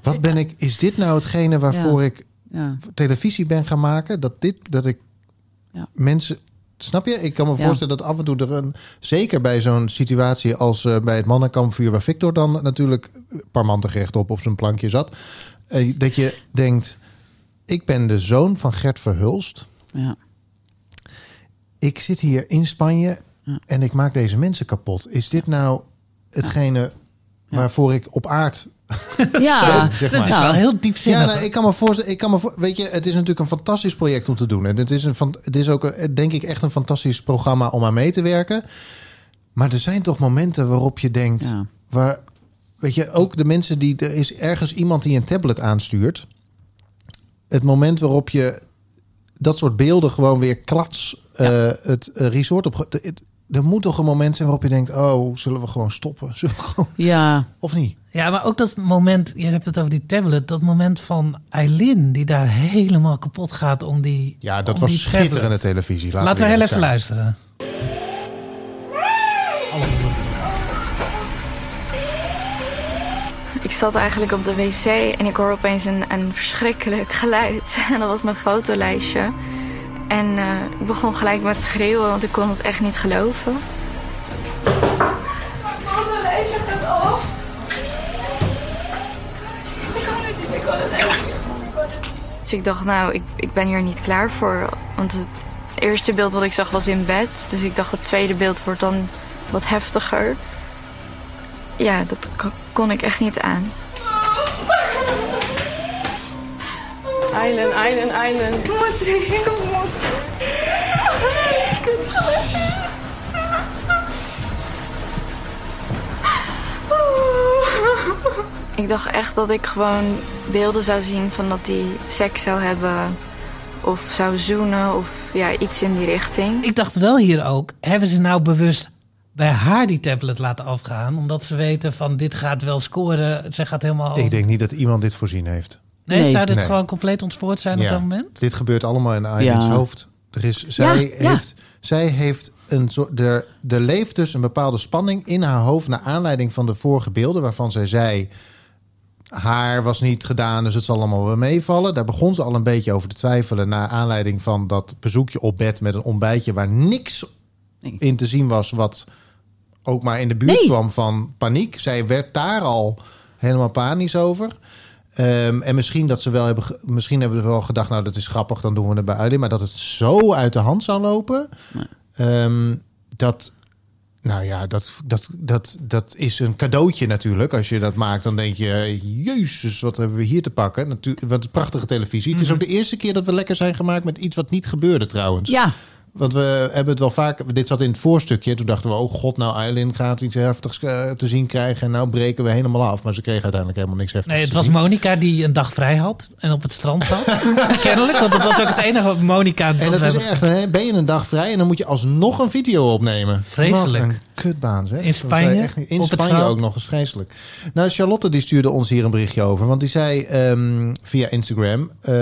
Wat 0.04 0.22
ben 0.22 0.38
ik, 0.38 0.54
is 0.58 0.78
dit 0.78 0.98
nou 0.98 1.16
hetgene 1.16 1.60
waarvoor 1.60 2.00
Ja. 2.02 2.06
ik 2.08 2.24
Ja. 2.52 2.78
televisie 2.94 3.46
ben 3.46 3.66
gaan 3.66 3.80
maken? 3.80 4.20
Dat, 4.20 4.42
dit, 4.42 4.60
dat 4.72 4.86
ik 4.86 5.00
Ja. 5.72 5.88
mensen. 5.94 6.38
Snap 6.84 7.06
je? 7.06 7.14
Ik 7.14 7.34
kan 7.34 7.48
me 7.48 7.58
Ja. 7.58 7.66
voorstellen 7.66 7.98
dat 7.98 8.08
af 8.08 8.18
en 8.18 8.26
toe 8.26 8.36
er 8.36 8.52
een. 8.52 8.74
Zeker 9.00 9.42
bij 9.42 9.62
zo'n 9.62 9.90
situatie 9.90 10.56
als 10.56 10.86
eh, 10.86 11.00
bij 11.00 11.16
het 11.16 11.26
mannenkampvuur, 11.26 11.92
waar 11.92 12.02
Victor 12.02 12.34
dan 12.34 12.60
natuurlijk 12.64 13.10
parmantig 13.52 13.94
rechtop 13.94 14.30
op 14.30 14.40
zijn 14.42 14.56
plankje 14.56 14.90
zat. 14.90 15.16
eh, 15.68 15.94
dat 15.98 16.16
je 16.16 16.38
denkt: 16.52 16.98
ik 17.66 17.86
ben 17.86 18.08
de 18.08 18.20
zoon 18.20 18.58
van 18.58 18.74
Gert 18.74 19.00
Verhulst. 19.00 19.66
Ja. 19.94 20.16
Ik 21.80 22.00
zit 22.00 22.20
hier 22.20 22.50
in 22.50 22.68
Spanje 22.68 23.20
Ja. 23.44 23.60
en 23.66 23.82
ik 23.84 23.94
maak 23.94 24.14
deze 24.14 24.38
mensen 24.38 24.66
kapot. 24.66 25.12
Is 25.12 25.30
dit 25.30 25.48
nou 25.48 25.82
hetgene 26.30 26.92
waarvoor 27.50 27.94
ik 27.94 28.08
op 28.16 28.28
aard 28.28 28.68
Ja, 29.42 29.90
zeg 29.92 30.12
dat 30.12 30.20
maar. 30.20 30.30
is 30.30 30.40
wel 30.40 30.52
heel 30.52 30.80
diepzinnig. 30.80 31.20
Ja, 31.22 31.26
nou, 31.26 31.44
ik 31.44 31.52
kan 31.52 31.64
me 31.64 31.74
voorstellen. 31.74 32.12
Ik 32.12 32.18
kan 32.18 32.32
me 32.32 32.40
voor, 32.40 32.54
weet 32.58 32.78
je, 32.78 32.84
het 32.92 33.06
is 33.06 33.14
natuurlijk 33.14 33.40
een 33.40 33.48
fantastisch 33.48 33.96
project 33.96 34.30
om 34.30 34.36
te 34.36 34.46
doen. 34.46 34.66
En 34.66 34.78
het 34.78 34.92
is, 34.92 35.04
een, 35.04 35.16
van, 35.16 35.36
het 35.44 35.56
is 35.56 35.70
ook, 35.70 35.84
een- 35.84 36.16
denk 36.16 36.34
ik, 36.34 36.44
echt 36.44 36.62
een 36.62 36.72
fantastisch 36.72 37.22
programma 37.22 37.68
om 37.68 37.84
aan 37.84 37.94
mee 37.94 38.12
te 38.12 38.22
werken. 38.22 38.64
Maar 39.54 39.72
er 39.74 39.80
zijn 39.80 40.02
toch 40.02 40.18
momenten 40.20 40.68
waarop 40.68 41.00
je 41.00 41.12
denkt, 41.12 41.44
Ja. 41.44 41.66
waar, 41.90 42.20
weet 42.76 42.96
je, 42.96 43.12
ook 43.12 43.38
de 43.38 43.46
mensen 43.46 43.80
die 43.80 43.96
er 43.96 44.14
is 44.14 44.34
ergens 44.34 44.74
iemand 44.74 45.04
die 45.04 45.16
een 45.18 45.24
tablet 45.24 45.60
aanstuurt. 45.60 46.28
Het 47.50 47.64
moment 47.64 48.00
waarop 48.00 48.30
je 48.30 48.62
dat 49.38 49.58
soort 49.58 49.76
beelden 49.76 50.12
gewoon 50.12 50.40
weer 50.40 50.58
klats 50.58 51.22
eh, 51.34 51.70
het 51.82 52.08
eh, 52.08 52.28
resort 52.28 52.66
op. 52.66 52.88
het- 52.90 53.22
Er 53.52 53.64
moet 53.64 53.82
toch 53.82 53.98
een 53.98 54.06
moment 54.06 54.36
zijn 54.36 54.48
waarop 54.48 54.70
je 54.70 54.76
denkt: 54.76 54.92
oh, 54.92 55.36
zullen 55.36 55.62
we 55.62 55.68
gewoon 55.68 55.92
stoppen? 55.92 56.32
Zullen 56.38 56.56
we 56.56 56.62
gewoon, 56.62 56.90
ja. 56.96 57.46
of 57.60 57.76
niet? 57.76 57.98
Ja, 58.10 58.30
maar 58.30 58.46
ook 58.46 58.58
dat 58.58 58.76
moment, 58.78 59.32
je 59.36 59.46
hebt 59.46 59.66
het 59.66 59.78
over 59.78 59.90
die 59.90 60.06
tablet, 60.06 60.48
dat 60.48 60.62
moment 60.62 61.00
van 61.00 61.40
Eileen 61.50 62.12
die 62.12 62.26
daar 62.26 62.48
helemaal 62.48 63.18
kapot 63.18 63.52
gaat 63.52 63.84
om 63.84 64.02
die. 64.02 64.36
Ja, 64.40 64.62
dat 64.62 64.80
was 64.80 65.02
schitterende 65.02 65.40
tablet. 65.40 65.62
televisie. 65.62 66.12
Laten 66.12 66.44
we 66.44 66.50
heel 66.50 66.56
even 66.56 66.68
zijn. 66.68 66.80
luisteren. 66.80 67.38
Ik 73.62 73.72
zat 73.72 73.96
eigenlijk 73.96 74.32
op 74.32 74.46
de 74.46 74.56
wc 74.56 74.86
en 75.20 75.26
ik 75.26 75.36
hoor 75.36 75.52
opeens 75.52 75.86
een, 75.86 76.04
een 76.10 76.34
verschrikkelijk 76.34 77.12
geluid. 77.12 77.78
En 77.94 78.00
dat 78.00 78.10
was 78.10 78.22
mijn 78.22 78.36
fotolijstje. 78.36 79.32
En 80.10 80.38
eh, 80.38 80.80
ik 80.80 80.88
begon 80.88 81.16
gelijk 81.16 81.42
met 81.42 81.62
schreeuwen, 81.62 82.10
want 82.10 82.24
ik 82.24 82.32
kon 82.32 82.50
het 82.50 82.62
echt 82.62 82.80
niet 82.80 82.98
geloven. 82.98 83.58
Dus 92.42 92.54
ik 92.54 92.64
dacht, 92.64 92.84
nou, 92.84 93.14
ik, 93.14 93.22
ik 93.36 93.54
ben 93.54 93.68
hier 93.68 93.82
niet 93.82 94.02
klaar 94.02 94.32
voor. 94.32 94.70
Want 94.96 95.12
het 95.12 95.28
eerste 95.76 96.14
beeld 96.14 96.34
wat 96.34 96.44
ik 96.44 96.54
zag 96.54 96.70
was 96.70 96.88
in 96.88 97.06
bed. 97.06 97.46
Dus 97.50 97.62
ik 97.62 97.76
dacht, 97.76 97.92
het 97.92 98.06
tweede 98.06 98.34
beeld 98.34 98.64
wordt 98.64 98.80
dan 98.80 99.10
wat 99.50 99.68
heftiger. 99.68 100.36
Ja, 101.76 102.04
dat 102.04 102.28
kon 102.74 102.92
ik 102.92 103.02
echt 103.02 103.20
niet 103.20 103.40
aan. 103.40 103.72
Eilen, 107.34 107.72
Eilen, 107.74 108.10
Eilen. 108.10 108.54
Ik 108.54 108.68
moet, 108.68 109.08
ik 118.76 118.88
dacht 118.88 119.06
echt 119.12 119.36
dat 119.36 119.50
ik 119.50 119.66
gewoon 119.66 120.18
beelden 120.52 120.84
zou 120.84 121.02
zien 121.02 121.32
van 121.32 121.50
dat 121.50 121.68
hij 121.68 121.86
seks 122.08 122.42
zou 122.42 122.62
hebben. 122.62 123.18
Of 123.82 124.12
zou 124.12 124.38
zoenen 124.38 124.96
of 124.96 125.32
ja, 125.34 125.58
iets 125.58 125.82
in 125.82 125.96
die 125.96 126.06
richting. 126.06 126.66
Ik 126.66 126.76
dacht 126.76 126.96
wel 126.96 127.18
hier 127.18 127.46
ook, 127.46 127.74
hebben 127.82 128.10
ze 128.10 128.20
nou 128.20 128.42
bewust 128.42 128.90
bij 129.32 129.48
haar 129.48 129.88
die 129.88 130.00
tablet 130.00 130.40
laten 130.40 130.66
afgaan? 130.66 131.18
Omdat 131.18 131.44
ze 131.44 131.56
weten 131.56 131.94
van 131.94 132.18
dit 132.18 132.36
gaat 132.36 132.62
wel 132.62 132.80
scoren. 132.80 133.54
Ze 133.54 133.66
gaat 133.66 133.82
helemaal... 133.82 134.18
Ik 134.18 134.32
denk 134.32 134.46
niet 134.46 134.60
dat 134.60 134.72
iemand 134.72 135.02
dit 135.02 135.16
voorzien 135.16 135.46
heeft. 135.46 135.80
Nee, 136.10 136.22
Nee. 136.22 136.32
zou 136.32 136.46
dit 136.46 136.56
Nee. 136.56 136.66
gewoon 136.66 136.86
compleet 136.86 137.22
ontspoord 137.22 137.60
zijn 137.60 137.80
op 137.80 137.86
dat 137.90 138.00
moment? 138.00 138.40
Dit 138.40 138.54
gebeurt 138.54 138.84
allemaal 138.84 139.16
in 139.16 139.44
Ja. 139.44 139.70
hoofd. 139.70 140.08
Er 140.32 140.44
is, 140.44 140.68
zij, 140.68 140.86
Ja, 140.86 141.10
ja. 141.20 141.30
heeft, 141.30 141.54
zij 141.80 142.08
heeft 142.08 142.52
een 142.68 142.90
soort. 142.90 143.20
Er, 143.20 143.46
er 143.68 143.80
leeft 143.80 144.16
dus 144.16 144.34
een 144.34 144.42
bepaalde 144.42 144.78
spanning 144.78 145.26
in 145.28 145.42
haar 145.42 145.60
hoofd. 145.62 145.88
naar 145.88 146.00
aanleiding 146.04 146.54
van 146.54 146.66
de 146.66 146.74
vorige 146.74 147.12
beelden. 147.12 147.42
waarvan 147.42 147.72
zij 147.72 147.88
zei. 147.88 148.30
Haar 149.30 149.84
was 149.84 150.02
niet 150.02 150.26
gedaan, 150.26 150.64
dus 150.64 150.74
het 150.74 150.84
zal 150.84 150.98
allemaal 150.98 151.26
wel 151.26 151.36
meevallen. 151.36 151.94
Daar 151.94 152.06
begon 152.06 152.36
ze 152.36 152.44
al 152.44 152.56
een 152.56 152.64
beetje 152.64 152.94
over 152.94 153.10
te 153.10 153.16
twijfelen. 153.16 153.70
naar 153.70 153.88
aanleiding 153.88 154.42
van 154.42 154.68
dat 154.68 154.96
bezoekje 155.00 155.40
op 155.42 155.58
bed 155.58 155.82
met 155.82 155.94
een 155.94 156.02
ontbijtje. 156.04 156.54
waar 156.54 156.70
niks 156.70 157.26
Nee. 157.82 157.96
in 158.00 158.16
te 158.16 158.28
zien 158.28 158.48
was. 158.48 158.72
wat 158.72 159.06
ook 159.84 160.04
maar 160.04 160.22
in 160.22 160.28
de 160.28 160.36
buurt 160.36 160.52
Nee. 160.60 160.66
kwam 160.66 160.92
van 160.92 161.34
paniek. 161.38 161.80
Zij 161.80 162.08
werd 162.08 162.34
daar 162.34 162.62
al 162.62 162.98
helemaal 163.38 163.70
panisch 163.70 164.16
over. 164.16 164.58
Ehm, 165.20 165.62
en 165.62 165.76
misschien 165.76 166.08
dat 166.08 166.22
ze 166.22 166.30
wel 166.30 166.46
hebben, 166.46 166.64
misschien 166.84 167.22
hebben 167.22 167.42
ze 167.42 167.48
wel 167.48 167.62
gedacht, 167.62 167.90
nou 167.90 168.04
dat 168.04 168.16
is 168.16 168.28
grappig, 168.28 168.62
dan 168.62 168.74
doen 168.74 168.90
we 168.90 168.96
het 168.96 169.06
bij 169.06 169.16
Eileen. 169.16 169.40
Maar 169.40 169.50
dat 169.50 169.60
het 169.60 169.70
zo 169.70 170.34
uit 170.34 170.54
de 170.54 170.60
hand 170.60 170.84
zou 170.84 171.02
lopen, 171.02 171.50
ehm, 172.14 172.76
dat 173.16 173.54
Nou 174.22 174.44
ja, 174.44 174.68
dat, 174.68 175.00
dat, 175.06 175.30
dat, 175.34 175.78
dat 175.82 176.14
is 176.18 176.40
een 176.40 176.56
cadeautje 176.56 177.08
natuurlijk. 177.08 177.54
Als 177.54 177.70
je 177.70 177.80
dat 177.80 177.96
maakt, 177.96 178.24
dan 178.24 178.36
denk 178.36 178.56
je... 178.56 179.00
Jezus, 179.24 179.80
wat 179.80 179.98
hebben 179.98 180.18
we 180.18 180.24
hier 180.24 180.42
te 180.42 180.50
pakken? 180.50 180.88
Natuurlijk, 180.88 181.28
wat 181.28 181.44
een 181.44 181.52
prachtige 181.52 181.86
televisie. 181.86 182.32
Het 182.32 182.42
is 182.42 182.52
ook 182.52 182.60
de 182.60 182.66
eerste 182.66 182.98
keer 182.98 183.14
dat 183.14 183.26
we 183.26 183.34
lekker 183.34 183.56
zijn 183.56 183.76
gemaakt... 183.76 184.06
met 184.06 184.18
iets 184.18 184.36
wat 184.36 184.50
niet 184.50 184.66
gebeurde 184.66 185.06
trouwens. 185.06 185.50
Ja, 185.50 185.74
Want 186.14 186.34
we 186.34 186.70
hebben 186.72 186.90
het 186.90 187.00
wel 187.00 187.10
vaak... 187.10 187.54
Dit 187.54 187.68
zat 187.68 187.82
in 187.82 187.90
het 187.90 187.98
voorstukje. 187.98 188.56
Toen 188.56 188.66
dachten 188.66 188.90
we, 188.90 188.96
oh 188.96 189.12
god, 189.12 189.38
nou 189.38 189.56
Eileen 189.56 189.96
gaat 189.96 190.22
iets 190.22 190.36
heftigs 190.36 190.80
eh, 190.80 191.12
te 191.12 191.28
zien 191.28 191.46
krijgen. 191.46 191.86
En 191.86 191.92
nou 191.92 192.10
breken 192.10 192.44
we 192.44 192.52
helemaal 192.52 192.84
af. 192.84 193.04
Maar 193.04 193.14
ze 193.14 193.22
kregen 193.22 193.44
uiteindelijk 193.44 193.80
helemaal 193.82 194.00
niks 194.02 194.14
heftigs 194.14 194.36
Nee, 194.36 194.46
het 194.46 194.54
was. 194.54 194.70
Monica 194.70 195.16
die 195.16 195.44
een 195.44 195.54
dag 195.54 195.74
vrij 195.74 195.96
had 195.96 196.28
en 196.38 196.52
op 196.52 196.62
het 196.62 196.72
strand 196.72 197.06
zat. 197.06 197.26
Kennelijk, 197.82 198.18
want 198.18 198.32
dat 198.32 198.44
was 198.44 198.60
ook 198.62 198.68
het 198.68 198.86
enige 198.86 199.06
wat 199.06 199.22
Monica... 199.22 199.76
En 199.78 199.92
dat 199.92 200.02
is 200.02 200.16
echt, 200.16 200.42
hè, 200.42 200.68
ben 200.68 200.86
je 200.86 200.94
een 200.94 201.06
dag 201.06 201.28
vrij 201.28 201.52
en 201.52 201.58
dan 201.58 201.68
moet 201.68 201.78
je 201.78 201.86
alsnog 201.86 202.40
een 202.40 202.50
video 202.50 202.94
opnemen. 202.94 203.44
Vreselijk. 203.44 204.06
Wat 204.06 204.14
een 204.14 204.20
kutbaan, 204.34 204.88
zeg. 204.88 205.02
In 205.02 205.14
Spanje, 205.14 205.62
echt 205.62 205.78
In 205.78 206.04
Spanje 206.04 206.44
ook 206.44 206.60
nog 206.60 206.76
eens 206.76 206.86
vreselijk. 206.86 207.34
Nou, 207.74 207.90
Charlotte 207.90 208.30
die 208.30 208.42
stuurde 208.42 208.70
ons 208.70 208.90
hier 208.90 209.06
een 209.06 209.12
berichtje 209.12 209.42
over. 209.42 209.68
Want 209.68 209.80
die 209.80 209.90
zei 209.90 210.22
ehm, 210.22 210.94
via 211.04 211.30
Instagram... 211.30 211.92
eh, 212.02 212.14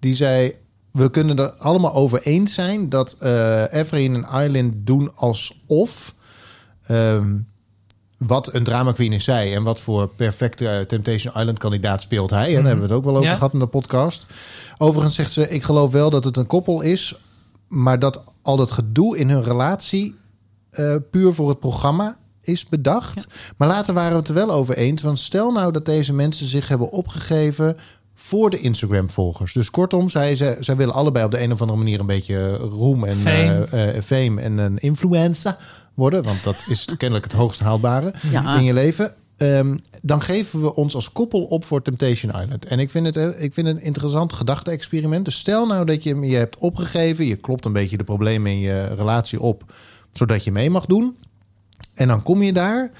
die 0.00 0.14
zei... 0.14 0.54
We 0.98 1.10
kunnen 1.10 1.38
er 1.38 1.54
allemaal 1.54 1.94
over 1.94 2.22
eens 2.22 2.54
zijn 2.54 2.88
dat 2.88 3.16
eh 3.18 3.72
Everin 3.72 4.14
en 4.14 4.24
Eileen 4.24 4.80
doen 4.84 5.10
alsof... 5.14 6.14
ehm, 6.86 7.36
wat 8.16 8.54
een 8.54 8.64
drama 8.64 8.92
queen 8.92 9.12
is 9.12 9.24
zij 9.24 9.54
en 9.54 9.62
wat 9.62 9.80
voor 9.80 10.08
perfecte 10.08 10.68
eh, 10.68 10.80
Temptation 10.84 11.34
Island 11.36 11.58
kandidaat 11.58 12.02
speelt 12.02 12.30
hij. 12.30 12.46
En 12.46 12.54
daar 12.54 12.62
hebben 12.64 12.80
we 12.80 12.88
het 12.88 12.92
ook 12.92 13.04
wel 13.04 13.16
over 13.16 13.28
Ja. 13.28 13.34
gehad 13.34 13.52
in 13.52 13.58
de 13.58 13.66
podcast. 13.66 14.26
Overigens 14.78 15.14
zegt 15.14 15.32
ze, 15.32 15.48
ik 15.48 15.62
geloof 15.62 15.92
wel 15.92 16.10
dat 16.10 16.24
het 16.24 16.36
een 16.36 16.46
koppel 16.46 16.80
is, 16.80 17.14
maar 17.68 17.98
dat 17.98 18.22
al 18.42 18.56
dat 18.56 18.70
gedoe 18.70 19.18
in 19.18 19.28
hun 19.30 19.42
relatie 19.42 20.14
eh, 20.70 20.94
puur 21.10 21.34
voor 21.34 21.48
het 21.48 21.60
programma 21.60 22.16
is 22.42 22.68
bedacht. 22.68 23.26
Maar 23.56 23.68
later 23.68 23.94
waren 23.94 24.12
we 24.12 24.18
het 24.18 24.28
er 24.28 24.34
wel 24.34 24.50
over 24.50 24.76
eens. 24.76 25.02
Want 25.02 25.18
stel 25.18 25.52
nou 25.52 25.72
dat 25.72 25.84
deze 25.84 26.12
mensen 26.12 26.46
zich 26.46 26.68
hebben 26.68 26.90
opgegeven 26.90 27.76
voor 28.20 28.50
de 28.50 28.60
Instagram-volgers. 28.60 29.52
Dus 29.52 29.70
kortom, 29.70 30.08
zij, 30.08 30.34
zij, 30.34 30.56
zij 30.60 30.76
willen 30.76 30.94
allebei 30.94 31.24
op 31.24 31.30
de 31.30 31.40
een 31.42 31.52
of 31.52 31.60
andere 31.60 31.78
manier 31.78 32.00
een 32.00 32.06
beetje 32.06 32.56
roem 32.56 33.04
en 33.04 33.16
Fame. 33.16 33.66
eh, 33.70 33.96
eh, 33.96 34.02
fame 34.02 34.40
en 34.40 34.58
een 34.58 34.78
influencer 34.78 35.56
worden. 35.94 36.22
Want 36.22 36.44
dat 36.44 36.56
is 36.68 36.84
kennelijk 36.96 37.24
het 37.24 37.34
hoogst 37.34 37.60
haalbare 37.60 38.12
Ja. 38.30 38.56
in 38.56 38.64
je 38.64 38.72
leven. 38.72 39.14
Ehm, 39.36 39.76
dan 40.02 40.22
geven 40.22 40.60
we 40.62 40.74
ons 40.74 40.94
als 40.94 41.12
koppel 41.12 41.42
op 41.44 41.64
voor 41.64 41.82
Temptation 41.82 42.42
Island. 42.42 42.64
En 42.64 42.78
ik 42.78 42.90
vind 42.90 43.06
het, 43.06 43.16
eh, 43.16 43.42
ik 43.42 43.52
vind 43.54 43.66
het 43.66 43.76
een 43.76 43.82
interessant 43.82 44.32
gedachte-experiment. 44.32 45.24
Dus 45.24 45.38
stel 45.38 45.66
nou 45.66 45.84
dat 45.86 46.02
je 46.02 46.20
je 46.20 46.36
hebt 46.36 46.58
opgegeven. 46.58 47.24
Je 47.26 47.36
klopt 47.36 47.64
een 47.64 47.72
beetje 47.72 47.96
de 47.96 48.04
problemen 48.04 48.50
in 48.52 48.58
je 48.58 48.94
relatie 48.94 49.40
op. 49.40 49.72
Zodat 50.12 50.44
je 50.44 50.52
mee 50.52 50.70
mag 50.70 50.86
doen. 50.86 51.16
En 51.94 52.08
dan 52.08 52.22
kom 52.22 52.42
je 52.42 52.52
daar. 52.52 52.90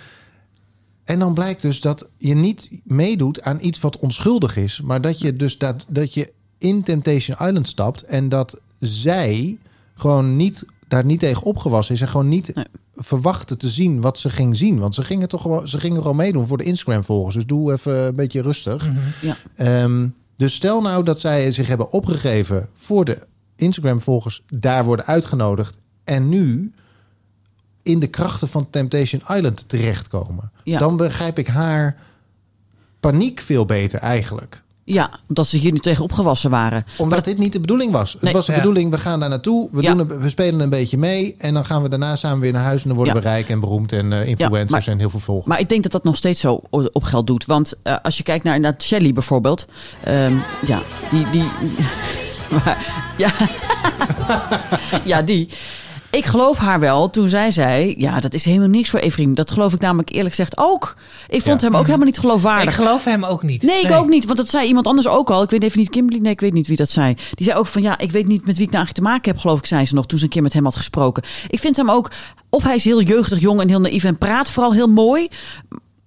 En 1.08 1.18
dan 1.18 1.34
blijkt 1.34 1.62
dus 1.62 1.80
dat 1.80 2.08
je 2.16 2.34
niet 2.34 2.70
meedoet 2.84 3.42
aan 3.42 3.58
iets 3.60 3.80
wat 3.80 3.98
onschuldig 3.98 4.56
is. 4.56 4.80
Maar 4.80 5.00
dat 5.00 5.20
je 5.20 5.36
dus 5.36 5.58
dat, 5.58 5.86
dat 5.88 6.14
je 6.14 6.32
in 6.58 6.82
Temptation 6.82 7.36
Island 7.48 7.68
stapt. 7.68 8.02
En 8.02 8.28
dat 8.28 8.60
zij 8.78 9.58
gewoon 9.94 10.36
niet 10.36 10.64
daar 10.88 11.04
niet 11.04 11.20
tegen 11.20 11.42
opgewassen 11.42 11.94
is. 11.94 12.00
En 12.00 12.08
gewoon 12.08 12.28
niet 12.28 12.54
Nee. 12.54 12.64
verwachtte 12.94 13.56
te 13.56 13.68
zien 13.68 14.00
wat 14.00 14.18
ze 14.18 14.30
ging 14.30 14.56
zien. 14.56 14.78
Want 14.78 14.94
ze 14.94 15.02
gingen 15.04 15.28
toch 15.28 15.42
gewoon, 15.42 15.68
ze 15.68 15.78
gingen 15.78 16.00
gewoon 16.00 16.16
meedoen 16.16 16.46
voor 16.46 16.58
de 16.58 16.64
Instagram 16.64 17.04
volgers. 17.04 17.34
Dus 17.34 17.46
doe 17.46 17.72
even 17.72 17.94
een 18.06 18.14
beetje 18.14 18.42
rustig. 18.42 18.88
ja. 19.22 19.36
Ehm, 19.56 20.08
dus 20.36 20.54
stel 20.54 20.80
nou 20.80 21.04
dat 21.04 21.20
zij 21.20 21.52
zich 21.52 21.68
hebben 21.68 21.92
opgegeven 21.92 22.68
voor 22.72 23.04
de 23.04 23.26
Instagram-volgers, 23.56 24.42
daar 24.46 24.84
worden 24.84 25.06
uitgenodigd 25.06 25.78
en 26.04 26.28
nu 26.28 26.72
in 27.88 27.98
de 27.98 28.06
krachten 28.06 28.48
van 28.48 28.66
Temptation 28.70 29.20
Island 29.36 29.68
terechtkomen. 29.68 30.50
Ja. 30.64 30.78
Dan 30.78 30.96
begrijp 30.96 31.38
ik 31.38 31.46
haar 31.48 31.96
paniek 33.00 33.40
veel 33.40 33.64
beter 33.64 33.98
eigenlijk. 34.00 34.62
ja, 34.84 35.10
omdat 35.28 35.46
ze 35.46 35.56
hier 35.56 35.72
niet 35.72 35.82
tegen 35.82 36.04
opgewassen 36.04 36.50
waren. 36.50 36.84
Omdat 36.98 37.24
dit 37.24 37.38
niet 37.38 37.52
de 37.52 37.60
bedoeling 37.60 37.92
was. 37.92 38.16
Het 38.20 38.32
was 38.32 38.46
de 38.46 38.52
Ja. 38.52 38.58
bedoeling, 38.58 38.90
we 38.90 38.98
gaan 38.98 39.20
daar 39.20 39.28
naartoe, 39.28 39.68
we, 39.72 39.82
Ja. 39.82 39.94
doen 39.94 40.10
een- 40.10 40.20
we 40.20 40.28
spelen 40.28 40.60
een 40.60 40.70
beetje 40.70 40.98
mee... 40.98 41.34
en 41.38 41.54
dan 41.54 41.64
gaan 41.64 41.82
we 41.82 41.88
daarna 41.88 42.16
samen 42.16 42.40
weer 42.40 42.52
naar 42.52 42.62
huis... 42.62 42.82
en 42.82 42.88
dan 42.88 42.96
worden 42.96 43.14
Ja. 43.14 43.20
we 43.20 43.26
rijk 43.28 43.48
en 43.48 43.60
beroemd 43.60 43.92
en 43.92 44.12
eh, 44.12 44.26
influencers 44.28 44.70
maar- 44.70 44.94
en 44.94 44.98
heel 44.98 45.10
veel 45.10 45.20
volgers. 45.20 45.46
Maar 45.48 45.60
ik 45.60 45.68
denk 45.68 45.82
dat 45.82 45.92
dat 45.92 46.04
nog 46.04 46.16
steeds 46.16 46.40
zo 46.40 46.60
op 46.70 47.02
geld 47.02 47.26
doet. 47.26 47.44
Want 47.46 47.72
eh, 47.82 47.96
als 48.02 48.16
je 48.16 48.22
kijkt 48.22 48.44
naar, 48.44 48.60
naar 48.60 48.74
Shelly 48.78 49.12
bijvoorbeeld. 49.12 49.66
ehm, 50.04 50.34
ja, 50.66 50.80
die. 51.10 51.30
die 51.30 51.44
maar, 52.64 52.86
ja. 53.18 53.30
ja, 55.04 55.22
die. 55.22 55.48
Ik 56.10 56.24
geloof 56.24 56.56
haar 56.58 56.80
wel 56.80 57.10
toen 57.10 57.28
zij 57.28 57.50
zei: 57.50 57.94
Ja, 57.98 58.20
dat 58.20 58.34
is 58.34 58.44
helemaal 58.44 58.68
niks 58.68 58.90
voor 58.90 59.00
Evrim. 59.00 59.34
Dat 59.34 59.50
geloof 59.50 59.72
ik 59.72 59.80
namelijk 59.80 60.10
eerlijk 60.10 60.28
gezegd 60.34 60.58
ook. 60.58 60.94
Ik 61.28 61.42
vond 61.42 61.60
Ja. 61.60 61.66
hem 61.66 61.76
ook 61.76 61.84
helemaal 61.86 62.06
niet 62.06 62.14
Ik 62.16 62.20
geloofwaardig. 62.22 62.74
geloof 62.74 63.04
hem 63.04 63.24
ook 63.24 63.42
niet. 63.42 63.62
Nee, 63.62 63.80
ik 63.82 63.90
ook 63.92 64.08
niet. 64.08 64.24
Want 64.24 64.38
dat 64.38 64.48
zei 64.50 64.66
iemand 64.66 64.86
anders 64.86 65.08
ook 65.08 65.30
al. 65.30 65.42
Ik 65.42 65.50
weet 65.50 65.62
even 65.62 65.78
niet, 65.78 65.90
Kimberly. 65.90 66.20
Nee, 66.22 66.32
ik 66.32 66.40
weet 66.40 66.52
niet 66.52 66.66
wie 66.66 66.76
dat 66.76 66.88
zei. 66.90 67.14
Die 67.34 67.46
zei 67.46 67.58
ook 67.58 67.66
van 67.66 67.82
ja, 67.82 67.98
ik 67.98 68.10
weet 68.10 68.26
niet 68.26 68.46
met 68.46 68.56
wie 68.56 68.66
ik 68.66 68.72
nou 68.72 68.84
eigenlijk 68.84 68.94
te 68.94 69.02
maken 69.14 69.32
heb, 69.32 69.40
geloof 69.40 69.58
ik, 69.58 69.66
zei 69.66 69.84
ze 69.86 69.94
nog 69.94 70.06
toen 70.06 70.18
ze 70.18 70.24
een 70.24 70.30
keer 70.30 70.42
met 70.42 70.52
hem 70.52 70.64
had 70.64 70.76
gesproken. 70.76 71.22
Ik 71.48 71.58
vind 71.58 71.76
hem 71.76 71.90
ook, 71.90 72.10
of 72.50 72.62
hij 72.62 72.74
is 72.76 72.84
heel 72.84 73.02
jeugdig, 73.02 73.40
jong 73.40 73.60
en 73.60 73.68
heel 73.68 73.80
naïef 73.80 74.04
en 74.04 74.18
praat 74.18 74.50
vooral 74.50 74.72
heel 74.72 74.88
mooi. 74.88 75.28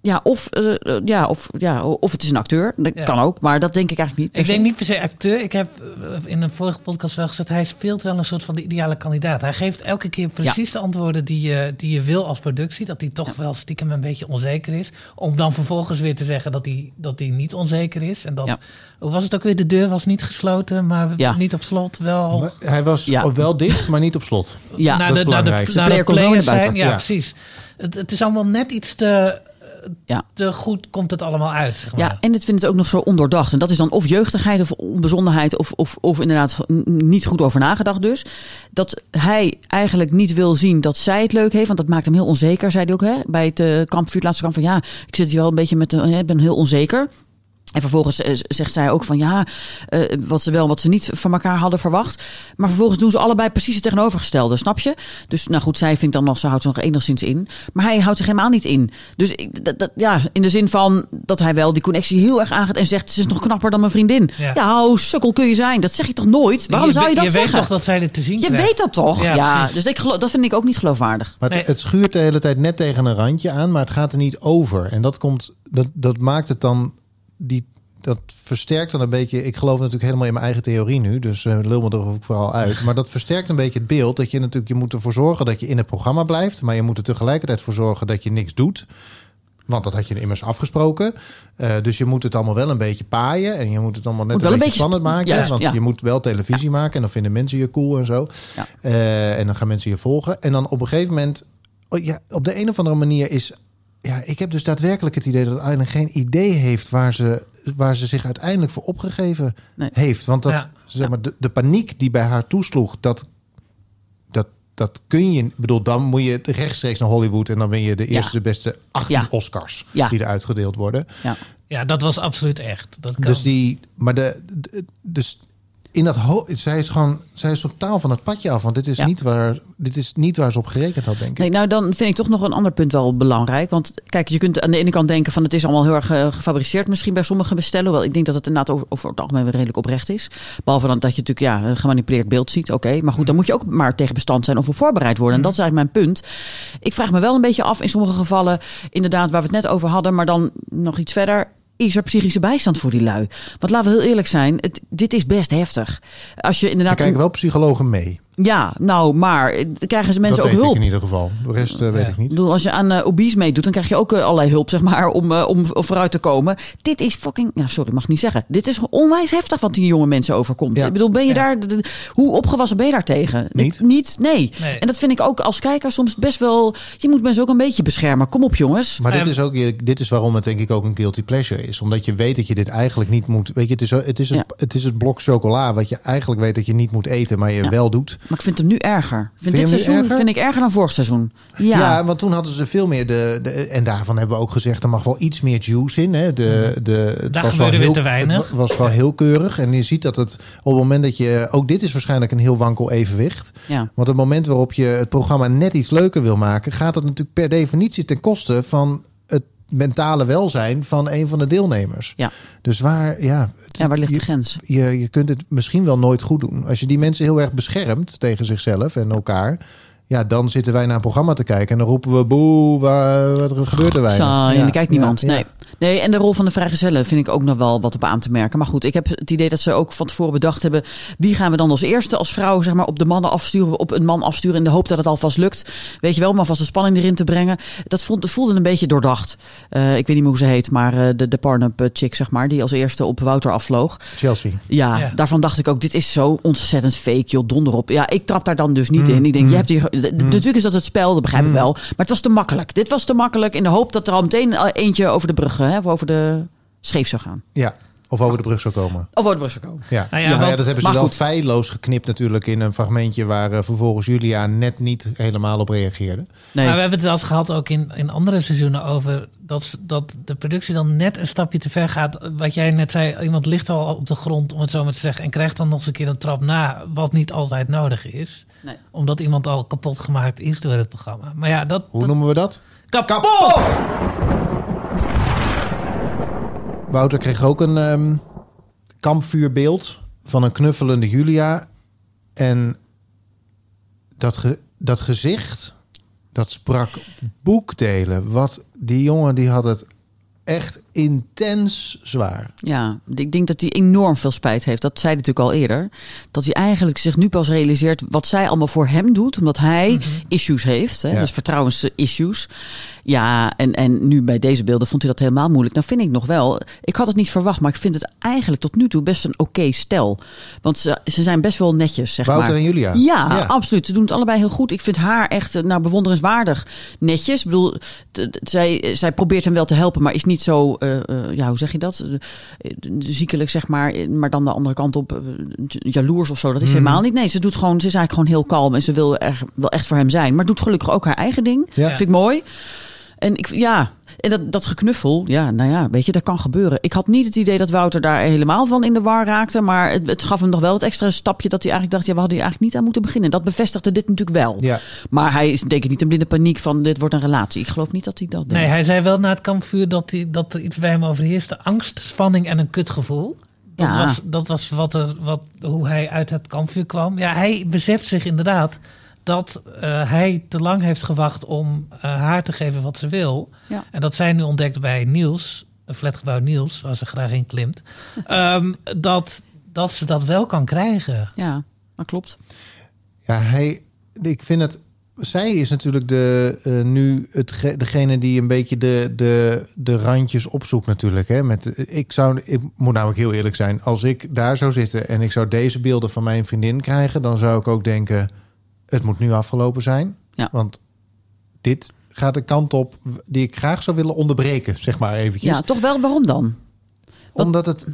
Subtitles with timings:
[0.04, 2.74] Ja, of, eh, eh, ja, of, ja, of het is een acteur.
[2.78, 3.04] Dat Ja.
[3.04, 4.42] kan ook, maar dat denk ik eigenlijk niet.
[4.44, 5.42] Ik denk niet per se acteur.
[5.42, 5.68] Ik heb
[6.02, 7.50] eh, in een vorige podcast wel gezegd...
[7.50, 9.42] hij speelt wel een soort van de ideale kandidaat.
[9.42, 12.86] Hij geeft elke keer precies de antwoorden die je, die je wil als productie.
[12.86, 14.92] Dat hij toch wel stiekem een beetje onzeker is.
[15.16, 18.26] Om dan vervolgens weer te zeggen dat hij, dat hij niet onzeker is.
[18.26, 18.58] En dat, Ja.
[19.00, 19.56] hoe was het ook weer?
[19.56, 21.36] De deur was niet gesloten, maar Ja.
[21.36, 21.98] niet op slot.
[21.98, 22.40] Wel...
[22.40, 23.32] Maar hij was Ja.
[23.32, 24.58] wel dicht, maar niet op slot.
[24.76, 26.76] Ja, naar dat is de, naar de, naar De players zijn.
[26.76, 26.92] Ja, Ja.
[26.92, 27.36] precies.
[27.78, 29.40] Het, het is allemaal net iets te,
[30.06, 30.24] Ja.
[30.34, 31.78] te goed komt het allemaal uit.
[31.78, 32.00] Zeg maar.
[32.00, 33.54] Ja, en het vindt het ook nog zo ondoordacht.
[33.54, 37.60] En dat is dan of jeugdigheid of onbezonnenheid of, of, of inderdaad niet goed over
[37.60, 38.26] nagedacht dus.
[38.72, 41.68] Dat hij eigenlijk niet wil zien dat zij het leuk heeft.
[41.68, 44.24] Want dat maakt hem heel onzeker, zei hij ook hè, bij het uh, kampvuur, het
[44.24, 44.54] laatste kamp.
[44.54, 47.10] Van ja, ik zit hier wel een beetje met, uh, ik ben heel onzeker.
[47.72, 49.46] En vervolgens eh, zegt zij ook van ja,
[49.90, 52.24] uh, wat ze wel, wat ze niet van elkaar hadden verwacht.
[52.56, 54.96] Maar vervolgens doen ze allebei precies het tegenovergestelde, snap je?
[55.28, 57.48] Dus nou goed, zij vindt dan nog, ze houdt zich nog enigszins in.
[57.74, 58.90] Maar hij houdt zich helemaal niet in.
[59.16, 62.40] Dus ik, dat, dat, ja, in de zin van dat hij wel die connectie heel
[62.40, 64.30] erg aangaat en zegt ze is nog knapper dan mijn vriendin.
[64.38, 65.82] Ja, ja hoe sukkel kun je zijn?
[65.82, 66.66] Dat zeg je toch nooit?
[66.70, 67.50] Waarom je, zou je dat je zeggen?
[67.50, 68.66] Je weet toch dat zij dit te zien Je krijgt?
[68.66, 69.24] weet dat toch?
[69.24, 71.36] Ja, ja dus ik geloof, dat vind ik ook niet geloofwaardig.
[71.40, 71.68] Maar het, Nee.
[71.68, 74.40] het schuurt de hele tijd net tegen een randje aan, maar het gaat er niet
[74.40, 74.86] over.
[74.92, 76.94] En dat, komt, dat, dat maakt het dan
[77.42, 77.66] die
[78.02, 79.44] dat versterkt dan een beetje.
[79.44, 82.24] Ik geloof natuurlijk helemaal in mijn eigen theorie nu, dus uh, lul me er ook
[82.24, 82.82] vooral uit.
[82.86, 85.60] Maar dat versterkt een beetje het beeld dat je natuurlijk je moet ervoor zorgen dat
[85.60, 88.54] je in het programma blijft, maar je moet er tegelijkertijd voor zorgen dat je niks
[88.54, 88.86] doet.
[89.66, 91.14] Want dat had je immers afgesproken.
[91.58, 93.58] Uh, dus je moet het allemaal wel een beetje paaien.
[93.58, 95.28] En je moet het allemaal net een, een beetje spannend maken.
[95.28, 95.74] juist, want ja.
[95.74, 96.94] je moet wel televisie maken.
[96.94, 98.28] En dan vinden mensen je cool en zo.
[98.56, 98.68] Ja.
[98.82, 100.42] Uh, en dan gaan mensen je volgen.
[100.42, 101.46] En dan op een gegeven moment...
[101.90, 103.54] Oh ja, op de een of andere manier is...
[104.02, 106.90] Ja, ik heb dus daadwerkelijk het idee dat Island geen idee heeft...
[106.90, 109.90] waar ze, waar ze zich uiteindelijk voor opgegeven Nee.
[109.94, 110.26] heeft.
[110.26, 110.72] Want dat, Ja.
[110.86, 112.98] zeg maar, de, de paniek die bij haar toesloeg...
[113.00, 113.26] dat,
[114.32, 115.44] dat, dat kun je...
[115.44, 117.50] Ik bedoel, dan moet je rechtstreeks naar Hollywood...
[117.50, 118.10] en dan win je de Ja.
[118.16, 119.28] eerste, de beste 18 Ja.
[119.30, 119.86] Oscars...
[119.92, 120.10] Ja.
[120.10, 121.08] die er uitgedeeld worden.
[121.24, 121.38] Ja.
[121.68, 122.98] Ja, dat was absoluut echt.
[123.00, 123.22] Dat kan.
[123.32, 125.40] Dus die, maar de, de- dus
[125.92, 128.62] in dat zij is gewoon, zij is totaal van het padje af.
[128.64, 129.06] Want dit is, Ja.
[129.06, 131.38] niet, waar, dit is niet waar ze op gerekend had, denk ik.
[131.38, 133.70] Nee, nou dan vind ik toch nog een ander punt wel belangrijk.
[133.70, 136.12] Want kijk, je kunt aan de ene kant denken van het is allemaal heel erg
[136.12, 137.92] eh, gefabriceerd misschien bij sommige bestellen.
[137.92, 140.28] Wel, ik denk dat het inderdaad over, over het algemeen redelijk oprecht is.
[140.64, 142.72] Behalve dan dat je natuurlijk ja, een gemanipuleerd beeld ziet.
[142.72, 145.36] Oké, maar goed, dan moet je ook maar tegen bestand zijn of op voorbereid worden.
[145.38, 146.24] En dat is eigenlijk mijn punt.
[146.80, 149.68] Ik vraag me wel een beetje af in sommige gevallen, inderdaad, waar we het net
[149.72, 151.48] over hadden, maar dan nog iets verder.
[151.82, 153.28] Is er psychische bijstand voor die lui?
[153.60, 156.02] Want laten we heel eerlijk zijn, het, dit is best heftig.
[156.36, 156.96] Als je Er inderdaad.
[156.98, 158.20] kijken wel psychologen mee.
[158.42, 160.76] Ja, nou, maar eh, krijgen ze mensen dat ook weet hulp?
[160.76, 161.32] ik in ieder geval.
[161.48, 162.30] De rest eh, weet ik Ik niet.
[162.30, 165.08] bedoel, als je aan eh obese meedoet, dan krijg je ook allerlei hulp, zeg maar,
[165.08, 166.56] om, om vooruit te komen.
[166.82, 168.44] Dit is fucking, ja, sorry, mag ik niet zeggen.
[168.48, 170.78] Dit is onwijs heftig wat die jonge mensen overkomt.
[170.78, 170.86] Ja.
[170.86, 171.34] Ik bedoel, ben je Ja.
[171.34, 171.84] daar, de- de-
[172.14, 173.48] hoe opgewassen ben je daar tegen?
[173.52, 173.78] Niet.
[173.78, 174.52] Dit- niet, nee.
[174.62, 174.78] Nee.
[174.80, 177.58] En dat vind ik ook als kijker soms best wel, je moet mensen ook een
[177.58, 178.30] beetje beschermen.
[178.30, 179.00] Kom op, jongens.
[179.00, 181.24] Maar dit Ehm, is, ook, je- dit is waarom het denk ik ook een guilty
[181.24, 181.82] pleasure is.
[181.82, 183.52] Omdat je weet dat je dit eigenlijk niet moet...
[183.54, 184.44] Weet je, het is, het is, het, Ja.
[184.58, 187.52] het, is het blok chocola wat je eigenlijk weet dat je niet moet eten, maar
[187.52, 187.70] je Ja.
[187.70, 188.18] wel doet.
[188.32, 189.32] Maar ik vind hem nu erger.
[189.36, 190.16] Vind, Vind dit seizoen erger?
[190.18, 191.32] vind ik erger dan vorig seizoen.
[191.56, 191.80] Ja.
[191.80, 192.06] Ja.
[192.06, 193.50] want toen hadden ze veel meer de, de...
[193.52, 196.14] En daarvan hebben we ook gezegd, er mag wel iets meer juice in.
[196.14, 196.34] Hè.
[196.34, 197.34] De, de, het.
[197.34, 198.38] Daar was gebeurde wel weer heel, te weinig.
[198.38, 199.60] Het wa- was wel heel keurig.
[199.60, 201.48] En je ziet dat het op het moment dat je...
[201.52, 203.52] Ook dit is waarschijnlijk een heel wankel evenwicht.
[203.66, 203.92] ja.
[203.96, 206.72] Want het moment waarop je het programma net iets leuker wil maken...
[206.72, 209.04] gaat het natuurlijk per definitie ten koste van
[209.72, 212.14] mentale welzijn van een van de deelnemers.
[212.18, 212.32] Ja.
[212.62, 214.58] Dus waar, ja, het- ja, waar ligt je, de grens?
[214.64, 216.66] je, je kunt het misschien wel nooit goed doen.
[216.68, 219.58] Als je die mensen heel erg beschermt tegen zichzelf en elkaar...
[220.08, 223.52] Ja, dan zitten wij naar een programma te kijken en dan roepen we boe, wat
[223.58, 224.26] er gebeurt er weinig.
[224.26, 225.22] Saai, en Ja, er kijkt ja, niemand.
[225.22, 225.28] ja.
[225.28, 225.46] Nee.
[225.82, 228.20] Nee, en de rol van de vrijgezellen vind ik ook nog wel wat op aan
[228.20, 228.58] te merken.
[228.60, 230.82] Maar goed, ik heb het idee dat ze ook van tevoren bedacht hebben...
[231.18, 233.80] wie gaan we dan als eerste als vrouw zeg maar, op de mannen afsturen...
[233.80, 235.70] op een man afsturen in de hoop dat het alvast lukt.
[236.00, 237.58] Weet je wel, om alvast de spanning erin te brengen.
[237.88, 239.36] Dat vond, voelde een beetje doordacht.
[239.70, 242.32] Eh, ik weet niet meer hoe ze heet, maar eh, de, de Parnup chick, zeg
[242.32, 242.48] maar...
[242.48, 243.98] die als eerste op Wouter afvloog.
[244.16, 244.52] Chelsea.
[244.68, 245.12] Ja, Ja.
[245.16, 247.90] daarvan dacht ik ook, dit is zo ontzettend fake, joh, donder op.
[247.90, 249.26] Ja, ik trap daar dan dus niet Mm, in.
[249.26, 249.50] Ik denk, mm.
[249.52, 251.72] je hebt hier, d- natuurlijk is dat het spel, dat begrijp ik wel.
[251.74, 252.74] Maar het was te makkelijk.
[252.74, 255.34] Dit was te makkelijk in de hoop dat er al meteen eh, eentje over de
[255.34, 256.44] brug, hè, of over de
[256.82, 257.44] scheef zou gaan.
[257.54, 257.76] Ja,
[258.10, 259.08] of over de brug zou komen.
[259.14, 259.84] Of over de brug zou komen.
[259.90, 261.14] Ja, Nou ja, ja, want- dat hebben ze wel goed.
[261.16, 266.26] feilloos geknipt natuurlijk in een fragmentje waar eh, vervolgens Julia net niet helemaal op reageerde.
[266.52, 266.66] Nee.
[266.66, 270.14] Maar we hebben het wel eens gehad ook in, in andere seizoenen over dat, dat
[270.26, 272.30] de productie dan net een stapje te ver gaat.
[272.38, 275.00] Wat jij net zei, iemand ligt al op de grond, om het zo maar te
[275.00, 278.06] zeggen, en krijgt dan nog eens een keer een trap na, wat niet altijd nodig
[278.12, 278.46] is.
[278.64, 278.76] Nee.
[278.92, 281.32] Omdat iemand al kapot gemaakt is door het programma.
[281.36, 281.86] Maar ja, dat...
[281.90, 282.60] Hoe dat- noemen we dat?
[282.90, 283.60] kapot!
[286.92, 288.16] Wouter kreeg ook een ehm,
[289.00, 291.66] kampvuurbeeld van een knuffelende Julia.
[292.34, 292.76] En
[294.18, 295.74] dat, ge- dat gezicht,
[296.32, 296.90] dat sprak
[297.44, 298.32] boekdelen.
[298.32, 299.86] Wat die jongen, die had het
[300.44, 302.52] echt intens zwaar.
[302.56, 304.82] Ja, ik denk dat hij enorm veel spijt heeft.
[304.82, 305.90] Dat zei hij natuurlijk al eerder.
[306.32, 309.38] Dat hij eigenlijk zich nu pas realiseert wat zij allemaal voor hem doet.
[309.38, 311.02] Omdat hij issues heeft.
[311.02, 311.10] Hè?
[311.12, 311.20] Ja.
[311.20, 312.50] Dus vertrouwensissues.
[313.04, 315.76] Ja, en, en nu bij deze beelden vond hij dat helemaal moeilijk.
[315.76, 316.62] Nou vind ik nog wel.
[316.82, 319.40] Ik had het niet verwacht, maar ik vind het eigenlijk tot nu toe best een
[319.40, 320.20] oké stel.
[320.62, 322.58] Want ze, ze zijn best wel netjes, zeg Wouter maar.
[322.58, 322.94] en Julia.
[322.94, 323.00] Ja,
[323.38, 323.44] Ja.
[323.46, 323.86] absoluut.
[323.86, 324.72] Ze doen het allebei heel goed.
[324.72, 326.68] Ik vind haar echt eh, nou, bewonderenswaardig
[327.00, 327.40] netjes.
[327.40, 327.74] Ik bedoel,
[328.44, 331.58] zij, zij probeert hem wel te helpen, maar is niet zo, eh, eh, ja, hoe
[331.58, 332.06] zeg je dat?
[332.12, 332.70] Eh,
[333.00, 333.94] ziekelijk, zeg maar.
[334.10, 335.22] Maar dan de andere kant op,
[335.80, 336.52] jaloers of zo.
[336.54, 336.78] Dat is Mhm.
[336.78, 337.14] helemaal niet.
[337.14, 339.70] Nee, ze doet gewoon, ze is eigenlijk gewoon heel kalm en ze wil er wel
[339.70, 340.36] echt voor hem zijn.
[340.36, 341.68] Maar doet gelukkig ook haar eigen ding.
[341.74, 341.88] Ja.
[341.88, 342.44] Vind ik mooi.
[343.22, 346.78] En ik, ja, en dat, dat geknuffel, ja, nou ja, weet je, dat kan gebeuren.
[346.82, 349.62] Ik had niet het idee dat Wouter daar helemaal van in de war raakte.
[349.62, 352.14] Maar het, het gaf hem nog wel het extra stapje dat hij eigenlijk dacht, ja,
[352.14, 353.32] we hadden hier eigenlijk niet aan moeten beginnen.
[353.32, 354.58] Dat bevestigde dit natuurlijk wel.
[354.60, 354.80] Ja.
[355.10, 357.62] Maar hij is denk ik niet in blinde paniek van dit wordt een relatie.
[357.62, 358.54] Ik geloof niet dat hij dat denkt.
[358.64, 361.60] Nee, hij zei wel na het kampvuur dat, hij, dat er iets bij hem overheerste.
[361.64, 363.38] Angst, spanning en een kutgevoel.
[363.76, 363.98] Dat Ja.
[364.06, 367.18] was, dat was wat er, wat, hoe hij uit het kampvuur kwam.
[367.18, 368.80] Ja, hij beseft zich inderdaad
[369.24, 373.50] dat eh, hij te lang heeft gewacht om eh, haar te geven wat ze wil.
[373.70, 373.84] Ja.
[373.92, 377.82] En dat zij nu ontdekt bij Niels, een flatgebouw Niels, waar ze graag in klimt.
[378.26, 379.42] ehm, dat,
[379.72, 381.32] dat ze dat wel kan krijgen.
[381.36, 381.64] Ja,
[381.96, 382.38] dat klopt.
[383.24, 383.80] Ja, hij,
[384.22, 384.80] ik vind het.
[385.16, 389.98] Zij is natuurlijk de, eh, nu het, ge- degene die een beetje de, de, de
[389.98, 391.28] randjes opzoekt natuurlijk.
[391.28, 391.44] Hè?
[391.44, 393.82] Met, ik, zou, ik moet namelijk heel eerlijk zijn.
[393.82, 397.22] Als ik daar zou zitten en ik zou deze beelden van mijn vriendin krijgen...
[397.22, 398.30] dan zou ik ook denken,
[398.92, 400.16] het moet nu afgelopen zijn.
[400.34, 400.50] Ja.
[400.52, 400.80] Want
[401.62, 405.52] dit gaat de kant op die ik graag zou willen onderbreken, zeg maar eventjes.
[405.52, 406.00] Ja, toch wel.
[406.02, 406.56] Waarom dan?
[407.34, 407.88] wat- Omdat het...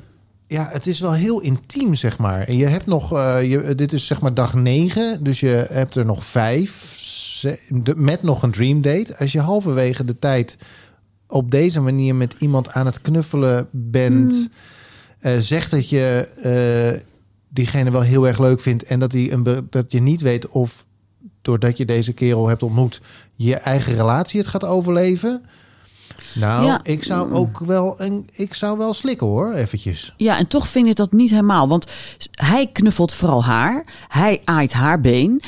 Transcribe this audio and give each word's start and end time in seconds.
Ja, 0.48 0.70
het 0.72 0.88
is 0.88 1.00
wel 1.00 1.14
heel 1.14 1.40
intiem, 1.42 1.96
zeg 1.96 2.18
maar. 2.18 2.42
En 2.42 2.58
je 2.58 2.66
hebt 2.68 2.86
nog... 2.86 3.14
eh, 3.14 3.52
je, 3.52 3.76
dit 3.76 3.94
is 3.94 4.06
zeg 4.06 4.22
maar 4.22 4.34
dag 4.34 4.54
negen. 4.54 5.24
Dus 5.24 5.40
je 5.40 5.66
hebt 5.70 5.96
er 5.96 6.06
nog 6.06 6.24
vijf. 6.26 6.96
met 7.96 8.24
nog 8.24 8.44
een 8.44 8.52
dream 8.52 8.82
date. 8.82 9.18
Als 9.18 9.32
je 9.32 9.40
halverwege 9.40 10.06
de 10.06 10.20
tijd 10.20 10.58
op 11.28 11.52
deze 11.52 11.80
manier 11.82 12.16
met 12.16 12.36
iemand 12.40 12.70
aan 12.72 12.86
het 12.86 13.02
knuffelen 13.02 13.68
bent... 13.72 14.50
eh, 15.20 15.38
zegt 15.38 15.72
dat 15.72 15.90
je... 15.90 16.28
eh, 16.42 17.02
diegene 17.50 17.92
wel 17.92 18.02
heel 18.02 18.28
erg 18.28 18.40
leuk 18.40 18.60
vindt 18.60 18.84
en 18.84 19.00
dat, 19.00 19.12
hij 19.12 19.32
een, 19.32 19.68
dat 19.70 19.92
je 19.92 20.00
niet 20.02 20.22
weet 20.22 20.48
of 20.50 20.86
doordat 21.48 21.78
je 21.78 21.86
deze 21.86 22.14
kerel 22.14 22.48
hebt 22.48 22.64
ontmoet, 22.64 23.02
je 23.36 23.56
eigen 23.56 23.96
relatie 23.96 24.40
het 24.40 24.50
gaat 24.50 24.64
overleven. 24.66 25.44
Nou, 26.36 26.66
Ja. 26.66 26.80
ik 26.84 27.04
zou 27.04 27.34
ook 27.34 27.60
wel 27.60 28.02
een, 28.02 28.30
ik 28.32 28.54
zou 28.54 28.78
wel 28.78 28.94
slikken 28.94 29.28
hoor, 29.28 29.54
eventjes. 29.54 30.14
Ja, 30.18 30.38
en 30.38 30.48
toch 30.48 30.68
vind 30.68 30.88
ik 30.88 30.96
dat 30.96 31.12
niet 31.12 31.30
helemaal. 31.30 31.68
Want 31.68 31.86
hij 32.32 32.68
knuffelt 32.72 33.14
vooral 33.14 33.44
haar. 33.44 33.86
Hij 34.08 34.42
aait 34.44 34.74
haar 34.74 35.02
been. 35.02 35.42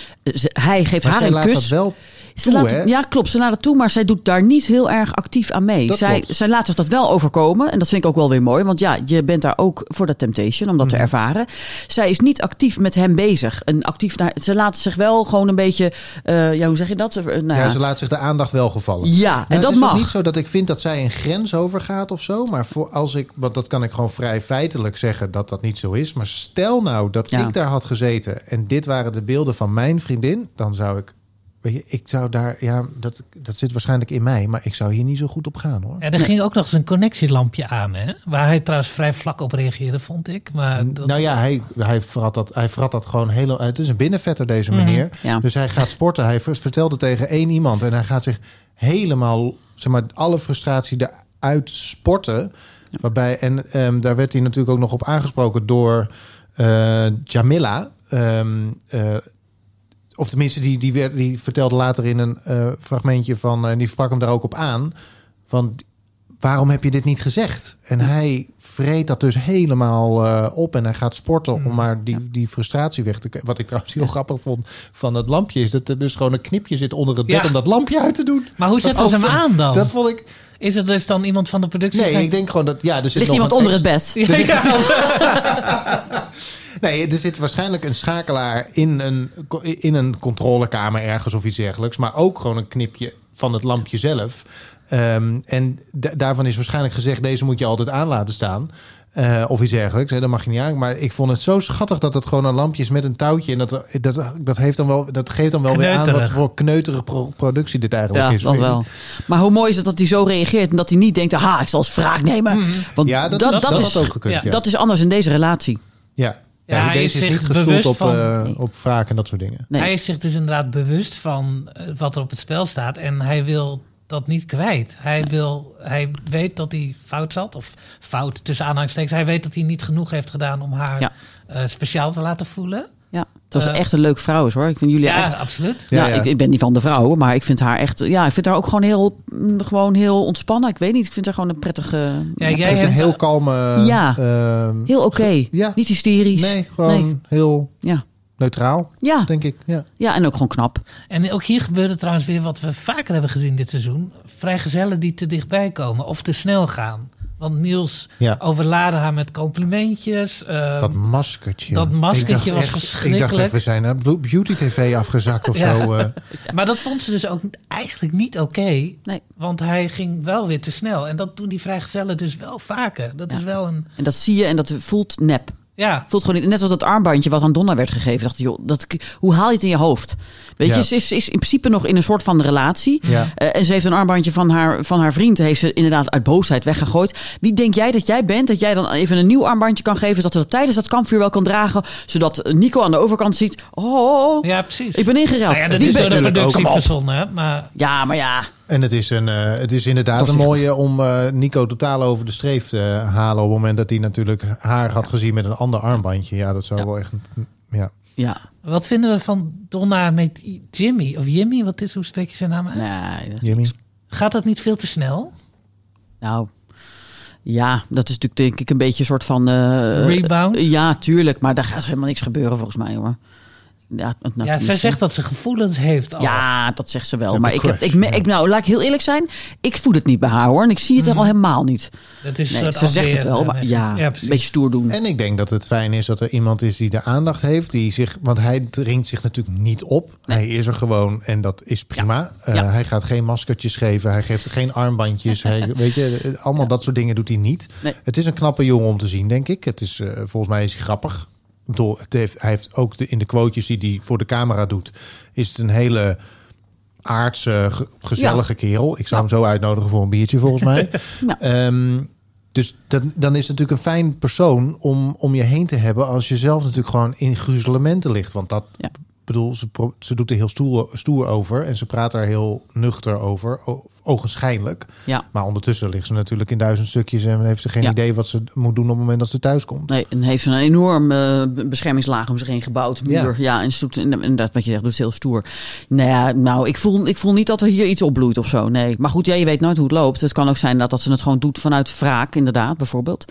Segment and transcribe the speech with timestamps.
[0.43, 1.53] Hij geeft Maar haar een kus.
[1.53, 2.81] dat wel Ze toe, laat, hè?
[2.83, 3.29] ja, klopt.
[3.29, 5.87] Ze laat het toe, maar zij doet daar niet heel erg actief aan mee.
[5.87, 6.35] Dat Zij, klopt.
[6.35, 7.71] zij laat zich dat wel overkomen.
[7.71, 8.63] En dat vind ik ook wel weer mooi.
[8.63, 10.95] Want ja, je bent daar ook voor de temptation, om dat Mhm.
[10.95, 11.45] te ervaren.
[11.87, 13.61] Zij is niet actief met hem bezig.
[13.63, 15.91] En actief naar, ze laat zich wel gewoon een beetje...
[16.23, 17.15] eh, ja, hoe zeg je dat?
[17.15, 19.15] Eh, Nou, Ja, ja, ze laat zich de aandacht wel gevallen.
[19.15, 19.97] Ja, Nou, en dat het is ook mag.
[19.99, 22.45] niet zo dat ik vind dat zij een grens overgaat of zo.
[22.45, 25.77] Maar voor als ik, want dat kan ik gewoon vrij feitelijk zeggen dat dat niet
[25.77, 26.13] zo is.
[26.13, 27.47] Maar stel nou dat Ja.
[27.47, 31.13] ik daar had gezeten en dit waren de beelden van mijn vriendin, dan zou ik.
[31.61, 34.93] Weet je, ik zou daar, ja, dat, dat zit waarschijnlijk in mij, maar ik zou
[34.93, 35.95] hier niet zo goed op gaan hoor.
[35.99, 38.13] Ja, er ging ook nog eens een connectielampje aan, hè?
[38.25, 40.51] Waar hij trouwens vrij vlak op reageerde, vond ik.
[40.53, 43.59] Maar dat, Nou ja, hij, hij, vrat dat, hij vrat dat gewoon heel.
[43.59, 45.09] Het is een binnenvetter, deze meneer.
[45.21, 45.39] Ja.
[45.39, 46.25] Dus hij gaat sporten.
[46.25, 47.83] Hij ver- vertelde tegen één iemand.
[47.83, 48.39] En hij gaat zich
[48.73, 51.07] helemaal, zeg maar, alle frustratie
[51.39, 52.51] eruit sporten.
[53.01, 56.11] Waarbij, en ehm, daar werd hij natuurlijk ook nog op aangesproken door
[56.53, 57.91] eh, Jamila.
[58.09, 59.15] Ehm, eh,
[60.19, 63.67] of tenminste, die, die, werd, die vertelde later in een eh, fragmentje van.
[63.67, 64.93] En die sprak hem daar ook op aan.
[65.47, 65.75] Van
[66.39, 67.75] waarom heb je dit niet gezegd?
[67.81, 72.29] En hij vreet dat dus helemaal eh, op en hij gaat sporten om maar die,
[72.31, 75.89] die frustratie weg te Wat ik trouwens heel grappig vond van het lampje is dat
[75.89, 77.47] er dus gewoon een knipje zit onder het bed Ja.
[77.47, 78.47] om dat lampje uit te doen.
[78.57, 79.75] Maar hoe zetten ze hem aan dan?
[79.75, 80.23] Dat vond ik.
[80.57, 82.01] Is het dus dan iemand van de productie?
[82.01, 83.81] Nee, zijn- ik denk gewoon dat ja, er zit Ligt nog iemand een onder het
[83.81, 84.13] bed?
[84.47, 84.61] Ja.
[86.81, 89.31] Nee, er zit waarschijnlijk een schakelaar in een,
[89.79, 91.97] in een controlekamer ergens of iets dergelijks.
[91.97, 94.43] Maar ook gewoon een knipje van het lampje zelf.
[94.89, 98.71] Ehm, en da- daarvan is waarschijnlijk gezegd: deze moet je altijd aan laten staan.
[99.09, 100.11] Eh, of iets dergelijks.
[100.11, 100.77] Hè, dat mag je niet aan.
[100.77, 103.51] Maar ik vond het zo schattig dat het gewoon een lampje is met een touwtje.
[103.51, 103.69] En dat,
[104.01, 107.31] dat, dat, heeft dan wel, dat geeft dan wel weer aan wat voor kneuterige pro-
[107.37, 108.41] productie dit eigenlijk Ja, is.
[108.41, 108.85] dat wel.
[109.25, 111.61] Maar hoe mooi is het dat hij zo reageert en dat hij niet denkt, ha,
[111.61, 112.57] ik zal eens wraak nemen.
[112.95, 114.33] Want Ja, dat, dat, dat, dat, dat is, had ook gekund.
[114.33, 114.41] ja.
[114.43, 115.77] Ja, dat is anders in deze relatie.
[116.13, 116.37] ja.
[116.77, 119.65] Ja, deze is niet gestoeld bewust op, van- eh, op wraak en dat soort dingen.
[119.69, 119.81] Nee.
[119.81, 122.97] Hij is zich dus inderdaad bewust van eh, wat er op het spel staat.
[122.97, 124.91] En hij wil dat niet kwijt.
[124.95, 127.55] Hij, wil, hij weet dat hij fout zat.
[127.55, 129.11] Of fout tussen aanhalingstekens.
[129.13, 131.11] Hij weet dat hij niet genoeg heeft gedaan om haar Ja.
[131.47, 132.87] eh, speciaal te laten voelen.
[133.49, 134.67] Het was Eh, echt een leuk vrouw is hoor.
[134.67, 135.35] Ik vind jullie Ja, echt...
[135.35, 135.85] absoluut.
[135.89, 136.19] Ja, Ja, ja.
[136.21, 137.99] Ik, ik ben niet van de vrouwen, maar ik vind haar echt...
[137.99, 140.69] Ja, ik vind haar ook gewoon heel, mm, gewoon heel ontspannen.
[140.69, 142.11] Ik weet niet, ik vind haar gewoon een prettige...
[142.35, 143.81] Ja, jij is een hebt- heel kalme...
[143.85, 144.17] Ja.
[144.17, 145.45] ehm, Heel oké.
[145.51, 145.71] Ja.
[145.75, 146.41] Niet hysterisch.
[146.41, 147.19] Nee, gewoon Nee.
[147.27, 148.03] heel Ja.
[148.37, 149.23] neutraal, Ja.
[149.23, 149.55] denk ik.
[149.65, 149.83] Ja.
[149.97, 150.77] ja, en ook gewoon knap.
[151.07, 154.11] En ook hier gebeurde trouwens weer wat we vaker hebben gezien dit seizoen.
[154.25, 157.09] Vrijgezellen die te dichtbij komen of te snel gaan.
[157.39, 158.35] Want Niels Ja.
[158.39, 160.43] overlaadde haar met complimentjes.
[160.45, 161.73] eh, Dat maskertje.
[161.73, 163.43] dat maskertje was echt- Ik dacht verschrikkelijk.
[163.43, 165.79] echt, we zijn naar Blue- Beauty TV afgezakt of Ja.
[165.79, 165.93] zo.
[165.93, 166.05] eh.
[166.53, 168.61] Maar dat vond ze dus ook eigenlijk niet oké.
[169.03, 169.21] Nee.
[169.37, 171.07] Want hij ging wel weer te snel.
[171.07, 173.11] En dat doen die vrijgezellen dus wel vaker.
[173.15, 173.37] Dat Ja.
[173.37, 173.85] is wel een...
[173.95, 175.51] En dat zie je en dat voelt nep.
[175.79, 178.23] Ja, Voelt gewoon niet, net als dat armbandje wat aan Donna werd gegeven.
[178.23, 180.15] Dacht joh, dat, hoe haal je het in je hoofd?
[180.57, 180.75] Weet Ja.
[180.75, 183.01] je, ze is, is in principe nog in een soort van relatie.
[183.07, 183.27] Ja.
[183.35, 186.23] Eh, en ze heeft een armbandje van haar, van haar vriend, heeft ze inderdaad uit
[186.23, 187.17] boosheid weggegooid.
[187.41, 190.15] Wie denk jij dat jij bent, dat jij dan even een nieuw armbandje kan geven,
[190.15, 193.61] zodat ze dat tijdens dat kampvuur wel kan dragen, zodat Nico aan de overkant ziet,
[193.71, 194.95] oh, ja precies.
[194.95, 195.51] ik ben ingeruild.
[195.51, 197.15] Nou ja, dat Wie is door de productie verzonnen.
[197.15, 200.75] hè, Maar Ja, maar ja, En het is, een, eh, het is inderdaad een mooie
[200.75, 202.77] om eh, Nico totaal over de streef te
[203.11, 203.43] halen.
[203.43, 206.35] Op het moment dat hij natuurlijk haar had gezien met een ander armbandje.
[206.35, 206.85] Ja, dat zou Ja.
[206.85, 207.11] wel echt...
[207.71, 207.89] Ja.
[208.13, 208.37] ja.
[208.61, 210.41] wat vinden we van Donna met
[210.71, 211.15] Jimmy?
[211.17, 212.77] Of Jimmy, wat is, hoe spreek je zijn naam uit?
[212.77, 213.69] Nee, dat- Jimmy?
[214.07, 215.31] Gaat dat niet veel te snel?
[216.19, 216.47] nou,
[217.41, 219.47] ja, dat is natuurlijk denk ik een beetje een soort van...
[219.47, 220.59] eh, Rebound?
[220.63, 223.15] Ja, tuurlijk, maar daar gaat helemaal niks gebeuren volgens mij hoor.
[223.97, 226.21] Ja, nou, ja, zij zegt dat ze gevoelens heeft al.
[226.21, 227.37] Ja, dat zegt ze wel.
[227.37, 228.11] Maar ik heb, ik, me- ja.
[228.11, 229.29] ik, nou, laat ik heel eerlijk zijn.
[229.61, 230.63] Ik voel het niet bij haar hoor.
[230.63, 231.89] En ik zie het er al helemaal niet.
[232.23, 233.63] Dat is Nee, soort ze zegt het wel, eh, maar weg.
[233.69, 234.91] ja, een beetje stoer doen.
[234.91, 237.71] En ik denk dat het fijn is dat er iemand is die de aandacht heeft.
[237.71, 240.17] Die zich, want hij dringt zich natuurlijk niet op.
[240.25, 242.31] Hij is er gewoon en dat is prima.
[242.41, 242.65] Eh, Ja.
[242.65, 244.11] Hij gaat geen maskertjes geven.
[244.11, 245.43] Hij geeft geen armbandjes.
[245.43, 247.67] hij, weet je, eh, allemaal dat soort dingen doet hij niet.
[247.79, 247.93] Nee.
[248.03, 249.63] Het is een knappe jongen om te zien, denk ik.
[249.63, 251.27] Het is, eh, volgens mij is hij grappig.
[251.69, 254.65] Bedoel, het heeft, hij heeft ook de, in de quotejes die hij voor de camera
[254.65, 254.91] doet...
[255.33, 256.17] is het een hele
[257.01, 258.99] aardse, ge- gezellige kerel.
[258.99, 260.89] Ik zou hem zo uitnodigen voor een biertje, volgens mij.
[261.39, 262.03] Ehm,
[262.51, 266.07] dus dan, dan is het natuurlijk een fijn persoon om, om je heen te hebben...
[266.07, 268.33] als je zelf natuurlijk gewoon in gruzelementen ligt.
[268.33, 268.91] Want dat, Ja.
[269.33, 269.67] Bedoel, ze,
[269.99, 273.59] ze doet er heel stoer, stoer over en ze praat daar heel nuchter over,
[274.03, 274.85] ogenschijnlijk.
[275.05, 275.25] Ja.
[275.31, 277.89] Maar ondertussen ligt ze natuurlijk in duizend stukjes en heeft ze geen Ja.
[277.91, 279.89] idee wat ze moet doen op het moment dat ze thuis komt.
[279.89, 283.03] Nee, en heeft ze een enorm eh, beschermingslaag om zich heen gebouwd.
[283.03, 283.13] Muur.
[283.13, 283.33] Ja.
[283.37, 285.45] Ja, en ze doet inderdaad wat je zegt, doet ze heel stoer.
[285.87, 288.69] Nou ja, nou, ik voel, ik voel niet dat er hier iets opbloeit of zo.
[288.69, 288.95] Nee.
[288.97, 290.21] Maar goed, ja, je weet nooit hoe het loopt.
[290.21, 293.25] Het kan ook zijn dat, dat ze het gewoon doet vanuit wraak, inderdaad, bijvoorbeeld.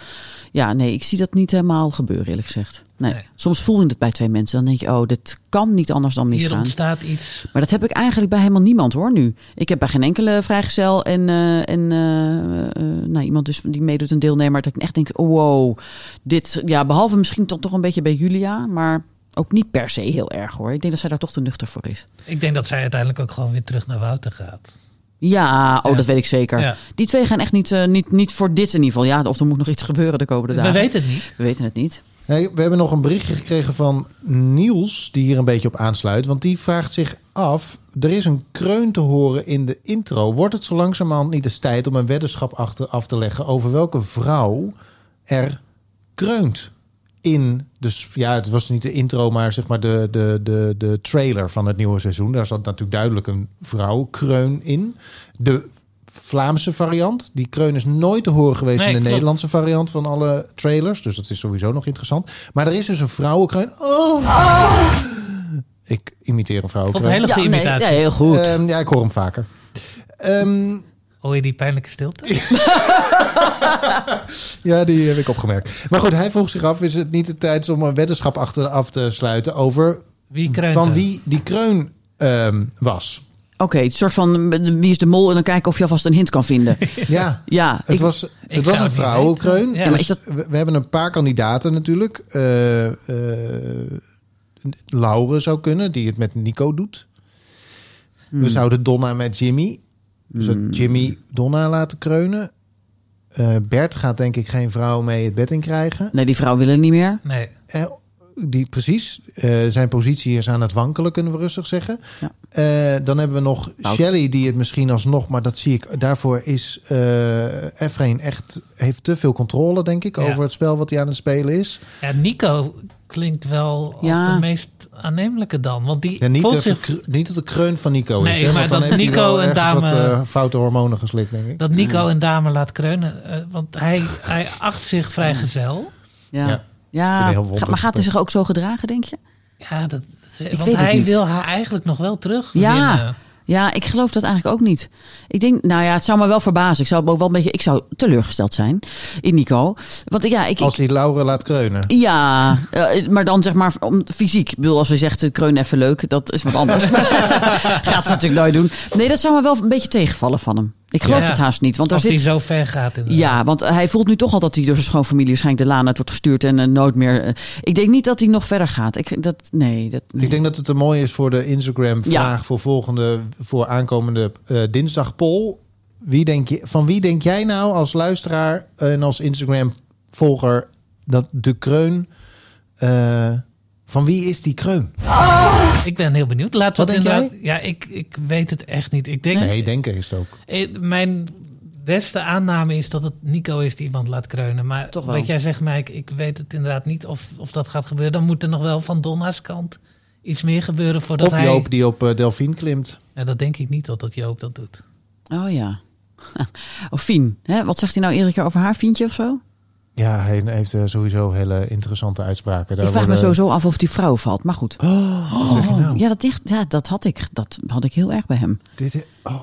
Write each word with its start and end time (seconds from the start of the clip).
Ja, 0.52 0.72
nee, 0.72 0.92
ik 0.92 1.04
zie 1.04 1.18
dat 1.18 1.34
niet 1.34 1.50
helemaal 1.50 1.90
gebeuren, 1.90 2.26
eerlijk 2.26 2.46
gezegd. 2.46 2.82
Nee. 2.98 3.12
Nee. 3.12 3.22
Soms 3.34 3.62
voel 3.62 3.80
je 3.80 3.86
het 3.86 3.98
bij 3.98 4.10
twee 4.10 4.28
mensen. 4.28 4.56
Dan 4.56 4.66
denk 4.66 4.80
je, 4.80 4.88
oh, 4.88 5.06
dit 5.06 5.38
kan 5.48 5.74
niet 5.74 5.92
anders 5.92 6.14
dan 6.14 6.26
Hier 6.26 6.34
misgaan. 6.34 6.58
ontstaat 6.58 7.02
iets. 7.02 7.46
Maar 7.52 7.62
dat 7.62 7.70
heb 7.70 7.84
ik 7.84 7.90
eigenlijk 7.90 8.30
bij 8.30 8.38
helemaal 8.38 8.62
niemand 8.62 8.92
hoor 8.92 9.12
nu. 9.12 9.34
Ik 9.54 9.68
heb 9.68 9.78
bij 9.78 9.88
geen 9.88 10.02
enkele 10.02 10.42
vrijgezel 10.42 11.04
en, 11.04 11.28
eh, 11.28 11.68
en 11.68 11.92
eh, 11.92 12.66
eh, 12.66 13.06
nou, 13.06 13.24
iemand 13.24 13.46
dus 13.46 13.60
die 13.64 13.82
meedoet 13.82 14.10
een 14.10 14.18
deelnemer. 14.18 14.62
Dat 14.62 14.76
ik 14.76 14.82
echt 14.82 14.94
denk, 14.94 15.08
oh, 15.12 15.28
wow, 15.28 15.78
dit, 16.22 16.62
ja, 16.64 16.84
behalve 16.84 17.16
misschien 17.16 17.46
dan 17.46 17.58
toch 17.58 17.72
een 17.72 17.80
beetje 17.80 18.02
bij 18.02 18.14
Julia, 18.14 18.66
maar 18.66 19.02
ook 19.34 19.52
niet 19.52 19.70
per 19.70 19.90
se 19.90 20.00
heel 20.00 20.30
erg 20.30 20.52
hoor. 20.52 20.72
Ik 20.72 20.80
denk 20.80 20.92
dat 20.92 21.00
zij 21.00 21.08
daar 21.10 21.18
toch 21.18 21.32
te 21.32 21.40
nuchter 21.40 21.66
voor 21.66 21.86
is. 21.86 22.06
Ik 22.24 22.40
denk 22.40 22.54
dat 22.54 22.66
zij 22.66 22.80
uiteindelijk 22.80 23.20
ook 23.20 23.30
gewoon 23.30 23.50
weer 23.52 23.64
terug 23.64 23.86
naar 23.86 23.98
Wouter 23.98 24.32
gaat. 24.32 24.78
Ja, 25.18 25.76
oh, 25.82 25.90
Ja. 25.90 25.96
dat 25.96 26.06
weet 26.06 26.16
ik 26.16 26.26
zeker. 26.26 26.60
Ja. 26.60 26.76
Die 26.94 27.06
twee 27.06 27.26
gaan 27.26 27.40
echt 27.40 27.52
niet, 27.52 27.86
niet, 27.86 28.10
niet 28.12 28.32
voor 28.32 28.54
dit 28.54 28.68
in 28.74 28.82
ieder 28.82 29.00
geval. 29.00 29.04
Ja, 29.04 29.22
of 29.22 29.40
er 29.40 29.46
moet 29.46 29.58
nog 29.58 29.68
iets 29.68 29.82
gebeuren 29.82 30.18
de 30.18 30.24
komende 30.24 30.54
We 30.54 30.60
dagen. 30.60 30.80
weten 30.80 31.00
het 31.00 31.10
niet. 31.10 31.34
We 31.36 31.44
weten 31.44 31.64
het 31.64 31.74
niet. 31.74 32.02
We 32.28 32.50
hebben 32.54 32.78
nog 32.78 32.92
een 32.92 33.00
berichtje 33.00 33.34
gekregen 33.34 33.74
van 33.74 34.06
Niels, 34.24 35.12
die 35.12 35.24
hier 35.24 35.38
een 35.38 35.44
beetje 35.44 35.68
op 35.68 35.76
aansluit. 35.76 36.26
Want 36.26 36.42
die 36.42 36.58
vraagt 36.58 36.92
zich 36.92 37.16
af, 37.32 37.78
er 38.00 38.10
is 38.10 38.24
een 38.24 38.44
kreun 38.50 38.92
te 38.92 39.00
horen 39.00 39.46
in 39.46 39.66
de 39.66 39.78
intro. 39.82 40.34
Wordt 40.34 40.54
het 40.54 40.64
zo 40.64 40.74
langzamerhand 40.74 41.30
niet 41.30 41.44
eens 41.44 41.58
tijd 41.58 41.86
om 41.86 41.94
een 41.94 42.06
weddenschap 42.06 42.52
achter, 42.52 42.86
af 42.88 43.06
te 43.06 43.16
leggen 43.16 43.46
over 43.46 43.72
welke 43.72 44.02
vrouw 44.02 44.72
er 45.24 45.60
kreunt? 46.14 46.70
In 47.20 47.68
de, 47.78 48.04
ja, 48.14 48.34
het 48.34 48.48
was 48.48 48.68
niet 48.68 48.82
de 48.82 48.92
intro, 48.92 49.30
maar 49.30 49.52
zeg 49.52 49.66
maar 49.66 49.80
de, 49.80 50.08
de, 50.10 50.40
de, 50.42 50.74
de 50.78 51.00
trailer 51.00 51.50
van 51.50 51.66
het 51.66 51.76
nieuwe 51.76 51.98
seizoen. 51.98 52.32
Daar 52.32 52.46
zat 52.46 52.64
natuurlijk 52.64 52.92
duidelijk 52.92 53.26
een 53.26 53.48
vrouwenkreun 53.60 54.62
in. 54.62 54.96
De 55.36 55.68
Vlaamse 56.20 56.72
variant. 56.72 57.30
Die 57.32 57.46
kreun 57.48 57.74
is 57.74 57.84
nooit 57.84 58.24
te 58.24 58.30
horen 58.30 58.56
geweest 58.56 58.78
Nee, 58.78 58.86
in 58.86 58.92
de 58.92 58.98
klopt. 58.98 59.12
Nederlandse 59.12 59.48
variant 59.48 59.90
van 59.90 60.06
alle 60.06 60.46
trailers. 60.54 61.02
Dus 61.02 61.16
dat 61.16 61.30
is 61.30 61.38
sowieso 61.38 61.72
nog 61.72 61.86
interessant. 61.86 62.30
Maar 62.52 62.66
er 62.66 62.72
is 62.74 62.86
dus 62.86 63.00
een 63.00 63.08
vrouwenkreun. 63.08 63.70
Oh. 63.80 64.24
Ik 65.84 66.14
imiteer 66.22 66.56
een 66.56 66.64
Ik 66.64 66.70
vond 66.70 66.72
vrouwenkreun. 66.72 67.04
een 67.06 67.12
hele 67.12 67.26
Ja, 67.26 67.32
goede 67.34 67.48
nee, 67.48 67.60
imitatie. 67.60 67.86
ja, 67.94 68.00
heel 68.00 68.10
goed. 68.10 68.36
Ehm, 68.36 68.66
ja, 68.68 68.78
ik 68.78 68.88
hoor 68.88 69.00
hem 69.00 69.10
vaker. 69.10 69.44
Ehm, 70.16 70.76
Hoor 71.18 71.34
je 71.34 71.42
die 71.42 71.52
pijnlijke 71.52 71.88
stilte? 71.88 72.26
ja, 74.62 74.84
die 74.84 75.08
heb 75.08 75.16
ik 75.16 75.28
opgemerkt. 75.28 75.70
Maar 75.90 76.00
goed, 76.00 76.12
hij 76.12 76.30
vroeg 76.30 76.50
zich 76.50 76.62
af: 76.62 76.82
is 76.82 76.94
het 76.94 77.10
niet 77.10 77.26
de 77.26 77.34
tijd 77.38 77.68
om 77.68 77.82
een 77.82 77.94
weddenschap 77.94 78.36
achter, 78.38 78.66
af 78.66 78.90
te 78.90 79.10
sluiten 79.10 79.54
over 79.54 79.98
Wie 80.28 80.50
van 80.72 80.92
wie 80.92 81.20
die 81.24 81.42
kreun 81.42 81.92
ehm, 82.16 82.64
was? 82.78 83.26
Oké, 83.58 83.78
het 83.78 83.94
soort 83.94 84.12
van 84.12 84.50
wie 84.80 84.90
is 84.90 84.98
de 84.98 85.06
mol 85.06 85.28
en 85.28 85.34
dan 85.34 85.42
kijken 85.42 85.70
of 85.70 85.76
je 85.76 85.82
alvast 85.82 86.04
een 86.06 86.12
hint 86.12 86.30
kan 86.30 86.44
vinden. 86.44 86.76
Ja, 87.06 87.42
Ja, 87.46 87.76
het 87.84 87.94
ik- 87.94 88.00
was, 88.00 88.22
ik 88.24 88.30
het 88.48 88.64
was 88.66 88.78
een 88.78 88.90
vrouwenkreun. 88.90 89.74
Ja, 89.74 89.90
Dus 89.90 90.06
dat- 90.06 90.18
we, 90.24 90.46
we 90.50 90.56
hebben 90.56 90.74
een 90.74 90.88
paar 90.88 91.10
kandidaten 91.10 91.72
natuurlijk. 91.72 92.24
Eh 92.28 92.86
eh, 92.86 92.94
Laure 94.86 95.40
zou 95.40 95.60
kunnen, 95.60 95.92
die 95.92 96.06
het 96.06 96.16
met 96.16 96.34
Nico 96.34 96.74
doet. 96.74 97.06
Hmm. 98.28 98.42
We 98.42 98.48
zouden 98.48 98.82
Donna 98.82 99.14
met 99.14 99.38
Jimmy. 99.38 99.80
We 100.26 100.42
zouden 100.42 100.70
Jimmy 100.70 101.18
Donna 101.32 101.68
laten 101.68 101.98
kreunen. 101.98 102.50
Eh, 103.28 103.56
Bert 103.62 103.94
gaat 103.94 104.16
denk 104.16 104.36
ik 104.36 104.48
geen 104.48 104.70
vrouw 104.70 105.02
mee 105.02 105.24
het 105.24 105.34
bed 105.34 105.50
in 105.50 105.60
krijgen. 105.60 106.10
Nee, 106.12 106.26
die 106.26 106.36
vrouw 106.36 106.56
willen 106.56 106.80
niet 106.80 106.90
meer. 106.90 107.18
Nee. 107.22 107.48
Die, 108.46 108.66
precies. 108.66 109.20
Eh, 109.34 109.50
zijn 109.68 109.88
positie 109.88 110.38
is 110.38 110.48
aan 110.48 110.60
het 110.60 110.72
wankelen, 110.72 111.12
kunnen 111.12 111.32
we 111.32 111.38
rustig 111.38 111.66
zeggen. 111.66 112.00
Ja. 112.20 112.30
Eh, 112.48 113.04
dan 113.04 113.18
hebben 113.18 113.36
we 113.36 113.42
nog 113.42 113.70
Fout. 113.80 113.94
Shelly, 113.96 114.28
die 114.28 114.46
het 114.46 114.54
misschien 114.56 114.90
alsnog... 114.90 115.28
maar 115.28 115.42
dat 115.42 115.58
zie 115.58 115.72
ik... 115.74 116.00
daarvoor 116.00 116.40
is 116.44 116.80
eh 116.86 117.80
Efrain 117.80 118.20
echt... 118.20 118.60
heeft 118.74 119.04
te 119.04 119.16
veel 119.16 119.32
controle, 119.32 119.82
denk 119.84 120.04
ik... 120.04 120.16
Ja. 120.16 120.22
over 120.22 120.42
het 120.42 120.52
spel 120.52 120.76
wat 120.76 120.90
hij 120.90 121.00
aan 121.00 121.06
het 121.06 121.16
spelen 121.16 121.58
is. 121.58 121.80
Ja, 122.00 122.12
Nico 122.12 122.74
klinkt 123.06 123.48
wel 123.48 123.94
als 124.00 124.06
Ja. 124.10 124.34
de 124.34 124.40
meest 124.40 124.68
aannemelijke 124.92 125.60
dan. 125.60 125.84
Want 125.84 126.02
die 126.02 126.16
Ja, 126.20 126.26
niet, 126.28 126.42
voelt 126.42 126.62
zich... 126.62 126.90
niet 127.08 127.26
dat 127.26 127.36
de 127.36 127.42
kreun 127.42 127.78
van 127.78 127.92
Nico 127.92 128.20
Nee, 128.20 128.40
is. 128.40 128.46
Hè, 128.46 128.52
maar 128.52 128.68
dan 128.68 128.80
dat 128.80 128.88
heeft 128.88 129.02
Nico 129.10 129.36
en 129.38 129.54
dame- 129.54 129.80
wat 129.80 129.90
eh, 129.90 130.22
foute 130.22 130.56
hormonen 130.56 130.98
geslikt, 130.98 131.30
denk 131.30 131.46
ik. 131.46 131.58
Dat 131.58 131.70
Nico 131.70 132.06
een 132.08 132.18
dame 132.18 132.50
laat 132.50 132.72
kreunen. 132.72 133.24
eh, 133.24 133.42
want 133.50 133.78
hij, 133.78 134.02
hij 134.20 134.48
acht 134.58 134.82
zich 134.82 135.12
vrijgezel. 135.12 135.90
Ja. 136.30 136.48
Ja. 136.48 136.64
Ja, 136.90 137.42
maar 137.68 137.78
gaat 137.78 137.94
hij 137.94 138.02
zich 138.02 138.16
ook 138.16 138.30
zo 138.30 138.44
gedragen, 138.44 138.86
denk 138.86 139.04
je? 139.04 139.16
Ja, 139.70 139.86
dat, 139.86 140.00
weet 140.38 140.56
want 140.58 140.76
hij 140.76 140.94
niet. 140.94 141.04
wil 141.04 141.26
haar 141.26 141.44
eigenlijk 141.44 141.84
nog 141.84 141.96
wel 141.96 142.18
terug 142.18 142.50
Ja. 142.52 142.72
winnen. 142.96 143.16
Ja, 143.44 143.72
ik 143.74 143.84
geloof 143.84 144.10
dat 144.10 144.22
eigenlijk 144.22 144.54
ook 144.54 144.60
niet. 144.66 144.88
Ik 145.28 145.40
denk, 145.40 145.62
nou 145.62 145.82
ja, 145.82 145.92
het 145.92 146.04
zou 146.04 146.18
me 146.18 146.26
wel 146.26 146.40
verbazen. 146.40 146.82
Ik 146.82 146.88
zou 146.88 147.06
ook 147.06 147.18
wel 147.18 147.26
een 147.26 147.32
beetje, 147.32 147.50
ik 147.50 147.62
zou 147.62 147.82
teleurgesteld 147.96 148.54
zijn 148.54 148.78
in 149.20 149.34
Nico. 149.34 149.74
Want 150.04 150.28
ja, 150.28 150.46
ik, 150.46 150.60
Als 150.60 150.78
ik 150.78 150.86
hij 150.86 150.94
Laura 150.96 151.24
laat 151.24 151.42
kreunen. 151.42 151.84
ja, 151.86 152.56
eh, 152.70 153.08
maar 153.08 153.24
dan 153.24 153.42
zeg 153.42 153.52
maar 153.52 153.72
om, 153.80 154.02
fysiek. 154.14 154.50
Ik 154.50 154.56
bedoel, 154.56 154.78
als 154.78 154.88
hij 154.88 154.96
zegt, 154.96 155.22
eh, 155.22 155.30
kreun 155.32 155.56
even 155.56 155.78
leuk, 155.78 156.08
dat 156.08 156.32
is 156.32 156.42
wat 156.42 156.54
anders. 156.54 156.84
Gaat 157.90 158.04
ze 158.04 158.08
natuurlijk 158.10 158.40
nooit 158.40 158.54
doen. 158.54 158.70
Nee, 158.96 159.08
dat 159.08 159.20
zou 159.20 159.34
me 159.34 159.42
wel 159.42 159.56
een 159.62 159.68
beetje 159.68 159.88
tegenvallen 159.88 160.38
van 160.38 160.56
hem. 160.56 160.74
Ik 160.90 161.02
geloof 161.02 161.20
Ja. 161.20 161.28
het 161.28 161.38
haast 161.38 161.60
niet. 161.60 161.76
Want 161.76 161.92
Als 161.92 162.02
hij 162.02 162.12
zit, 162.12 162.20
zo 162.20 162.38
ver 162.38 162.66
gaat. 162.66 162.96
inderdaad. 162.96 163.18
Ja, 163.20 163.44
want 163.44 163.60
hij 163.60 163.88
voelt 163.88 164.06
nu 164.06 164.16
toch 164.16 164.32
al 164.32 164.40
dat 164.40 164.54
hij 164.54 164.64
door 164.64 164.74
zijn 164.74 164.86
schoonfamilie 164.86 165.28
waarschijnlijk 165.28 165.64
de 165.68 165.74
laan 165.74 165.86
uit 165.86 165.96
wordt 165.96 166.10
gestuurd 166.10 166.44
en 166.44 166.58
eh, 166.58 166.66
nooit 166.66 166.94
meer. 166.94 167.22
eh, 167.22 167.32
ik 167.60 167.74
denk 167.74 167.88
niet 167.88 168.04
dat 168.04 168.18
hij 168.18 168.28
nog 168.28 168.44
verder 168.44 168.68
gaat. 168.68 168.96
Ik, 168.96 169.22
dat, 169.22 169.48
nee, 169.50 169.90
dat, 169.90 170.02
nee. 170.10 170.24
Ik 170.24 170.30
denk 170.30 170.42
dat 170.44 170.56
het 170.56 170.68
een 170.68 170.76
mooi 170.76 171.02
is 171.02 171.12
voor 171.12 171.30
de 171.30 171.46
Instagram-vraag 171.46 172.12
Ja. 172.38 172.42
voor 172.44 172.58
volgende, 172.58 173.20
voor 173.40 173.66
aankomende 173.66 174.32
eh 174.46 174.62
dinsdag 174.70 175.16
poll. 175.16 175.54
Wie 176.04 176.24
denk 176.24 176.48
je, 176.48 176.60
van 176.62 176.86
wie 176.86 177.00
denk 177.00 177.22
jij 177.22 177.44
nou 177.44 177.72
als 177.72 177.92
luisteraar 177.92 178.66
en 178.76 179.02
als 179.02 179.20
Instagram-volger 179.20 180.68
dat 181.04 181.28
de 181.30 181.52
kreun. 181.52 182.08
Van 183.90 184.04
wie 184.04 184.24
is 184.24 184.40
die 184.40 184.54
kreun? 184.54 184.92
Ik 185.84 185.96
ben 185.96 186.14
heel 186.14 186.26
benieuwd. 186.26 186.54
Laten 186.54 186.86
we 186.86 186.92
Wat 186.92 186.96
het 186.96 187.04
denk 187.04 187.22
inderdaad... 187.22 187.44
Ja, 187.44 187.58
ik, 187.58 187.84
ik 187.84 188.16
weet 188.26 188.50
het 188.50 188.64
echt 188.64 188.92
niet. 188.92 189.06
Ik 189.06 189.22
denk... 189.22 189.40
Nee, 189.40 189.64
denken 189.64 189.94
is 189.94 190.10
het 190.10 190.18
ook. 190.18 190.38
Eh, 190.46 190.68
Mijn 190.80 191.26
beste 191.84 192.20
aanname 192.20 192.76
is 192.76 192.88
dat 192.88 193.02
het 193.02 193.12
Nico 193.20 193.58
is 193.58 193.76
die 193.76 193.86
iemand 193.86 194.08
laat 194.08 194.26
kreunen. 194.26 194.66
Maar 194.66 194.90
Toch 194.90 195.04
wel. 195.04 195.16
wat 195.16 195.26
jij 195.26 195.38
zegt, 195.38 195.60
Mike, 195.60 195.92
ik 195.92 196.10
weet 196.16 196.38
het 196.38 196.54
inderdaad 196.54 196.84
niet 196.84 197.06
of, 197.06 197.28
of 197.36 197.52
dat 197.52 197.68
gaat 197.68 197.86
gebeuren. 197.86 198.12
Dan 198.12 198.24
moet 198.24 198.42
er 198.42 198.48
nog 198.48 198.62
wel 198.62 198.80
van 198.80 199.00
Donna's 199.00 199.40
kant 199.42 199.78
iets 200.22 200.42
meer 200.42 200.62
gebeuren 200.62 201.02
voordat 201.02 201.26
Of 201.26 201.32
hij... 201.32 201.44
Joop 201.44 201.70
die 201.70 201.86
op 201.86 202.02
eh, 202.02 202.16
Delphine 202.16 202.54
klimt. 202.54 202.98
Ja, 203.14 203.24
dat 203.24 203.38
denk 203.38 203.56
ik 203.56 203.68
niet 203.68 203.86
dat 203.86 204.00
dat 204.00 204.14
Joop 204.14 204.40
dat 204.40 204.54
doet. 204.54 204.82
Oh 205.28 205.50
ja. 205.50 205.78
Of 206.90 207.02
Fien. 207.02 207.38
Hè? 207.42 207.64
Wat 207.64 207.78
zegt 207.78 207.94
hij 207.94 208.02
nou 208.02 208.14
iedere 208.14 208.32
keer 208.32 208.44
over 208.44 208.60
haar, 208.60 208.74
Fientje 208.74 209.04
of 209.04 209.12
zo? 209.12 209.40
Ja, 209.98 210.18
hij 210.18 210.42
heeft 210.44 210.74
eh, 210.74 210.82
sowieso 210.84 211.30
hele 211.30 211.68
interessante 211.68 212.22
uitspraken. 212.22 212.76
Daar 212.76 212.84
ik 212.84 212.90
vraag 212.90 213.06
me 213.06 213.16
sowieso 213.16 213.48
af 213.50 213.64
of 213.64 213.76
die 213.76 213.90
vrouw 213.90 214.16
valt. 214.16 214.42
Maar 214.44 214.54
goed. 214.54 214.76
Wat 214.76 214.88
zeg 215.52 215.68
je 215.68 215.74
nou? 215.80 215.98
Ja, 215.98 216.08
dat, 216.08 216.20
dicht, 216.20 216.40
ja, 216.44 216.64
dat 216.68 216.86
had 216.88 217.04
ik. 217.04 217.28
Dat 217.32 217.58
had 217.66 217.84
ik 217.84 217.92
heel 217.92 218.12
erg 218.12 218.26
bij 218.26 218.36
hem. 218.36 218.60
Dit, 218.74 218.94
is- 218.94 219.02
oh. 219.22 219.40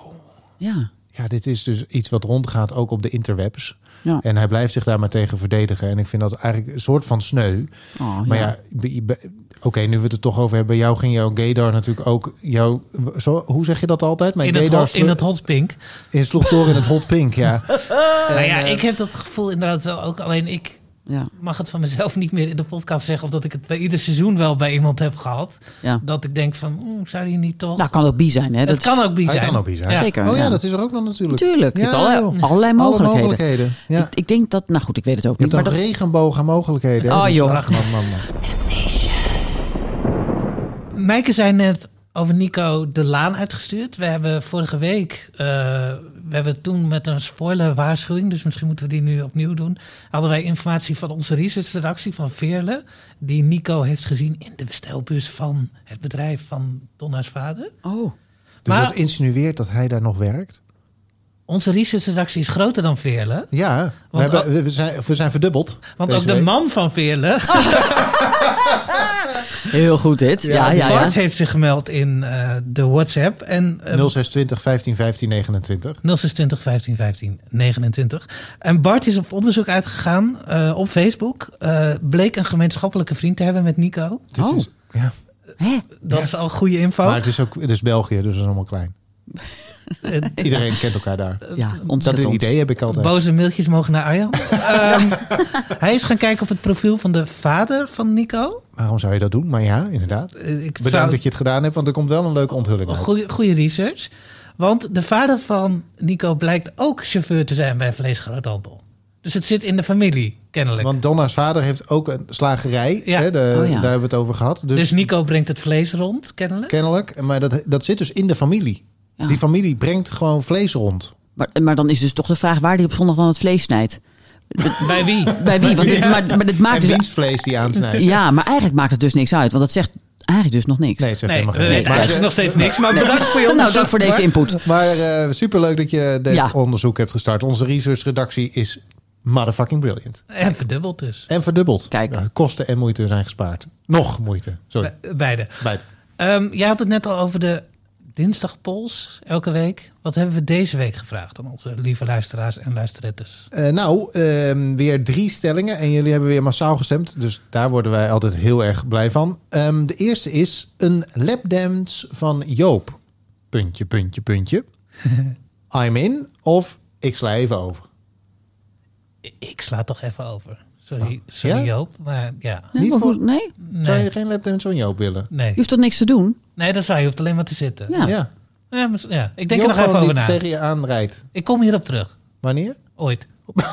Ja. 0.57 0.89
Ja, 1.11 1.27
dit 1.27 1.45
is 1.47 1.63
dus 1.63 1.85
iets 1.85 2.09
wat 2.09 2.23
rondgaat 2.23 2.73
ook 2.73 2.91
op 2.91 3.01
de 3.01 3.09
interwebs. 3.09 3.77
Ja. 4.01 4.19
En 4.21 4.35
hij 4.37 4.47
blijft 4.47 4.73
zich 4.73 4.83
daar 4.83 4.99
maar 4.99 5.09
tegen 5.09 5.37
verdedigen. 5.37 5.89
En 5.89 5.97
ik 5.97 6.07
vind 6.07 6.21
dat 6.21 6.33
eigenlijk 6.33 6.73
een 6.73 6.79
soort 6.81 7.05
van 7.05 7.21
sneu. 7.21 7.63
Oh, 7.99 8.21
Maar 8.21 8.37
ja, 8.37 8.57
be- 8.69 9.19
oké, 9.61 9.79
nu 9.79 9.97
we 9.97 10.03
het 10.03 10.11
er 10.13 10.19
toch 10.19 10.39
over 10.39 10.55
hebben. 10.55 10.75
Jou 10.77 10.97
ging 10.97 11.13
jouw 11.13 11.31
gaydar 11.33 11.71
natuurlijk 11.71 12.07
ook... 12.07 12.33
Jouw, 12.41 12.81
zo, 13.17 13.43
hoe 13.45 13.65
zeg 13.65 13.79
je 13.79 13.85
dat 13.87 14.01
altijd? 14.03 14.35
Mijn 14.35 14.53
In 14.53 14.61
het, 14.61 14.73
hot, 14.73 14.93
in 14.93 15.07
het 15.07 15.19
hot 15.19 15.41
pink. 15.43 15.75
in 16.09 16.25
sloeg 16.25 16.47
door 16.49 16.67
in 16.67 16.75
het 16.75 16.85
hot 16.85 17.05
pink, 17.05 17.33
ja. 17.35 17.63
nou 18.29 18.41
ja, 18.41 18.59
ik 18.59 18.81
heb 18.81 18.97
dat 18.97 19.15
gevoel 19.15 19.49
inderdaad 19.49 19.83
wel 19.83 20.03
ook. 20.03 20.19
Alleen 20.19 20.47
ik 20.47 20.79
ja. 21.03 21.25
mag 21.39 21.57
het 21.57 21.69
van 21.69 21.79
mezelf 21.79 22.15
niet 22.15 22.31
meer 22.31 22.47
in 22.49 22.55
de 22.55 22.63
podcast 22.63 23.05
zeggen. 23.05 23.25
Of 23.25 23.29
dat 23.33 23.43
ik 23.43 23.51
het 23.51 23.67
bij 23.67 23.77
ieder 23.77 23.99
seizoen 23.99 24.37
wel 24.37 24.55
bij 24.55 24.73
iemand 24.73 24.99
heb 24.99 25.15
gehad. 25.15 25.51
ja. 25.79 25.99
Dat 26.03 26.23
ik 26.23 26.35
denk 26.35 26.55
van, 26.55 26.79
oeh, 26.85 27.07
zou 27.07 27.25
die 27.25 27.37
niet 27.37 27.59
toch... 27.59 27.77
Nou, 27.77 27.89
kan 27.89 28.05
ook 28.05 28.15
bi 28.15 28.29
zijn. 28.31 28.53
Hè? 28.53 28.59
het 28.59 28.69
Dat 28.69 28.79
kan 28.79 29.03
ook 29.03 29.13
bi 29.13 29.25
Hij 29.25 29.33
zijn. 29.35 29.45
kan 29.47 29.55
ook 29.57 29.65
bi 29.65 29.75
zijn. 29.75 29.89
Ja. 29.89 30.01
Zeker. 30.01 30.29
Oh 30.29 30.35
ja, 30.37 30.43
ja. 30.43 30.49
dat 30.49 30.63
is 30.63 30.71
er 30.71 30.81
ook 30.81 30.91
nog 30.91 31.03
natuurlijk. 31.03 31.39
Natuurlijk. 31.39 31.75
Je 31.77 31.81
hebt 31.83 31.93
Ja, 31.93 31.99
allerlei, 31.99 32.21
joh. 32.33 32.43
allerlei 32.43 32.71
Alle 32.71 32.81
mogelijkheden. 32.83 33.27
mogelijkheden. 33.29 33.73
Ja. 33.87 33.99
Ik, 33.99 34.15
ik 34.15 34.27
denk 34.27 34.49
dat... 34.51 34.63
Nou 34.67 34.83
goed, 34.83 34.97
ik 34.97 35.03
weet 35.03 35.15
het 35.15 35.27
ook 35.27 35.37
Je 35.37 35.43
niet. 35.43 35.51
hebt 35.53 35.63
Maar 35.63 35.73
een 35.73 35.79
dat, 35.79 35.87
regenboog 35.89 36.37
aan 36.37 36.45
mogelijkheden. 36.45 37.11
Oh, 37.11 37.25
Dus 37.25 37.35
joh. 37.35 37.51
man, 37.69 37.91
man. 37.91 38.03
Mijke 41.05 41.31
zei 41.33 41.51
net 41.51 41.89
over 42.13 42.33
Nico 42.33 42.91
de 42.91 43.03
Laan 43.03 43.35
uitgestuurd. 43.35 43.95
We 43.95 44.05
hebben 44.05 44.43
vorige 44.43 44.77
week, 44.77 45.29
eh, 45.31 45.37
we 46.27 46.35
hebben 46.35 46.61
toen 46.61 46.87
met 46.87 47.07
een 47.07 47.21
spoiler 47.21 47.73
waarschuwing, 47.73 48.29
dus 48.29 48.43
misschien 48.43 48.67
moeten 48.67 48.85
we 48.85 48.91
die 48.91 49.01
nu 49.01 49.21
opnieuw 49.21 49.53
doen. 49.53 49.77
Hadden 50.09 50.29
wij 50.29 50.43
informatie 50.43 50.97
van 50.97 51.09
onze 51.09 51.35
researchredactie 51.35 52.13
van 52.13 52.31
Veerle, 52.31 52.83
die 53.17 53.43
Nico 53.43 53.81
heeft 53.81 54.05
gezien 54.05 54.35
in 54.39 54.53
de 54.55 54.65
bestelbus 54.65 55.29
van 55.29 55.69
het 55.83 55.99
bedrijf 55.99 56.47
van 56.47 56.81
Donna's 56.97 57.27
vader. 57.27 57.71
Oh. 57.81 58.11
Dus 58.63 58.73
Maar- 58.73 58.85
dat 58.85 58.93
insinueert 58.95 59.57
dat 59.57 59.69
hij 59.69 59.87
daar 59.87 60.01
nog 60.01 60.17
werkt? 60.17 60.61
Onze 61.47 61.71
researchredactie 61.71 62.41
is 62.41 62.47
groter 62.47 62.83
dan 62.83 62.97
Veerle, 62.97 63.47
Ja, 63.49 63.93
we, 64.11 64.21
hebben, 64.21 64.63
we, 64.63 64.69
zijn, 64.69 65.01
we 65.05 65.15
zijn 65.15 65.31
verdubbeld. 65.31 65.79
want 65.97 66.13
ook 66.13 66.27
de 66.27 66.33
week. 66.33 66.43
man 66.43 66.69
van 66.69 66.91
Veerle, 66.91 67.27
Heel 69.67 69.97
goed 69.97 70.19
dit. 70.19 70.41
Ja, 70.41 70.71
ja, 70.71 70.87
ja. 70.87 70.87
Bart, 70.87 71.13
heeft 71.13 71.35
zich 71.35 71.51
gemeld 71.51 71.89
in 71.89 72.23
eh, 72.23 72.55
de 72.65 72.87
WhatsApp 72.87 73.41
en 73.41 73.79
eh, 73.83 73.91
0620 73.91 74.61
15 74.61 74.95
15 74.95 75.29
29. 75.29 75.91
0620 76.01 76.61
15 76.61 76.95
15 76.95 77.39
29. 77.49 78.29
En 78.59 78.81
Bart 78.81 79.07
is 79.07 79.17
op 79.17 79.31
onderzoek 79.31 79.67
uitgegaan 79.67 80.39
eh, 80.47 80.73
op 80.77 80.87
Facebook. 80.87 81.47
Eh, 81.59 81.93
bleek 82.01 82.35
een 82.35 82.45
gemeenschappelijke 82.45 83.15
vriend 83.15 83.37
te 83.37 83.43
hebben 83.43 83.63
met 83.63 83.77
Nico. 83.77 84.21
Dus 84.31 84.45
Oh. 84.45 84.57
is- 84.57 84.69
ja. 84.91 85.13
Hè? 85.57 85.77
Dat 86.01 86.23
is 86.23 86.35
al 86.35 86.49
goede 86.49 86.79
info. 86.79 87.03
Maar 87.05 87.15
het 87.15 87.25
is 87.25 87.39
ook 87.39 87.55
het 87.61 87.69
is 87.69 87.81
België, 87.81 88.15
dus 88.15 88.23
dat 88.23 88.33
is 88.33 88.41
allemaal 88.41 88.63
klein. 88.63 88.93
Eh, 90.01 90.21
Iedereen 90.35 90.77
kent 90.77 90.93
elkaar 90.93 91.17
daar. 91.17 91.37
Ja, 91.55 91.71
Dat 91.87 92.17
idee 92.17 92.57
heb 92.57 92.69
ik 92.69 92.81
altijd. 92.81 93.05
boze 93.05 93.31
mailtjes 93.31 93.67
mogen 93.67 93.91
naar 93.91 94.03
Arjan. 94.03 94.33
Ehm, 94.51 95.09
hij 95.79 95.93
is 95.93 96.03
gaan 96.03 96.17
kijken 96.17 96.41
op 96.43 96.49
het 96.49 96.61
profiel 96.61 96.97
van 96.97 97.11
de 97.11 97.25
vader 97.25 97.87
van 97.87 98.13
Nico. 98.13 98.63
Waarom 98.73 98.99
zou 98.99 99.13
je 99.13 99.19
dat 99.19 99.31
doen? 99.31 99.47
Maar 99.47 99.61
ja, 99.63 99.87
inderdaad. 99.91 100.33
Eh, 100.33 100.65
ik 100.65 100.71
Bedankt 100.73 100.89
zou- 100.89 101.09
dat 101.09 101.23
je 101.23 101.29
het 101.29 101.37
gedaan 101.37 101.63
hebt, 101.63 101.75
want 101.75 101.87
er 101.87 101.93
komt 101.93 102.09
wel 102.09 102.25
een 102.25 102.33
leuke 102.33 102.55
onthulling 102.55 102.89
uit. 102.89 102.97
Goeie, 102.97 103.29
goede 103.29 103.53
research. 103.53 104.07
Want 104.55 104.95
de 104.95 105.01
vader 105.01 105.39
van 105.39 105.83
Nico 105.97 106.35
blijkt 106.35 106.71
ook 106.75 107.05
chauffeur 107.05 107.45
te 107.45 107.53
zijn 107.53 107.77
bij 107.77 107.93
Vleesgroothandel. 107.93 108.81
Dus 109.21 109.33
het 109.33 109.45
zit 109.45 109.63
in 109.63 109.75
de 109.75 109.83
familie, 109.83 110.37
kennelijk. 110.51 110.83
Want 110.83 111.01
Donna's 111.01 111.33
vader 111.33 111.61
heeft 111.63 111.89
ook 111.89 112.07
een 112.07 112.25
slagerij. 112.29 113.01
Ja. 113.05 113.21
Hè, 113.21 113.31
de, 113.31 113.55
Oh 113.59 113.65
ja. 113.65 113.73
Daar 113.73 113.81
hebben 113.91 113.99
we 113.99 114.05
het 114.05 114.13
over 114.13 114.35
gehad. 114.35 114.63
Dus, 114.65 114.79
dus 114.79 114.91
Nico 114.91 115.23
brengt 115.23 115.47
het 115.47 115.59
vlees 115.59 115.93
rond, 115.93 116.33
kennelijk. 116.33 116.67
kennelijk. 116.67 117.21
Maar 117.21 117.39
dat, 117.39 117.63
dat 117.65 117.85
zit 117.85 117.97
dus 117.97 118.11
in 118.11 118.27
de 118.27 118.35
familie. 118.35 118.85
Ja. 119.17 119.27
Die 119.27 119.37
familie 119.37 119.75
brengt 119.75 120.11
gewoon 120.11 120.43
vlees 120.43 120.73
rond. 120.73 121.13
Maar, 121.33 121.49
maar 121.61 121.75
dan 121.75 121.89
is 121.89 121.99
dus 121.99 122.13
toch 122.13 122.25
de 122.27 122.35
vraag 122.35 122.59
waar 122.59 122.77
die 122.77 122.85
op 122.85 122.93
zondag 122.93 123.15
dan 123.15 123.27
het 123.27 123.37
vlees 123.37 123.63
snijdt. 123.63 123.99
Bij 124.87 125.05
wie? 125.05 125.23
Bij 125.43 125.59
wie? 125.59 125.75
Want 125.75 125.87
dit, 125.89 125.97
Ja. 125.97 126.09
maar, 126.09 126.25
maar 126.27 126.45
dit 126.45 126.59
maakt 126.59 126.75
en 126.75 126.81
dus... 126.81 126.89
wienstvlees 126.89 127.41
die 127.41 127.59
aansnijdt. 127.59 128.03
Ja, 128.03 128.31
maar 128.31 128.43
eigenlijk 128.45 128.75
maakt 128.75 128.91
het 128.91 128.99
dus 128.99 129.13
niks 129.13 129.33
uit. 129.33 129.51
Want 129.51 129.63
dat 129.63 129.71
zegt 129.71 129.91
eigenlijk 130.17 130.57
dus 130.57 130.65
nog 130.65 130.79
niks. 130.79 130.99
Nee, 130.99 131.09
het 131.09 131.19
zegt 131.19 131.31
Nee, 131.31 131.41
helemaal 131.41 131.61
geen 131.61 131.69
weten 131.71 131.87
maar, 131.89 131.97
eigenlijk 131.97 132.23
nog 132.25 132.31
steeds 132.33 132.55
niks. 132.55 132.77
Maar 132.77 132.93
bedankt 132.93 133.23
voor 133.23 133.39
je 133.41 133.45
nou, 133.53 133.57
onderzoek. 133.57 133.73
dank 133.73 133.87
voor 133.87 133.99
deze 133.99 134.21
input. 134.21 134.65
Maar 134.65 134.87
eh, 134.99 135.31
superleuk 135.31 135.77
dat 135.77 135.89
je 135.89 136.19
dit 136.21 136.33
Ja. 136.35 136.49
onderzoek 136.53 136.97
hebt 136.97 137.11
gestart. 137.11 137.43
Onze 137.43 137.65
researchredactie 137.65 138.49
is 138.53 138.79
motherfucking 139.21 139.79
brilliant. 139.81 140.23
En 140.27 140.55
verdubbeld 140.55 140.99
dus. 140.99 141.25
En 141.27 141.43
verdubbeld. 141.43 141.87
Kijk. 141.87 142.13
Ja, 142.15 142.29
kosten 142.33 142.67
en 142.67 142.77
moeite 142.77 143.07
zijn 143.07 143.23
gespaard. 143.23 143.67
Nog 143.85 144.19
moeite. 144.19 144.55
Sorry. 144.67 144.93
Be- 145.01 145.15
Beide. 145.15 145.47
Bij. 145.63 145.79
Ehm 146.15 146.47
jij 146.51 146.67
had 146.67 146.79
het 146.79 146.87
net 146.87 147.05
al 147.07 147.17
over 147.17 147.39
de 147.39 147.63
dinsdagpols 148.15 149.19
elke 149.23 149.51
week. 149.51 149.91
Wat 150.01 150.15
hebben 150.15 150.35
we 150.35 150.43
deze 150.43 150.77
week 150.77 150.95
gevraagd 150.95 151.39
aan 151.39 151.51
onze 151.51 151.75
lieve 151.79 152.05
luisteraars 152.05 152.57
en 152.57 152.73
luisterettes? 152.73 153.47
Eh, 153.49 153.71
nou, 153.71 154.11
ehm, 154.11 154.75
weer 154.75 155.03
drie 155.03 155.29
stellingen. 155.29 155.77
En 155.77 155.91
jullie 155.91 156.11
hebben 156.11 156.29
weer 156.29 156.43
massaal 156.43 156.77
gestemd. 156.77 157.21
Dus 157.21 157.41
daar 157.49 157.69
worden 157.69 157.91
wij 157.91 158.11
altijd 158.11 158.35
heel 158.35 158.63
erg 158.63 158.87
blij 158.87 159.11
van. 159.11 159.39
Ehm, 159.49 159.85
de 159.85 159.95
eerste 159.95 160.31
is 160.31 160.73
een 160.77 161.03
lapdance 161.13 162.07
van 162.11 162.43
Joop. 162.45 162.99
Puntje, 163.49 163.85
puntje, 163.85 164.21
puntje. 164.21 164.65
I'm 165.85 165.95
in 165.95 166.27
of 166.41 166.79
ik 166.99 167.15
sla 167.15 167.35
even 167.35 167.57
over. 167.57 167.85
Ik 169.39 169.61
sla 169.61 169.83
toch 169.83 170.01
even 170.01 170.25
over. 170.25 170.65
Sorry, 170.87 171.03
Oh, 171.03 171.21
sorry 171.27 171.57
ja? 171.57 171.63
Joop. 171.63 171.91
Maar 172.03 172.31
ja, 172.39 172.63
Nee, 172.73 172.81
Niet 172.81 172.91
maar 172.91 172.99
voor- 172.99 173.13
hoe- 173.13 173.23
nee? 173.25 173.51
Zou 173.85 173.97
je 173.97 174.11
geen 174.11 174.27
lapdance 174.27 174.67
van 174.67 174.75
Joop 174.77 174.97
willen? 174.97 175.27
Nee. 175.29 175.49
Je 175.49 175.55
hoeft 175.55 175.69
toch 175.69 175.79
niks 175.79 175.97
te 175.97 176.05
doen? 176.05 176.37
nee, 176.53 176.73
dat 176.73 176.83
zou 176.83 176.99
je. 176.99 177.05
hoeft 177.05 177.19
alleen 177.19 177.35
maar 177.35 177.43
te 177.43 177.55
zitten. 177.55 177.87
Ja. 177.89 178.07
Ja. 178.07 178.29
Ja, 178.69 178.87
maar- 178.87 178.99
ja. 179.09 179.31
Ik 179.35 179.49
denk 179.49 179.61
Joop 179.61 179.69
er 179.69 179.77
nog 179.77 179.85
even 179.87 179.99
over 179.99 180.13
na. 180.13 180.25
tegen 180.25 180.47
je 180.47 180.59
aanrijdt. 180.59 181.23
Ik 181.31 181.43
kom 181.43 181.61
hierop 181.61 181.85
terug. 181.85 182.17
Wanneer? 182.39 182.75
Ooit. 182.95 183.27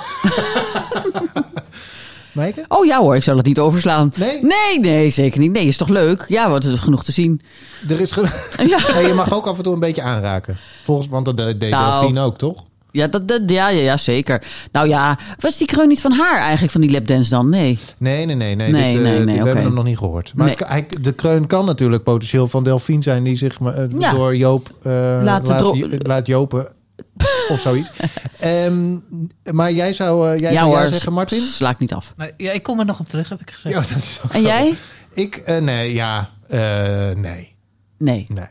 Maaike? 2.32 2.64
Oh 2.68 2.84
ja 2.86 2.98
hoor, 3.00 3.16
ik 3.16 3.22
zou 3.22 3.36
dat 3.36 3.46
niet 3.46 3.58
overslaan. 3.58 4.12
Nee? 4.16 4.42
Nee, 4.42 4.80
nee, 4.80 5.10
zeker 5.10 5.40
niet. 5.40 5.52
Nee, 5.52 5.66
is 5.66 5.76
toch 5.76 5.88
leuk? 5.88 6.24
Ja, 6.28 6.50
wat 6.50 6.64
is 6.64 6.80
genoeg 6.80 7.04
te 7.04 7.12
zien. 7.12 7.40
Er 7.88 8.00
is 8.00 8.12
ge- 8.12 8.20
Ja, 8.76 8.92
Nee, 8.92 9.06
je 9.06 9.14
mag 9.14 9.32
ook 9.34 9.46
af 9.46 9.56
en 9.56 9.62
toe 9.62 9.72
een 9.74 9.80
beetje 9.80 10.02
aanraken. 10.02 10.56
Volgens, 10.82 11.08
want 11.08 11.24
dat 11.24 11.36
deed 11.36 11.60
Nou. 11.70 11.90
Delphine 12.00 12.20
ook, 12.20 12.38
toch? 12.38 12.64
Ja, 12.92 13.06
dat, 13.06 13.28
dat, 13.28 13.40
ja, 13.46 13.68
ja, 13.68 13.80
ja, 13.82 13.96
zeker. 13.96 14.42
Nou 14.72 14.88
ja, 14.88 15.18
was 15.38 15.58
die 15.58 15.66
kreun 15.66 15.88
niet 15.88 16.00
van 16.00 16.12
haar 16.12 16.38
eigenlijk, 16.40 16.72
van 16.72 16.80
die 16.80 16.90
lapdance 16.90 17.30
dan? 17.30 17.48
Nee. 17.48 17.78
Nee, 17.98 18.26
nee, 18.26 18.36
nee. 18.36 18.56
nee, 18.56 18.70
Nee, 18.70 18.94
dit, 18.96 19.04
eh, 19.04 19.10
nee, 19.10 19.18
nee, 19.24 19.38
we 19.38 19.44
hebben 19.46 19.64
hem 19.64 19.74
nog 19.74 19.84
niet 19.84 19.98
gehoord. 19.98 20.32
Maar 20.36 20.46
Nee. 20.46 20.54
het- 20.58 20.68
hij, 20.68 20.86
de 21.00 21.12
kreun 21.12 21.46
kan 21.46 21.64
natuurlijk 21.64 22.02
potentieel 22.02 22.48
van 22.48 22.64
Delphine 22.64 23.02
zijn... 23.02 23.22
die 23.24 23.36
zich 23.36 23.58
Ja. 23.98 24.12
door 24.12 24.36
Joop 24.36 24.68
eh, 24.82 24.92
Laat 25.22 25.46
laat, 25.46 25.76
laat 26.06 26.26
jopen. 26.26 26.68
of 27.48 27.60
zoiets. 27.60 27.90
Ehm, 28.38 28.98
maar 29.52 29.72
jij 29.72 29.92
zou, 29.92 30.36
jij 30.38 30.52
ja 30.52 30.58
zou 30.58 30.76
hoor, 30.76 30.86
zeggen, 30.88 31.12
Martin? 31.12 31.40
sla 31.40 31.70
ik 31.70 31.78
niet 31.78 31.92
af. 31.92 32.14
Maar, 32.16 32.30
ja, 32.36 32.52
ik 32.52 32.62
kom 32.62 32.78
er 32.78 32.84
nog 32.84 33.00
op 33.00 33.08
terug, 33.08 33.28
heb 33.28 33.40
ik 33.40 33.50
gezegd. 33.50 33.74
Ja, 33.74 33.80
dat 33.94 34.02
is 34.02 34.20
ook 34.24 34.32
En 34.32 34.40
zo. 34.42 34.46
jij? 34.46 34.74
Ik, 35.14 35.36
eh, 35.36 35.58
nee, 35.60 35.92
ja. 35.94 36.30
eh, 36.48 36.58
nee, 37.16 37.56
Nee, 37.98 38.26
nee, 38.28 38.46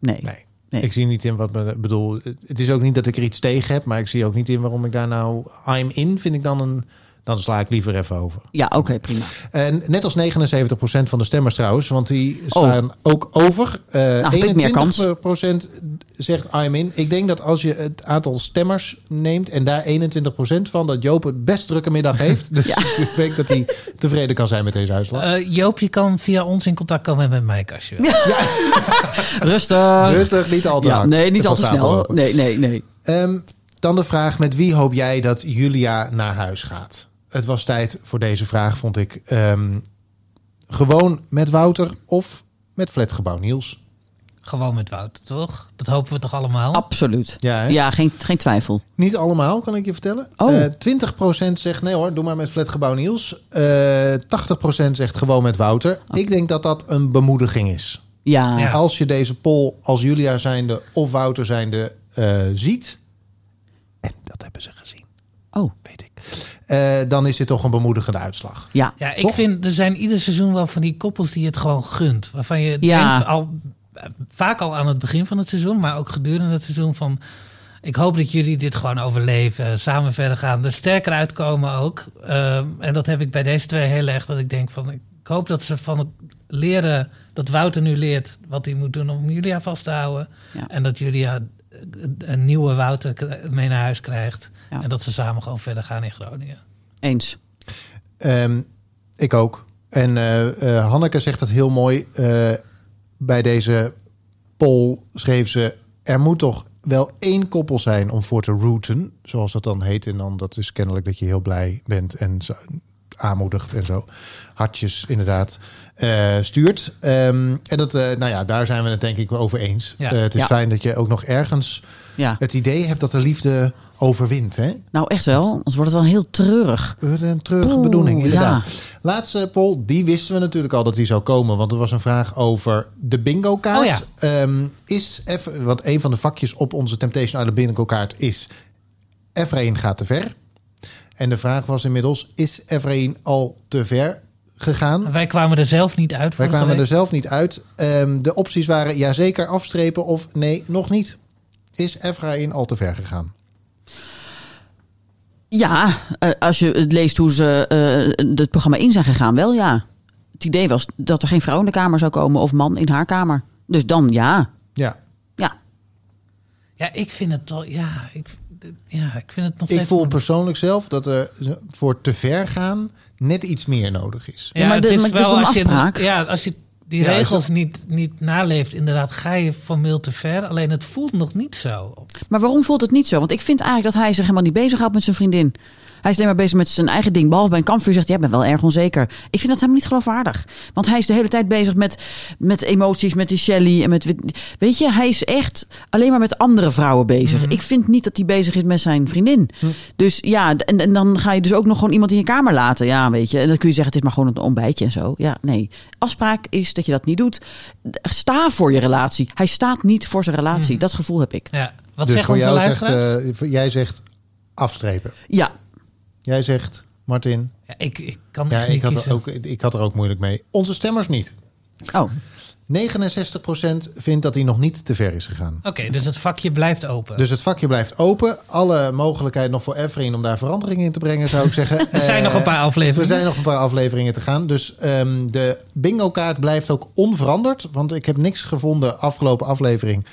nee. 0.00 0.18
nee. 0.22 0.44
Ik 0.80 0.92
zie 0.92 1.06
niet 1.06 1.24
in 1.24 1.36
wat 1.36 1.52
me 1.52 1.74
bedoel. 1.76 2.20
Het 2.46 2.58
is 2.58 2.70
ook 2.70 2.82
niet 2.82 2.94
dat 2.94 3.06
ik 3.06 3.16
er 3.16 3.22
iets 3.22 3.38
tegen 3.38 3.74
heb, 3.74 3.84
maar 3.84 3.98
ik 3.98 4.08
zie 4.08 4.24
ook 4.24 4.34
niet 4.34 4.48
in 4.48 4.60
waarom 4.60 4.84
ik 4.84 4.92
daar 4.92 5.08
nou. 5.08 5.44
I'm 5.66 5.90
in 5.92 6.18
vind 6.18 6.34
ik 6.34 6.42
dan 6.42 6.60
een. 6.60 6.84
Dan 7.24 7.38
sla 7.40 7.60
ik 7.60 7.70
liever 7.70 7.96
even 7.96 8.16
over. 8.16 8.40
Ja, 8.50 8.70
oké, 8.76 8.98
prima. 9.00 9.24
En 9.50 9.82
net 9.86 10.04
als 10.04 10.14
79% 10.16 11.08
van 11.08 11.18
de 11.18 11.24
stemmers 11.24 11.54
trouwens, 11.54 11.88
want 11.88 12.06
die 12.06 12.42
slaan 12.46 12.92
ook 13.02 13.28
over. 13.32 13.80
Eh 13.90 14.00
Oh. 14.22 14.54
meer 14.54 14.70
kans. 14.70 14.98
21% 15.06 15.68
zegt 16.16 16.48
I'm 16.54 16.74
in. 16.74 16.92
Ik 16.94 17.10
denk 17.10 17.28
dat 17.28 17.40
als 17.42 17.62
je 17.62 17.74
het 17.74 18.04
aantal 18.04 18.38
stemmers 18.38 18.96
neemt 19.08 19.48
en 19.50 19.64
daar 19.64 19.82
21% 19.86 20.68
van, 20.70 20.86
dat 20.86 21.02
Joop 21.02 21.22
het 21.24 21.44
best 21.44 21.66
drukke 21.66 21.90
middag 21.90 22.18
heeft. 22.18 22.54
Dus 22.54 22.66
ik 23.06 23.10
denk 23.16 23.36
dat 23.36 23.48
hij 23.48 23.66
tevreden 23.98 24.36
kan 24.36 24.48
zijn 24.48 24.64
met 24.64 24.72
deze 24.72 24.92
uitslag. 24.92 25.22
Eh, 25.22 25.54
Joop, 25.54 25.78
je 25.78 25.88
kan 25.88 26.18
via 26.18 26.44
ons 26.44 26.66
in 26.66 26.74
contact 26.74 27.02
komen 27.02 27.30
met 27.30 27.44
mij 27.44 27.66
als 27.74 27.88
je 27.88 27.96
wil. 28.00 28.12
Rustig. 29.48 30.10
Rustig, 30.10 30.50
niet 30.50 30.66
al 30.66 30.80
te 30.80 30.88
Ja, 30.88 30.96
hard. 30.96 31.08
nee, 31.08 31.30
niet 31.30 31.46
al 31.46 31.54
te 31.54 31.64
snel. 31.64 32.06
Nee, 32.12 32.34
nee, 32.34 32.58
nee. 32.58 32.84
Ehm, 33.02 33.38
dan 33.78 33.96
de 33.96 34.04
vraag: 34.04 34.38
met 34.38 34.56
wie 34.56 34.74
hoop 34.74 34.92
jij 34.92 35.20
dat 35.20 35.42
Julia 35.46 36.08
naar 36.12 36.34
huis 36.34 36.62
gaat? 36.62 37.06
Het 37.32 37.44
was 37.44 37.64
tijd 37.64 37.98
voor 38.02 38.18
deze 38.18 38.46
vraag, 38.46 38.78
vond 38.78 38.96
ik. 38.96 39.20
Ehm, 39.24 39.78
gewoon 40.68 41.20
met 41.28 41.50
Wouter 41.50 41.90
of 42.04 42.44
met 42.74 42.90
Flatgebouw 42.90 43.38
Niels? 43.38 43.82
Gewoon 44.40 44.74
met 44.74 44.88
Wouter, 44.88 45.24
toch? 45.24 45.70
Dat 45.76 45.86
hopen 45.86 46.12
we 46.12 46.18
toch 46.18 46.34
allemaal? 46.34 46.74
Absoluut. 46.74 47.36
Ja, 47.40 47.56
hè? 47.56 47.68
Ja, 47.68 47.90
geen, 47.90 48.12
geen 48.18 48.36
twijfel. 48.36 48.82
Niet 48.94 49.16
allemaal, 49.16 49.60
kan 49.60 49.76
ik 49.76 49.84
je 49.84 49.92
vertellen. 49.92 50.28
Oh. 50.36 50.64
Eh, 50.64 50.72
20% 50.78 51.52
zegt 51.52 51.82
nee 51.82 51.94
hoor, 51.94 52.14
doe 52.14 52.24
maar 52.24 52.36
met 52.36 52.50
Flatgebouw 52.50 52.94
Niels. 52.94 53.42
Eh 53.48 54.14
80% 54.14 54.90
zegt 54.96 55.16
gewoon 55.16 55.42
met 55.42 55.56
Wouter. 55.56 56.00
Ik 56.10 56.28
denk 56.28 56.48
dat 56.48 56.62
dat 56.62 56.84
een 56.86 57.12
bemoediging 57.12 57.70
is. 57.70 58.02
Ja. 58.22 58.58
Ja. 58.58 58.70
Als 58.70 58.98
je 58.98 59.06
deze 59.06 59.34
poll 59.34 59.72
als 59.82 60.00
Julia 60.00 60.38
zijnde 60.38 60.82
of 60.92 61.10
Wouter 61.10 61.46
zijnde 61.46 61.94
eh, 62.14 62.40
ziet... 62.54 62.98
en 64.00 64.12
dat 64.24 64.42
hebben 64.42 64.62
ze 64.62 64.70
gezien, 64.74 65.04
Oh, 65.50 65.72
weet 65.82 66.01
eh, 66.72 67.08
dan 67.08 67.26
is 67.26 67.36
dit 67.36 67.46
toch 67.46 67.64
een 67.64 67.70
bemoedigende 67.70 68.18
uitslag. 68.18 68.68
ja. 68.72 68.94
Ja, 68.96 69.14
ik 69.14 69.22
Toch? 69.22 69.34
vind 69.34 69.64
er 69.64 69.70
zijn 69.72 69.96
ieder 69.96 70.20
seizoen 70.20 70.52
wel 70.52 70.66
van 70.66 70.82
die 70.82 70.96
koppels 70.96 71.30
die 71.30 71.46
het 71.46 71.56
gewoon 71.56 71.84
gunt. 71.84 72.30
Waarvan 72.32 72.60
je 72.60 72.76
Ja. 72.80 73.10
denkt 73.12 73.26
al 73.26 73.48
vaak 74.28 74.60
al 74.60 74.76
aan 74.76 74.86
het 74.86 74.98
begin 74.98 75.26
van 75.26 75.38
het 75.38 75.48
seizoen, 75.48 75.80
maar 75.80 75.96
ook 75.96 76.08
gedurende 76.08 76.52
het 76.52 76.62
seizoen 76.62 76.94
van. 76.94 77.18
Ik 77.82 77.96
hoop 77.96 78.16
dat 78.16 78.32
jullie 78.32 78.56
dit 78.56 78.74
gewoon 78.74 78.98
overleven, 78.98 79.80
samen 79.80 80.12
verder 80.12 80.36
gaan, 80.36 80.64
er 80.64 80.72
sterker 80.72 81.12
uitkomen 81.12 81.72
ook. 81.72 82.04
Ehm, 82.26 82.66
en 82.78 82.92
dat 82.92 83.06
heb 83.06 83.20
ik 83.20 83.30
bij 83.30 83.42
deze 83.42 83.66
twee 83.66 83.86
heel 83.88 84.06
erg. 84.08 84.26
Dat 84.26 84.38
ik 84.38 84.50
denk 84.50 84.70
van, 84.70 84.90
ik 84.90 85.00
hoop 85.22 85.46
dat 85.46 85.62
ze 85.62 85.76
van 85.76 86.12
leren, 86.46 87.10
dat 87.32 87.48
Wouter 87.48 87.82
nu 87.82 87.96
leert 87.96 88.38
wat 88.48 88.64
hij 88.64 88.74
moet 88.74 88.92
doen 88.92 89.10
om 89.10 89.30
Julia 89.30 89.60
vast 89.60 89.84
te 89.84 89.90
houden. 89.90 90.28
Ja. 90.52 90.68
En 90.68 90.82
dat 90.82 90.98
Julia 90.98 91.38
een 92.18 92.44
nieuwe 92.44 92.74
Wouter 92.74 93.40
mee 93.50 93.68
naar 93.68 93.82
huis 93.82 94.00
krijgt. 94.00 94.50
Ja. 94.70 94.82
En 94.82 94.88
dat 94.88 95.02
ze 95.02 95.12
samen 95.12 95.42
gewoon 95.42 95.58
verder 95.58 95.82
gaan 95.82 96.04
in 96.04 96.10
Groningen. 96.10 96.58
Eens. 97.00 97.38
Ehm, 98.16 98.60
ik 99.16 99.34
ook. 99.34 99.64
En 99.88 100.16
eh, 100.16 100.76
eh, 100.76 100.90
Hanneke 100.90 101.20
zegt 101.20 101.38
dat 101.38 101.48
heel 101.48 101.70
mooi. 101.70 102.06
eh, 102.12 102.52
bij 103.16 103.42
deze 103.42 103.92
poll 104.56 104.98
schreef 105.14 105.48
ze... 105.48 105.76
er 106.02 106.20
moet 106.20 106.38
toch 106.38 106.66
wel 106.80 107.10
één 107.18 107.48
koppel 107.48 107.78
zijn 107.78 108.10
om 108.10 108.22
voor 108.22 108.42
te 108.42 108.52
rooten. 108.52 109.12
Zoals 109.22 109.52
dat 109.52 109.62
dan 109.62 109.82
heet. 109.82 110.06
En 110.06 110.16
dan 110.16 110.36
dat 110.36 110.56
is 110.56 110.72
kennelijk 110.72 111.04
dat 111.04 111.18
je 111.18 111.24
heel 111.24 111.40
blij 111.40 111.82
bent. 111.84 112.14
En 112.14 112.42
zo, 112.42 112.54
aanmoedigt 113.16 113.72
en 113.72 113.84
zo. 113.84 114.04
Hartjes 114.54 115.04
inderdaad. 115.08 115.58
Eh, 115.94 116.36
stuurt. 116.40 116.92
Ehm, 117.00 117.56
en 117.66 117.76
dat, 117.76 117.94
eh, 117.94 118.02
nou 118.02 118.30
ja, 118.30 118.44
daar 118.44 118.66
zijn 118.66 118.84
we 118.84 118.90
het 118.90 119.00
denk 119.00 119.16
ik 119.16 119.30
wel 119.30 119.38
over 119.40 119.58
eens. 119.58 119.94
Ja. 119.98 120.12
Eh, 120.12 120.20
het 120.20 120.34
is 120.34 120.40
Ja. 120.40 120.46
fijn 120.46 120.68
dat 120.68 120.82
je 120.82 120.96
ook 120.96 121.08
nog 121.08 121.24
ergens 121.24 121.82
Ja. 122.14 122.36
het 122.38 122.54
idee 122.54 122.84
hebt 122.84 123.00
dat 123.00 123.10
de 123.10 123.18
liefde 123.18 123.72
overwint. 123.98 124.56
Hè? 124.56 124.72
Nou, 124.90 125.06
echt 125.08 125.24
wel. 125.24 125.50
Anders 125.52 125.76
wordt 125.76 125.90
het 125.92 126.00
wel 126.00 126.10
heel 126.10 126.30
treurig. 126.30 126.96
Een 127.00 127.42
treurige 127.42 127.72
Oeh, 127.74 127.82
bedoeling, 127.82 128.22
inderdaad. 128.22 128.64
ja. 128.66 128.98
Laatste 129.02 129.48
poll, 129.52 129.76
die 129.86 130.04
wisten 130.04 130.34
we 130.34 130.40
natuurlijk 130.40 130.72
al 130.74 130.84
dat 130.84 130.94
die 130.94 131.06
zou 131.06 131.20
komen. 131.20 131.56
Want 131.56 131.72
er 131.72 131.78
was 131.78 131.92
een 131.92 132.00
vraag 132.00 132.36
over 132.36 132.86
de 133.00 133.18
bingo 133.18 133.56
kaart. 133.56 133.78
Oh 133.78 133.84
ja. 133.84 133.98
Ehm, 134.42 134.64
is 134.84 135.22
even, 135.24 135.64
want 135.64 135.84
een 135.84 136.00
van 136.00 136.10
de 136.10 136.16
vakjes 136.16 136.54
op 136.54 136.72
onze 136.72 136.96
Temptation 136.96 137.40
Island 137.40 137.54
bingo 137.54 137.84
kaart 137.84 138.14
is... 138.16 138.48
Efraïn 139.32 139.78
gaat 139.78 139.96
te 139.96 140.04
ver. 140.04 140.34
En 141.16 141.28
de 141.28 141.36
vraag 141.38 141.66
was 141.66 141.84
inmiddels, 141.84 142.32
is 142.34 142.62
Efraïn 142.66 143.16
al 143.22 143.56
te 143.68 143.84
ver 143.84 144.20
gegaan? 144.62 145.12
Wij 145.12 145.26
kwamen 145.26 145.58
er 145.58 145.66
zelf 145.66 145.96
niet 145.96 146.14
uit. 146.14 146.36
Wij 146.36 146.48
kwamen 146.48 146.78
er 146.78 146.86
zelf 146.86 147.10
niet 147.10 147.28
uit. 147.28 147.64
Ehm, 147.76 148.22
de 148.22 148.34
opties 148.34 148.66
waren 148.66 148.96
ja 148.96 149.12
zeker 149.12 149.46
afstrepen 149.46 150.04
of 150.04 150.28
nee, 150.32 150.64
nog 150.66 150.90
niet. 150.90 151.16
Is 151.74 151.98
Efraïn 151.98 152.52
al 152.52 152.64
te 152.64 152.76
ver 152.76 152.94
gegaan? 152.94 153.32
Ja, 155.48 155.98
eh, 156.18 156.30
als 156.38 156.58
je 156.58 156.70
het 156.70 156.92
leest 156.92 157.16
hoe 157.16 157.32
ze 157.32 157.66
eh, 157.68 158.26
het 158.36 158.50
programma 158.50 158.76
in 158.76 158.92
zijn 158.92 159.04
gegaan, 159.04 159.34
wel 159.34 159.52
ja. 159.54 159.84
Het 160.32 160.44
idee 160.44 160.68
was 160.68 160.86
dat 160.96 161.22
er 161.22 161.28
geen 161.28 161.40
vrouw 161.40 161.58
in 161.58 161.64
de 161.64 161.70
kamer 161.70 161.98
zou 161.98 162.10
komen 162.10 162.40
of 162.40 162.52
man 162.52 162.76
in 162.76 162.88
haar 162.88 163.06
kamer. 163.06 163.44
Dus 163.66 163.86
dan 163.86 164.08
ja. 164.08 164.50
Ja, 164.72 164.96
Ja, 165.36 165.52
Ja, 166.74 166.92
ik 166.92 167.12
vind 167.12 167.32
het 167.32 167.50
al. 167.50 167.64
Ja, 167.64 168.08
ik, 168.12 168.28
ja, 168.84 169.16
ik 169.16 169.32
vind 169.32 169.46
het 169.46 169.58
nog 169.58 169.68
ik 169.68 169.74
steeds. 169.74 169.88
voel 169.88 170.06
persoonlijk 170.06 170.56
zelf 170.56 170.88
dat 170.88 171.06
er 171.06 171.30
voor 171.70 172.00
te 172.00 172.14
ver 172.14 172.48
gaan 172.48 172.90
net 173.22 173.42
iets 173.42 173.66
meer 173.66 173.90
nodig 173.90 174.32
is. 174.32 174.50
Ja, 174.52 174.66
maar 174.66 174.76
het 174.76 174.84
is 174.84 174.90
maar 175.00 175.04
het 175.10 175.14
is 175.14 175.20
wel 175.20 175.36
een 175.38 175.44
als 175.44 175.54
je, 175.54 175.64
afspraak. 175.64 175.98
ja, 175.98 176.22
als 176.22 176.44
je 176.44 176.54
die 176.88 177.00
Ja, 177.00 177.06
als 177.06 177.14
je- 177.16 177.22
regels 177.22 177.48
niet, 177.48 177.78
niet 177.86 178.20
naleeft, 178.20 178.74
inderdaad, 178.74 179.10
ga 179.10 179.32
je 179.34 179.52
formeel 179.52 180.00
te 180.00 180.12
ver. 180.12 180.44
Alleen 180.46 180.70
het 180.70 180.84
voelt 180.84 181.12
nog 181.12 181.34
niet 181.34 181.56
zo. 181.56 181.94
maar 182.28 182.40
waarom 182.40 182.62
voelt 182.64 182.80
het 182.80 182.90
niet 182.90 183.08
zo? 183.08 183.18
Want 183.18 183.30
ik 183.32 183.40
vind 183.40 183.60
eigenlijk 183.60 183.94
dat 183.94 184.02
hij 184.02 184.12
zich 184.12 184.22
helemaal 184.22 184.42
niet 184.42 184.52
bezighoudt 184.52 184.94
met 184.94 185.02
zijn 185.02 185.16
vriendin. 185.16 185.54
Hij 186.02 186.10
is 186.10 186.16
alleen 186.16 186.26
maar 186.28 186.42
bezig 186.44 186.58
met 186.58 186.68
zijn 186.68 186.88
eigen 186.88 187.12
ding. 187.12 187.28
Behalve 187.28 187.50
bij 187.50 187.58
een 187.58 187.64
kampvuur 187.64 187.94
zegt 187.94 188.08
hij, 188.08 188.16
ja, 188.16 188.24
ik 188.24 188.30
ben 188.30 188.40
wel 188.40 188.50
erg 188.50 188.62
onzeker. 188.62 189.02
Ik 189.02 189.38
vind 189.40 189.42
dat 189.48 189.54
helemaal 189.54 189.74
niet 189.74 189.86
geloofwaardig. 189.86 190.46
Want 190.74 190.86
hij 190.86 190.98
is 190.98 191.06
de 191.06 191.12
hele 191.12 191.28
tijd 191.28 191.48
bezig 191.48 191.74
met, 191.74 192.02
met 192.38 192.62
emoties, 192.62 193.14
met 193.14 193.28
die 193.28 193.38
Shelly. 193.38 193.82
En 193.82 193.90
met, 193.90 194.14
weet 194.58 194.78
je, 194.78 194.92
hij 194.92 195.08
is 195.08 195.24
echt 195.24 195.66
alleen 195.88 196.10
maar 196.10 196.18
met 196.18 196.38
andere 196.38 196.70
vrouwen 196.70 197.06
bezig. 197.06 197.46
Ik 197.46 197.62
vind 197.62 197.88
niet 197.88 198.04
dat 198.04 198.16
hij 198.16 198.26
bezig 198.26 198.54
is 198.54 198.62
met 198.62 198.80
zijn 198.80 199.08
vriendin. 199.08 199.50
Dus 199.96 200.18
ja, 200.20 200.56
en, 200.56 200.78
en 200.78 200.92
dan 200.92 201.18
ga 201.18 201.32
je 201.32 201.40
dus 201.40 201.54
ook 201.54 201.66
nog 201.66 201.78
gewoon 201.78 201.92
iemand 201.92 202.10
in 202.10 202.16
je 202.16 202.24
kamer 202.24 202.52
laten. 202.52 202.86
Ja, 202.86 203.10
weet 203.10 203.30
je. 203.30 203.38
En 203.38 203.48
dan 203.48 203.56
kun 203.56 203.68
je 203.68 203.74
zeggen, 203.74 203.94
het 203.94 204.02
is 204.02 204.08
maar 204.08 204.12
gewoon 204.12 204.28
een 204.28 204.42
ontbijtje 204.42 204.84
en 204.84 204.92
zo. 204.92 205.14
Ja, 205.16 205.36
nee. 205.40 205.70
Afspraak 205.98 206.46
is 206.48 206.74
dat 206.74 206.86
je 206.86 206.92
dat 206.92 207.04
niet 207.04 207.16
doet. 207.16 207.40
Sta 208.02 208.50
voor 208.50 208.72
je 208.72 208.78
relatie. 208.78 209.28
Hij 209.34 209.46
staat 209.46 209.82
niet 209.82 210.06
voor 210.06 210.24
zijn 210.24 210.36
relatie. 210.36 210.78
Dat 210.78 210.92
gevoel 210.92 211.20
heb 211.20 211.32
ik. 211.32 211.48
Ja, 211.50 211.72
wat 211.94 212.06
dus 212.06 212.20
voor 212.20 212.34
onze 212.34 212.46
jou 212.46 212.58
zegt, 212.60 212.80
luisteraars? 212.80 213.40
eh, 213.40 213.50
jij 213.50 213.70
zegt 213.70 214.02
afstrepen. 214.54 215.12
Ja, 215.26 215.50
Jij 216.22 216.42
zegt, 216.42 216.84
Martin, 217.04 217.52
ja, 217.68 217.74
ik, 217.78 217.98
ik 217.98 218.18
kan 218.30 218.46
ja, 218.50 218.64
ik 218.64 218.82
had, 218.82 219.04
er 219.04 219.12
ook, 219.12 219.26
ik 219.26 219.60
had 219.60 219.74
er 219.74 219.80
ook 219.80 219.94
moeilijk 219.94 220.20
mee. 220.20 220.42
Onze 220.50 220.74
stemmers 220.74 221.08
niet. 221.08 221.32
oh. 221.94 222.10
69% 222.72 222.76
vindt 223.96 224.22
dat 224.22 224.34
hij 224.34 224.42
nog 224.44 224.58
niet 224.58 224.84
te 224.84 224.94
ver 224.94 225.14
is 225.14 225.26
gegaan. 225.26 225.60
Oké, 225.62 225.90
dus 225.90 226.04
het 226.04 226.18
vakje 226.18 226.52
blijft 226.52 226.86
open. 226.86 227.16
Dus 227.16 227.30
het 227.30 227.40
vakje 227.40 227.66
blijft 227.66 227.98
open. 227.98 228.38
Alle 228.46 228.92
mogelijkheid 228.92 229.50
nog 229.50 229.62
voor 229.62 229.74
Efrain 229.74 230.14
om 230.14 230.22
daar 230.22 230.38
veranderingen 230.38 230.84
in 230.84 230.92
te 230.92 230.98
brengen, 230.98 231.28
zou 231.28 231.46
ik 231.46 231.52
zeggen. 231.52 231.78
er 231.92 232.00
zijn 232.00 232.16
Eh, 232.18 232.24
nog 232.24 232.34
een 232.34 232.42
paar 232.42 232.58
Er 232.58 232.62
afleveringen. 232.64 233.06
zijn 233.06 233.24
nog 233.24 233.36
een 233.36 233.42
paar 233.42 233.56
afleveringen 233.56 234.12
te 234.12 234.20
gaan. 234.20 234.46
Dus 234.46 234.76
ehm, 234.76 235.26
de 235.26 235.58
bingo 235.72 236.10
kaart 236.10 236.40
blijft 236.40 236.70
ook 236.70 236.88
onveranderd. 236.94 237.68
Want 237.72 237.92
ik 237.92 238.06
heb 238.06 238.16
niks 238.16 238.40
gevonden 238.42 239.00
afgelopen 239.00 239.46
aflevering 239.46 240.06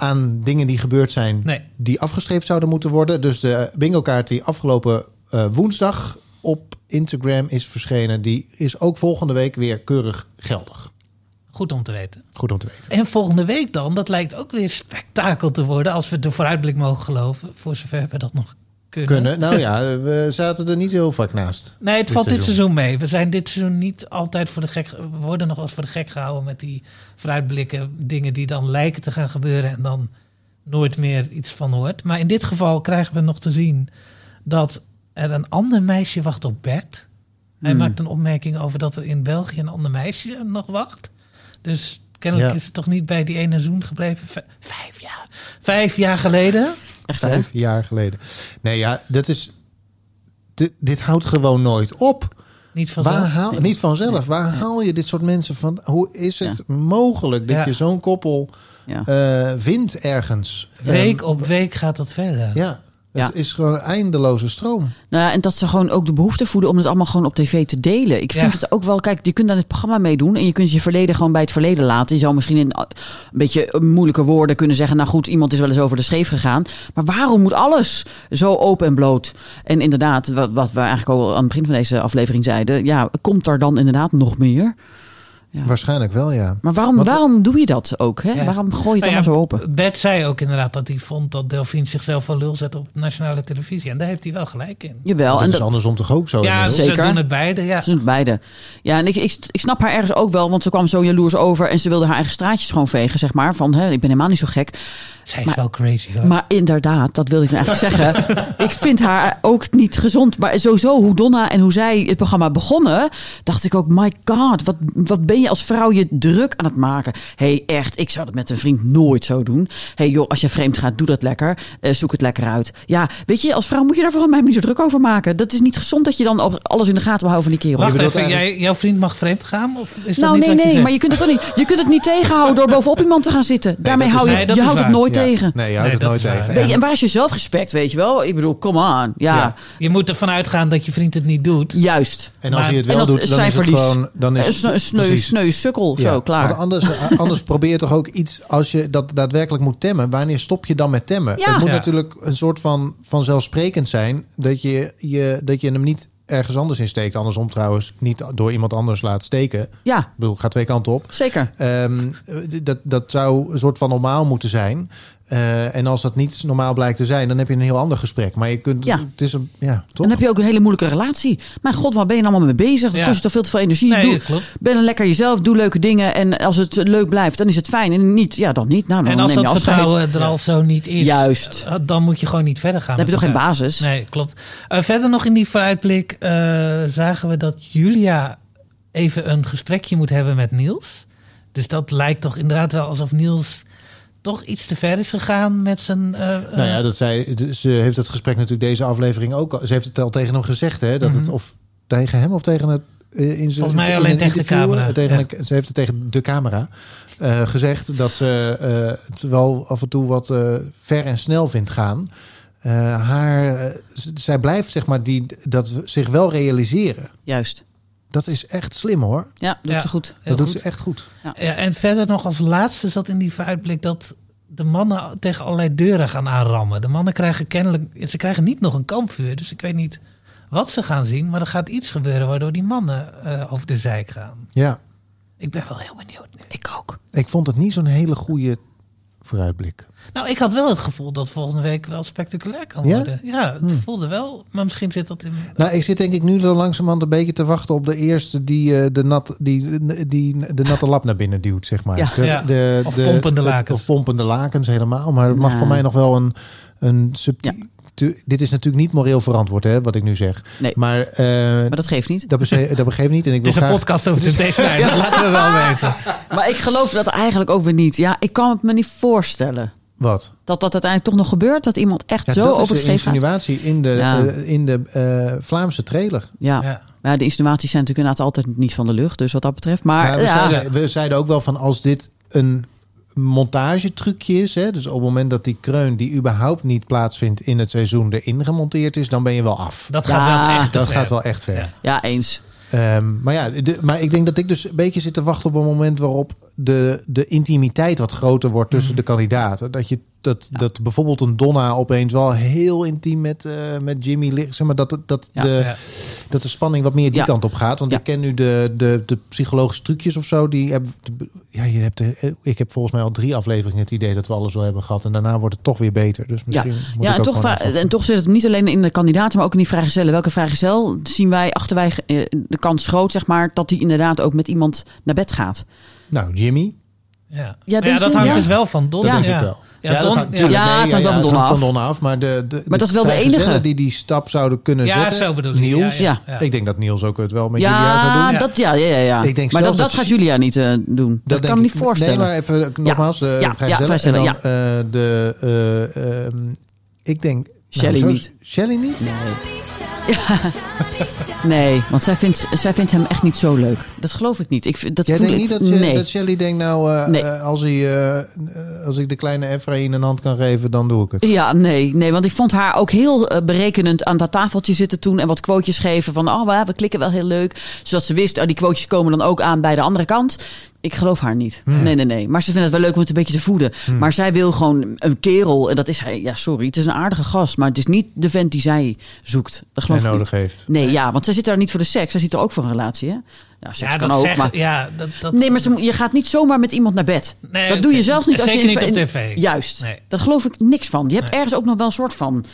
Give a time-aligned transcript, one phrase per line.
[0.00, 1.60] aan dingen die gebeurd zijn Nee.
[1.76, 3.20] die afgestreept zouden moeten worden.
[3.20, 8.96] Dus de bingo kaart die afgelopen eh, woensdag op Instagram is verschenen, die is ook
[8.98, 10.92] volgende week weer keurig geldig.
[11.50, 12.24] Goed om te weten.
[12.32, 12.92] Goed om te weten.
[12.92, 15.92] En volgende week dan, dat lijkt ook weer spektakel te worden.
[15.92, 17.50] Als we de vooruitblik mogen geloven.
[17.54, 18.54] Voor zover we dat nog
[18.90, 19.08] kunnen.
[19.22, 19.38] Kunnen.
[19.38, 21.76] Nou ja, we zaten er niet heel vaak naast.
[21.80, 22.72] Nee, het Dit valt dit seizoen.
[22.74, 22.98] mee.
[22.98, 24.88] We zijn dit seizoen niet altijd voor de gek.
[24.88, 26.82] We worden nog wel eens voor de gek gehouden met die
[27.16, 27.94] vooruitblikken.
[27.98, 30.08] Dingen die dan lijken te gaan gebeuren en dan
[30.62, 32.04] nooit meer iets van hoort.
[32.04, 33.88] Maar in dit geval krijgen we nog te zien
[34.44, 34.82] dat
[35.12, 37.06] er een ander meisje wacht op Bert.
[37.60, 37.78] Hij Hmm.
[37.80, 41.10] maakt een opmerking over dat er in België een ander meisje nog wacht.
[41.60, 42.56] Dus kennelijk Ja.
[42.56, 44.44] is het toch niet bij die ene zoen gebleven.
[44.60, 45.28] Vijf jaar.
[45.60, 46.72] Vijf jaar geleden.
[47.10, 47.28] Echt hè?
[47.28, 48.20] Vijf jaar geleden.
[48.62, 49.50] Nee, ja, dat is.
[50.54, 52.38] Dit, dit houdt gewoon nooit op.
[52.72, 54.26] Niet van Waar haal, niet vanzelf.
[54.26, 55.80] Waar haal je dit soort mensen van?
[55.84, 57.64] Hoe is het mogelijk dat Ja.
[57.66, 58.48] je zo'n koppel
[58.86, 59.02] Ja.
[59.06, 60.70] eh, vindt ergens?
[60.82, 62.50] Week Ehm, op week gaat dat verder.
[62.54, 62.80] Ja,
[63.12, 63.30] het Ja.
[63.34, 64.78] is gewoon een eindeloze stroom.
[65.08, 67.34] Nou, ja, en dat ze gewoon ook de behoefte voeden om het allemaal gewoon op
[67.34, 68.22] tv te delen.
[68.22, 68.58] Ik vind Ja.
[68.58, 71.14] het ook wel, kijk, je kunt dan het programma meedoen en je kunt je verleden
[71.14, 72.14] gewoon bij het verleden laten.
[72.16, 72.86] Je zou misschien in een
[73.32, 76.62] beetje moeilijke woorden kunnen zeggen, nou goed, iemand is wel eens over de scheef gegaan.
[76.94, 79.34] Maar waarom moet alles zo open en bloot?
[79.64, 83.10] En inderdaad, wat, wat we eigenlijk al aan het begin van deze aflevering zeiden, ja,
[83.20, 84.74] komt er dan inderdaad nog meer?
[85.52, 85.64] Ja.
[85.64, 86.56] Waarschijnlijk wel, ja.
[86.60, 88.22] Maar waarom, waarom doe je dat ook?
[88.22, 88.32] Hè?
[88.32, 88.44] Ja.
[88.44, 89.74] Waarom gooi je het Nou allemaal ja, zo open?
[89.74, 93.44] Bert zei ook inderdaad dat hij vond dat Delphine zichzelf wel lul zette op nationale
[93.44, 93.90] televisie.
[93.90, 94.96] En daar heeft hij wel gelijk in.
[95.02, 96.42] Jawel, dat en is dat, andersom toch ook zo?
[96.42, 96.76] ja, inmiddels?
[96.76, 97.04] ze Zeker.
[97.04, 97.62] doen het beide.
[97.62, 97.80] Ja.
[97.80, 98.40] Ze doen het beide.
[98.82, 101.34] Ja, en ik, ik, ik snap haar ergens ook wel, want ze kwam zo jaloers
[101.34, 103.54] over en ze wilde haar eigen straatjes gewoon vegen, zeg maar.
[103.54, 104.78] Van, hè, ik ben helemaal niet zo gek.
[105.30, 106.26] Zij is Maar- wel crazy hoor.
[106.26, 108.36] Maar inderdaad, dat wilde ik nou eigenlijk zeggen.
[108.66, 110.38] ik vind haar ook niet gezond.
[110.38, 113.08] Maar sowieso, hoe Donna en hoe zij het programma begonnen,
[113.44, 116.76] dacht ik ook, my god, wat, wat ben je als vrouw je druk aan het
[116.76, 117.12] maken?
[117.36, 119.68] hey, echt, ik zou dat met een vriend nooit zo doen.
[119.94, 121.58] hey, joh, als je vreemd gaat, doe dat lekker.
[121.80, 122.70] Eh, zoek het lekker uit.
[122.86, 125.36] Ja, weet je, als vrouw moet je daar vooral mij niet zo druk over maken.
[125.36, 127.58] Dat is niet gezond dat je dan op alles in de gaten wil houden van
[127.60, 127.90] die kerel.
[127.90, 129.76] Wacht even, jij, jouw vriend mag vreemd gaan?
[129.80, 130.82] Of is dat Nou, niet nee, wat je nee, zegt?
[130.82, 131.52] maar je kunt het toch niet.
[131.56, 133.74] Je kunt het niet tegenhouden door bovenop iemand te gaan zitten.
[133.78, 135.19] Daarmee dat hou je, nee, dat je houdt het nooit Ja.
[135.24, 135.50] Tegen.
[135.54, 136.36] Nee, je houdt Nee, het nooit waar.
[136.38, 136.54] tegen.
[136.54, 138.24] Weet je, En- waar is je zelfrespect, weet je wel?
[138.24, 139.12] Ik bedoel, come on.
[139.16, 139.54] Ja, Ja.
[139.78, 141.72] Je moet ervan uitgaan dat je vriend het niet doet.
[141.76, 142.30] juist.
[142.40, 143.80] En als Maar- je het en wel dat doet, dan zijn is het verlies.
[143.80, 144.08] gewoon...
[144.12, 146.48] Dan is, Een sneu, een sneu, sukkel, Ja, zo, klaar.
[146.48, 146.84] Want anders,
[147.18, 150.74] anders probeer je toch ook iets, als je dat daadwerkelijk moet temmen, wanneer stop je
[150.74, 151.34] dan met temmen?
[151.38, 151.50] Ja.
[151.50, 151.74] Het moet Ja.
[151.74, 156.78] natuurlijk een soort van vanzelfsprekend zijn dat je, je, dat je hem niet ergens anders
[156.80, 157.16] in steekt.
[157.16, 159.60] Andersom trouwens, niet door iemand anders laat steken.
[159.62, 161.04] Ik Ja, bedoel, gaat twee kanten op.
[161.10, 161.52] zeker.
[161.56, 162.10] Ehm,
[162.62, 164.90] dat, dat zou een soort van normaal moeten zijn.
[165.30, 167.98] Eh, en als dat niet normaal blijkt te zijn, dan heb je een heel ander
[167.98, 168.34] gesprek.
[168.34, 168.98] Maar je kunt, Ja.
[168.98, 170.06] het is een, ja, toch?
[170.06, 171.38] Dan heb je ook een hele moeilijke relatie.
[171.62, 172.90] Maar god, waar ben je allemaal mee bezig?
[172.90, 173.04] Dat Ja.
[173.04, 173.90] kost je toch veel te veel energie.
[173.90, 174.54] Nee, doe, klopt.
[174.60, 176.14] ben dan lekker jezelf, doe leuke dingen.
[176.14, 177.92] En als het leuk blijft, dan is het fijn.
[177.92, 178.88] En niet, ja, dan niet.
[178.88, 179.76] Nou, dan En als neem je dat afscheid.
[179.78, 181.64] vertrouwen er al zo niet is, Juist.
[181.68, 182.96] eh, dan moet je gewoon niet verder gaan.
[182.96, 183.78] Dan heb je toch geen basis?
[183.80, 184.40] Nee, klopt.
[184.68, 186.30] Eh, verder nog in die vooruitblik eh,
[186.92, 188.38] zagen we dat Julia
[188.92, 191.06] even een gesprekje moet hebben met Niels.
[191.52, 193.62] Dus dat lijkt toch inderdaad wel alsof Niels
[194.20, 196.14] toch iets te ver is gegaan met zijn...
[196.14, 199.66] eh, eh, Nou ja, dat zij, ze heeft het gesprek natuurlijk deze aflevering ook al.
[199.66, 200.98] Ze heeft het al tegen hem gezegd, hè?
[200.98, 201.30] Dat het Mhm.
[201.32, 201.54] of
[201.86, 203.52] tegen hem of tegen het eh, in zijn.
[203.52, 205.24] Volgens mij alleen een tegen de camera, Tegen ja.
[205.38, 206.68] een- ze heeft het tegen de camera
[207.18, 211.48] eh, gezegd dat ze eh, het wel af en toe wat eh, ver en snel
[211.48, 212.10] vindt gaan.
[212.60, 212.72] Eh,
[213.08, 213.72] haar,
[214.14, 217.08] zij blijft zeg maar die dat zich wel realiseren.
[217.24, 217.62] Juist.
[218.10, 219.26] Dat is echt slim hoor.
[219.34, 219.80] Ja, doet Ja.
[219.80, 220.14] ze goed.
[220.24, 220.58] dat doet goed.
[220.60, 221.08] ze echt goed.
[221.22, 224.14] Ja, en verder nog als laatste zat in die vooruitblik dat
[224.46, 226.80] de mannen tegen allerlei deuren gaan aanrammen.
[226.80, 230.00] De mannen krijgen kennelijk, ze krijgen niet nog een kampvuur, dus ik weet niet
[230.48, 233.76] wat ze gaan zien, maar er gaat iets gebeuren waardoor die mannen eh, over de
[233.76, 234.48] zijk gaan.
[234.52, 234.80] Ja,
[235.36, 236.28] Ik ben wel heel benieuwd.
[236.36, 236.40] nu.
[236.48, 236.98] Ik ook.
[237.10, 238.58] ik vond het niet zo'n hele goede
[239.22, 239.86] vooruitblik.
[240.12, 242.96] Nou, ik had wel het gevoel dat volgende week wel spectaculair kan Ja?
[242.96, 243.20] worden.
[243.24, 245.32] Ja, het voelde wel, maar misschien zit dat in.
[245.56, 248.44] Nou, ik zit denk ik nu zo langzamerhand een beetje te wachten op de eerste
[248.44, 251.98] die, eh, de, nat, die, die de natte lap naar binnen duwt, zeg maar.
[251.98, 252.10] Ja.
[252.16, 252.42] De, Ja.
[252.42, 253.80] de, Of de- pompende het- lakens.
[253.80, 255.12] Of pompende lakens helemaal.
[255.12, 255.58] Maar het mag Nou.
[255.58, 256.34] voor mij nog wel een,
[256.78, 257.52] een subtiel...
[258.24, 260.44] Dit is natuurlijk niet moreel verantwoord, hè, wat ik nu zeg.
[260.58, 260.72] Nee.
[260.76, 261.24] Maar, eh,
[261.60, 262.28] Maar dat geeft niet.
[262.28, 263.26] dat, dat begreep ik niet.
[263.26, 265.68] En ik Het wil is een podcast over de deze lijn, dat laten we wel
[265.68, 265.94] weten.
[266.34, 267.96] Maar ik geloof dat eigenlijk ook weer niet.
[267.96, 269.72] Ja, ik kan het me niet voorstellen.
[269.96, 270.32] Wat?
[270.44, 271.64] Dat dat uiteindelijk toch nog gebeurt.
[271.64, 273.14] Dat iemand echt Ja, zo dat over is het de scheef gaat.
[273.14, 274.24] insinuatie in de, Ja.
[274.24, 276.30] eh, in de eh, Vlaamse trailer.
[276.38, 276.62] Ja.
[276.62, 276.80] Ja.
[277.02, 279.18] Maar de insinuaties zijn natuurlijk inderdaad altijd niet van de lucht.
[279.18, 279.82] Dus wat dat betreft.
[279.84, 282.66] Maar Maar we, ja, zeiden, we zeiden ook wel van als dit een
[283.14, 287.58] montagetrucje is, hè, dus op het moment dat die kreun die überhaupt niet plaatsvindt in
[287.58, 289.88] het seizoen erin gemonteerd is, dan ben je wel af.
[289.90, 290.94] Dat Ja, gaat wel echt Dat ver.
[290.96, 291.54] gaat wel echt ver.
[291.54, 291.68] Ja.
[291.82, 292.42] ja, eens.
[292.70, 295.50] Ehm, maar ja, de- maar ik denk dat ik dus een beetje zit te wachten
[295.50, 299.00] op een moment waarop de, de intimiteit wat groter wordt tussen Mhm.
[299.00, 299.70] de kandidaten.
[299.70, 303.52] Dat je dat, dat bijvoorbeeld een Donna opeens wel heel intiem met, eh,
[303.82, 304.54] met Jimmy ligt.
[304.54, 305.42] Zeg maar dat, dat, Ja.
[305.42, 305.76] de, Ja.
[306.30, 307.24] Dat de spanning wat meer die Ja.
[307.24, 307.78] kant op gaat.
[307.78, 307.98] Want Ja.
[307.98, 310.48] ik ken nu de, de, de psychologische trucjes of zo.
[310.48, 310.92] Die hebben,
[311.48, 314.32] ja, je hebt, er- ik heb volgens mij al drie afleveringen het idee dat we
[314.32, 315.04] alles wel hebben gehad.
[315.04, 316.26] En daarna wordt het toch weer beter.
[316.26, 318.82] Dus Ja, misschien moet ja ik en, toch, en toch zit het niet alleen in
[318.82, 320.12] de kandidaten, maar ook in die vrijgezellen.
[320.12, 324.20] Welke vrijgezel zien wij, achter wij eh, de kans groot, zeg maar, dat die inderdaad
[324.20, 325.64] ook met iemand naar bed gaat?
[326.08, 326.74] Nou, Jimmy.
[327.26, 328.16] Ja, Ja, ja dat je?
[328.16, 328.34] hangt Ja.
[328.34, 329.02] dus wel van Don.
[329.02, 329.20] Dat ja.
[329.20, 329.56] denk ik wel.
[329.80, 330.48] Ja, dat Don, gaat- ja.
[330.48, 331.58] Ja, het van Don af.
[331.60, 332.00] Don af.
[332.00, 333.60] Maar, de, de, Maar dat is wel de enige.
[333.60, 335.18] die die stap zouden kunnen Ja, zetten.
[335.26, 335.60] zo bedoel ik.
[335.60, 335.98] Niels.
[335.98, 336.40] Ja, Ja.
[336.40, 338.38] Ik denk dat Niels ook het wel met Julia zou Ja, doen.
[338.38, 339.22] dat, ja, ja, ja, ja.
[339.22, 341.20] Ik denk maar dat, dat dat- gaat Julia niet eh, doen.
[341.24, 342.18] Dat, kan ik niet voorstellen.
[342.18, 343.18] Nee, maar even nogmaals.
[343.18, 343.86] de ja, vrijgezellen.
[343.86, 345.36] vrijgezellen, En dan, eh, de,
[345.94, 346.36] eh, ehm,
[347.02, 347.46] ik denk...
[347.70, 348.30] Shelley zo- niet.
[348.44, 349.00] Shelley niet?
[351.42, 353.78] Nee, want zij vindt, zij vindt hem echt niet zo leuk.
[354.00, 354.66] Dat geloof ik niet.
[354.66, 355.94] Ik, dat Jij voel denkt ik, niet dat, je- nee.
[355.94, 357.22] dat Shelley denkt, nou, eh, Nee.
[357.22, 361.04] eh, als, hij, eh, als ik de kleine Efraïn een hand kan geven, dan doe
[361.04, 361.26] ik het.
[361.26, 365.18] Ja, nee, nee, want ik vond haar ook heel berekenend aan dat tafeltje zitten toen
[365.18, 367.62] en wat quotejes geven van, oh, we, we klikken wel heel leuk.
[367.82, 370.38] Zodat ze wist, oh, die quotejes komen dan ook aan bij de andere kant.
[370.82, 371.60] Ik geloof haar niet.
[371.64, 371.82] Hmm.
[371.82, 372.28] Nee, nee, nee.
[372.28, 373.72] Maar ze vindt het wel leuk om het een beetje te voeden.
[373.98, 375.70] Maar zij wil gewoon een kerel.
[375.70, 376.20] En dat is hij.
[376.22, 376.66] Ja, sorry.
[376.66, 377.56] Het is een aardige gast.
[377.56, 379.62] Maar het is niet de vent die zij zoekt.
[379.72, 380.40] Dat geloof En ik nodig niet.
[380.40, 380.64] heeft.
[380.66, 382.10] Nee, ja, want zij zit daar niet voor de seks.
[382.10, 383.16] Zij zit er ook voor een relatie, hè?
[383.60, 384.56] Nou, seks Ja, kan dat ook, maar...
[384.56, 387.36] ja, dat, dat, Nee, maar ze, je gaat niet zomaar met iemand naar bed.
[387.52, 389.36] Nee, dat doe je zelfs niet als je zeker in- niet op in- tv.
[389.36, 389.80] Juist.
[389.82, 389.98] Nee.
[390.08, 391.08] Daar geloof ik niks van.
[391.08, 391.40] Je hebt Nee.
[391.40, 392.44] ergens ook nog wel een soort van.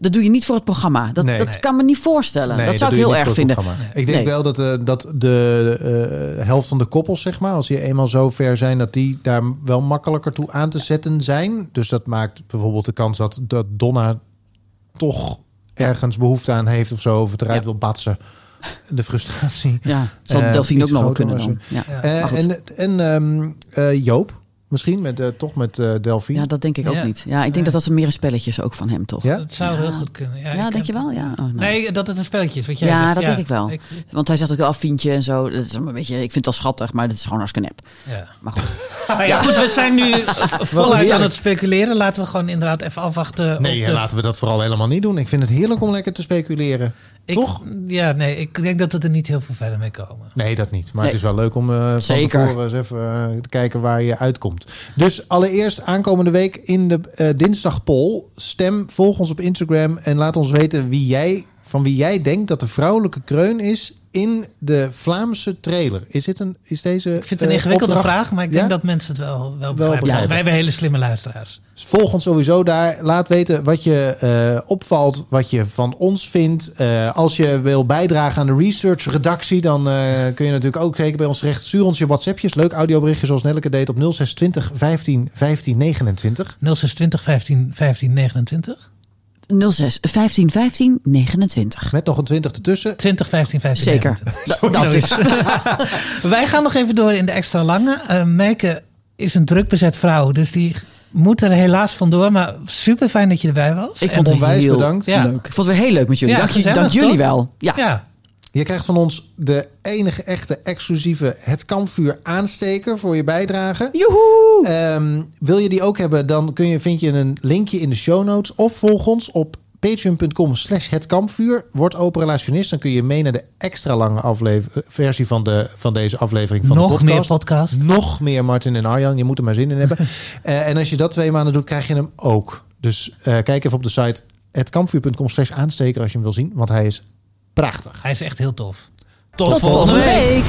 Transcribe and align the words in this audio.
Dat 0.00 0.12
doe 0.12 0.22
je 0.22 0.30
niet 0.30 0.44
voor 0.44 0.54
het 0.54 0.64
programma. 0.64 1.10
Dat, 1.12 1.24
Nee. 1.24 1.38
dat 1.38 1.46
Nee. 1.46 1.58
kan 1.60 1.76
me 1.76 1.82
niet 1.82 1.98
voorstellen. 1.98 2.56
Nee, 2.56 2.66
dat 2.66 2.78
zou 2.78 2.90
ik 2.92 2.98
heel 2.98 3.16
erg 3.16 3.32
vinden. 3.34 3.56
Ik 3.94 4.06
denk 4.06 4.16
Nee. 4.16 4.24
wel 4.24 4.42
dat, 4.42 4.58
eh, 4.58 4.74
dat 4.84 5.12
de 5.14 6.36
eh, 6.38 6.46
helft 6.46 6.68
van 6.68 6.78
de 6.78 6.84
koppels, 6.84 7.20
zeg 7.20 7.40
maar, 7.40 7.52
als 7.52 7.66
die 7.68 7.80
eenmaal 7.82 8.06
zo 8.06 8.30
ver 8.30 8.56
zijn, 8.56 8.78
dat 8.78 8.92
die 8.92 9.18
daar 9.22 9.42
wel 9.64 9.80
makkelijker 9.80 10.32
toe 10.32 10.50
aan 10.52 10.70
te 10.70 10.78
zetten 10.78 11.20
zijn. 11.22 11.68
Dus 11.72 11.88
dat 11.88 12.06
maakt 12.06 12.42
bijvoorbeeld 12.46 12.84
de 12.84 12.92
kans 12.92 13.18
dat, 13.18 13.40
dat 13.42 13.66
Donna 13.68 14.18
toch 14.96 15.38
ergens 15.74 16.16
behoefte 16.16 16.52
aan 16.52 16.66
heeft 16.66 16.92
of 16.92 17.00
zo, 17.00 17.20
of 17.22 17.30
het 17.30 17.42
eruit 17.42 17.58
Ja. 17.58 17.64
wil 17.64 17.74
batsen. 17.78 18.18
De 18.88 19.02
frustratie. 19.02 19.78
Ja, 19.82 20.06
zal 20.22 20.40
Eh, 20.40 20.52
Delphine 20.52 20.84
ook 20.84 20.90
nog 20.90 21.02
wel 21.02 21.12
kunnen 21.12 21.38
dan. 21.38 21.58
Ja. 21.68 21.84
Eh, 22.02 22.32
en 22.32 22.76
en 22.76 23.00
ehm, 23.14 23.50
eh, 23.70 24.04
Joop, 24.04 24.40
misschien 24.70 25.00
met, 25.00 25.20
eh, 25.20 25.26
toch 25.38 25.54
met 25.54 25.78
eh 25.78 25.90
Delphine. 26.00 26.38
ja, 26.40 26.44
dat 26.46 26.60
denk 26.60 26.76
ik 26.76 26.88
ook 26.88 26.94
Ja. 26.94 27.02
niet. 27.04 27.22
Ja, 27.26 27.36
ik 27.36 27.42
denk 27.42 27.54
Nee. 27.54 27.64
dat 27.64 27.72
dat 27.72 27.88
meer 27.88 28.06
een 28.06 28.12
spelletje 28.12 28.50
is 28.50 28.62
ook 28.62 28.74
van 28.74 28.88
hem, 28.88 29.06
toch? 29.06 29.22
Ja? 29.22 29.36
Dat 29.36 29.54
zou 29.54 29.76
heel 29.76 29.92
goed 29.92 30.10
kunnen. 30.10 30.38
Ja, 30.40 30.52
Ja, 30.54 30.70
denk 30.70 30.84
je 30.84 30.92
wel? 30.92 31.10
Ja. 31.10 31.30
Oh, 31.32 31.36
nou. 31.38 31.52
Nee, 31.54 31.92
dat 31.92 32.06
het 32.06 32.18
een 32.18 32.24
spelletje 32.24 32.60
is, 32.60 32.66
wat 32.66 32.78
jij 32.78 32.88
Ja, 32.88 33.02
zegt. 33.02 33.14
dat 33.14 33.24
denk 33.24 33.38
ik 33.38 33.48
wel. 33.48 33.70
Ik- 33.70 33.80
Want 34.10 34.28
hij 34.28 34.36
zegt 34.36 34.52
ook 34.52 34.58
wel 34.58 34.66
afvientje 34.68 35.12
en 35.12 35.22
zo. 35.22 35.50
Dat 35.50 35.64
is 35.64 35.72
een 35.74 35.92
beetje, 35.92 36.14
ik 36.14 36.20
vind 36.20 36.34
het 36.34 36.44
wel 36.44 36.54
schattig, 36.54 36.92
maar 36.92 37.08
dat 37.08 37.16
is 37.16 37.22
gewoon 37.22 37.38
hartstikke 37.38 37.68
nep. 37.68 37.88
ja. 38.16 38.28
Maar 38.40 38.52
goed. 38.52 38.62
Ja, 39.26 39.36
goed, 39.42 39.54
we 39.56 39.68
zijn 39.74 39.94
nu 39.94 40.14
voluit 40.74 41.10
aan 41.10 41.22
het 41.22 41.32
speculeren. 41.32 41.96
Laten 41.96 42.22
we 42.22 42.28
gewoon 42.28 42.48
inderdaad 42.48 42.82
even 42.82 43.02
afwachten. 43.02 43.62
Nee, 43.62 43.80
op 43.80 43.86
de- 43.86 43.92
laten 43.92 44.16
we 44.16 44.22
dat 44.22 44.38
vooral 44.38 44.60
helemaal 44.60 44.86
niet 44.88 45.02
doen. 45.02 45.18
Ik 45.18 45.28
vind 45.28 45.42
het 45.42 45.50
heerlijk 45.50 45.80
om 45.82 45.90
lekker 45.90 46.12
te 46.12 46.22
speculeren. 46.22 46.94
ik, 47.24 47.34
toch? 47.34 47.60
Ja, 47.86 48.12
nee, 48.12 48.36
ik 48.36 48.62
denk 48.62 48.78
dat 48.78 48.92
we 48.92 48.98
er 48.98 49.10
niet 49.10 49.26
heel 49.26 49.40
veel 49.40 49.54
verder 49.54 49.78
mee 49.78 49.90
komen. 49.90 50.26
Nee, 50.34 50.54
dat 50.54 50.70
niet. 50.70 50.92
Maar 50.92 51.04
Nee. 51.04 51.12
het 51.12 51.14
is 51.22 51.26
wel 51.26 51.34
leuk 51.34 51.54
om 51.54 51.70
eh 51.70 51.90
van 51.90 52.02
Zeker. 52.02 52.40
tevoren 52.46 52.64
eens 52.64 52.72
even 52.72 53.38
te 53.42 53.48
kijken 53.48 53.80
waar 53.80 54.02
je 54.02 54.18
uitkomt. 54.18 54.59
Dus 54.96 55.28
allereerst 55.28 55.82
aankomende 55.82 56.30
week 56.30 56.56
in 56.56 56.88
de 56.88 57.00
eh 57.14 57.28
dinsdagpoll. 57.36 58.22
Stem, 58.36 58.90
volg 58.90 59.18
ons 59.18 59.30
op 59.30 59.40
Instagram 59.40 59.96
en 59.96 60.16
laat 60.16 60.36
ons 60.36 60.50
weten 60.50 60.88
wie 60.88 61.06
jij, 61.06 61.46
van 61.62 61.82
wie 61.82 61.96
jij 61.96 62.22
denkt 62.22 62.48
dat 62.48 62.60
de 62.60 62.66
vrouwelijke 62.66 63.20
kreun 63.24 63.60
is 63.60 63.99
in 64.10 64.44
de 64.58 64.88
Vlaamse 64.92 65.60
trailer. 65.60 66.02
Is, 66.08 66.24
dit 66.24 66.38
een, 66.38 66.56
is 66.62 66.82
deze 66.82 67.10
Ik 67.16 67.24
vind 67.24 67.30
het 67.30 67.40
een 67.40 67.48
eh, 67.48 67.54
ingewikkelde 67.54 67.94
opdracht- 67.94 68.16
vraag, 68.16 68.32
maar 68.32 68.44
ik 68.44 68.50
Ja? 68.52 68.56
denk 68.58 68.70
dat 68.70 68.82
mensen 68.82 69.12
het 69.14 69.20
wel, 69.24 69.56
wel 69.58 69.74
begrijpen. 69.74 70.26
Wij 70.26 70.36
hebben 70.36 70.52
hele 70.54 70.70
slimme 70.70 70.98
luisteraars. 70.98 71.60
Dus 71.74 71.84
volg 71.84 72.12
ons 72.12 72.22
sowieso 72.22 72.62
daar. 72.62 72.96
Laat 73.02 73.28
weten 73.28 73.64
wat 73.64 73.84
je 73.84 74.16
eh, 74.20 74.70
opvalt, 74.70 75.26
wat 75.28 75.50
je 75.50 75.66
van 75.66 75.94
ons 75.98 76.28
vindt. 76.28 76.72
Eh, 76.72 77.16
als 77.16 77.36
je 77.36 77.60
wil 77.60 77.86
bijdragen 77.86 78.40
aan 78.40 78.46
de 78.46 78.56
research 78.56 79.04
redactie, 79.10 79.60
dan 79.60 79.84
kun 80.34 80.46
je 80.46 80.50
natuurlijk 80.52 80.82
ook 80.82 80.96
zeker 80.96 81.16
bij 81.16 81.26
ons 81.26 81.38
terecht. 81.38 81.62
Stuur 81.64 81.84
ons 81.84 81.98
je 81.98 82.06
WhatsAppjes, 82.06 82.54
leuk 82.54 82.72
audioberichtje 82.72 83.26
zoals 83.26 83.42
Nelleke 83.42 83.68
deed 83.70 83.88
op 83.88 83.96
0620 83.96 84.70
15 84.74 85.30
15 85.34 85.78
29. 85.78 86.56
0620 86.60 87.22
15 87.22 87.70
15 87.74 88.12
29. 88.12 88.90
06 89.70 89.98
15 90.00 90.50
15 90.50 90.98
29. 91.02 91.92
Met 91.92 92.04
nog 92.04 92.18
een 92.18 92.24
20 92.24 92.52
ertussen. 92.52 92.96
20 92.96 93.28
15 93.28 93.60
15 93.60 93.84
Zeker. 93.84 94.18
29. 94.44 94.70
Da- 94.70 94.82
dat 94.82 94.92
is. 94.92 95.16
Wij 96.36 96.46
gaan 96.46 96.62
nog 96.62 96.74
even 96.74 96.94
door 96.94 97.12
in 97.12 97.26
de 97.26 97.32
extra 97.32 97.64
lange. 97.64 98.00
Eh 98.08 98.24
Meike 98.24 98.82
is 99.16 99.34
een 99.34 99.44
druk 99.44 99.68
bezet 99.68 99.96
vrouw, 99.96 100.30
dus 100.30 100.52
die 100.52 100.76
moet 101.10 101.42
er 101.42 101.50
helaas 101.50 101.92
vandoor. 101.92 102.32
Maar 102.32 102.54
super 102.64 103.08
fijn 103.08 103.28
dat 103.28 103.40
je 103.40 103.48
erbij 103.48 103.74
was. 103.74 104.02
Ik 104.02 104.10
vond 104.10 104.26
het 104.26 104.36
onwijs 104.36 104.62
heel 104.62 104.76
bedankt. 104.76 105.06
Ja. 105.06 105.22
leuk. 105.22 105.46
Ik 105.46 105.52
vond 105.52 105.66
het 105.66 105.76
weer 105.76 105.86
heel 105.86 105.94
leuk 105.94 106.08
met 106.08 106.18
jullie. 106.18 106.34
Ja, 106.34 106.46
dank, 106.46 106.74
dank 106.74 106.90
jullie 106.90 107.08
toch? 107.08 107.18
wel. 107.18 107.54
Ja. 107.58 107.72
ja, 107.76 108.08
Je 108.52 108.62
krijgt 108.62 108.84
van 108.84 108.96
ons 108.96 109.32
de 109.36 109.68
enige 109.82 110.22
echte 110.22 110.58
exclusieve 110.58 111.36
Het 111.38 111.64
Kampvuur 111.64 112.18
aansteker 112.22 112.98
voor 112.98 113.16
je 113.16 113.24
bijdrage. 113.24 113.88
Joehoe! 113.92 114.66
Ehm, 114.66 115.22
wil 115.38 115.58
je 115.58 115.68
die 115.68 115.82
ook 115.82 115.98
hebben, 115.98 116.26
dan 116.26 116.52
kun 116.52 116.66
je, 116.66 116.80
vind 116.80 117.00
je 117.00 117.08
een 117.12 117.36
linkje 117.40 117.80
in 117.80 117.90
de 117.90 117.96
show 117.96 118.24
notes. 118.24 118.54
Of 118.54 118.76
volg 118.76 119.06
ons 119.06 119.30
op 119.30 119.56
patreon.com 119.78 120.54
slash 120.54 120.88
het 120.88 121.06
kampvuur. 121.06 121.64
Word 121.72 121.96
open 121.96 122.20
relationist. 122.20 122.70
Dan 122.70 122.78
kun 122.78 122.90
je 122.90 123.02
mee 123.02 123.22
naar 123.22 123.32
de 123.32 123.44
extra 123.58 123.96
lange 123.96 124.20
aflever- 124.20 124.70
eh, 124.74 124.82
versie 124.88 125.26
van, 125.26 125.44
de, 125.44 125.70
van 125.76 125.94
deze 125.94 126.18
aflevering 126.18 126.66
van 126.66 126.76
de 126.76 126.82
nog 126.82 126.90
podcast. 126.90 127.14
meer 127.14 127.26
podcast. 127.26 127.82
Nog 127.82 128.20
meer 128.20 128.44
Martin 128.44 128.76
en 128.76 128.84
Arjan. 128.84 129.16
Je 129.16 129.24
moet 129.24 129.38
er 129.38 129.44
maar 129.44 129.54
zin 129.54 129.70
in 129.70 129.78
hebben. 129.78 129.96
Eh, 130.42 130.68
en 130.68 130.76
als 130.76 130.90
je 130.90 130.96
dat 130.96 131.10
twee 131.10 131.32
maanden 131.32 131.52
doet, 131.52 131.64
krijg 131.64 131.86
je 131.86 131.94
hem 131.94 132.10
ook. 132.16 132.62
Dus 132.80 133.16
eh, 133.22 133.22
kijk 133.42 133.64
even 133.64 133.76
op 133.76 133.82
de 133.82 133.88
site 133.88 134.22
hetkampvuur.com 134.52 135.28
slash 135.28 135.50
aansteker 135.50 136.00
als 136.02 136.10
je 136.10 136.16
hem 136.16 136.26
wil 136.26 136.32
zien. 136.34 136.52
Want 136.54 136.68
hij 136.68 136.86
is 136.86 137.02
prachtig. 137.52 138.02
Hij 138.02 138.10
is 138.10 138.20
echt 138.20 138.38
heel 138.38 138.54
tof. 138.54 138.88
Tot, 139.34 139.50
Tot 139.50 139.60
volgende 139.60 140.04
week. 140.04 140.44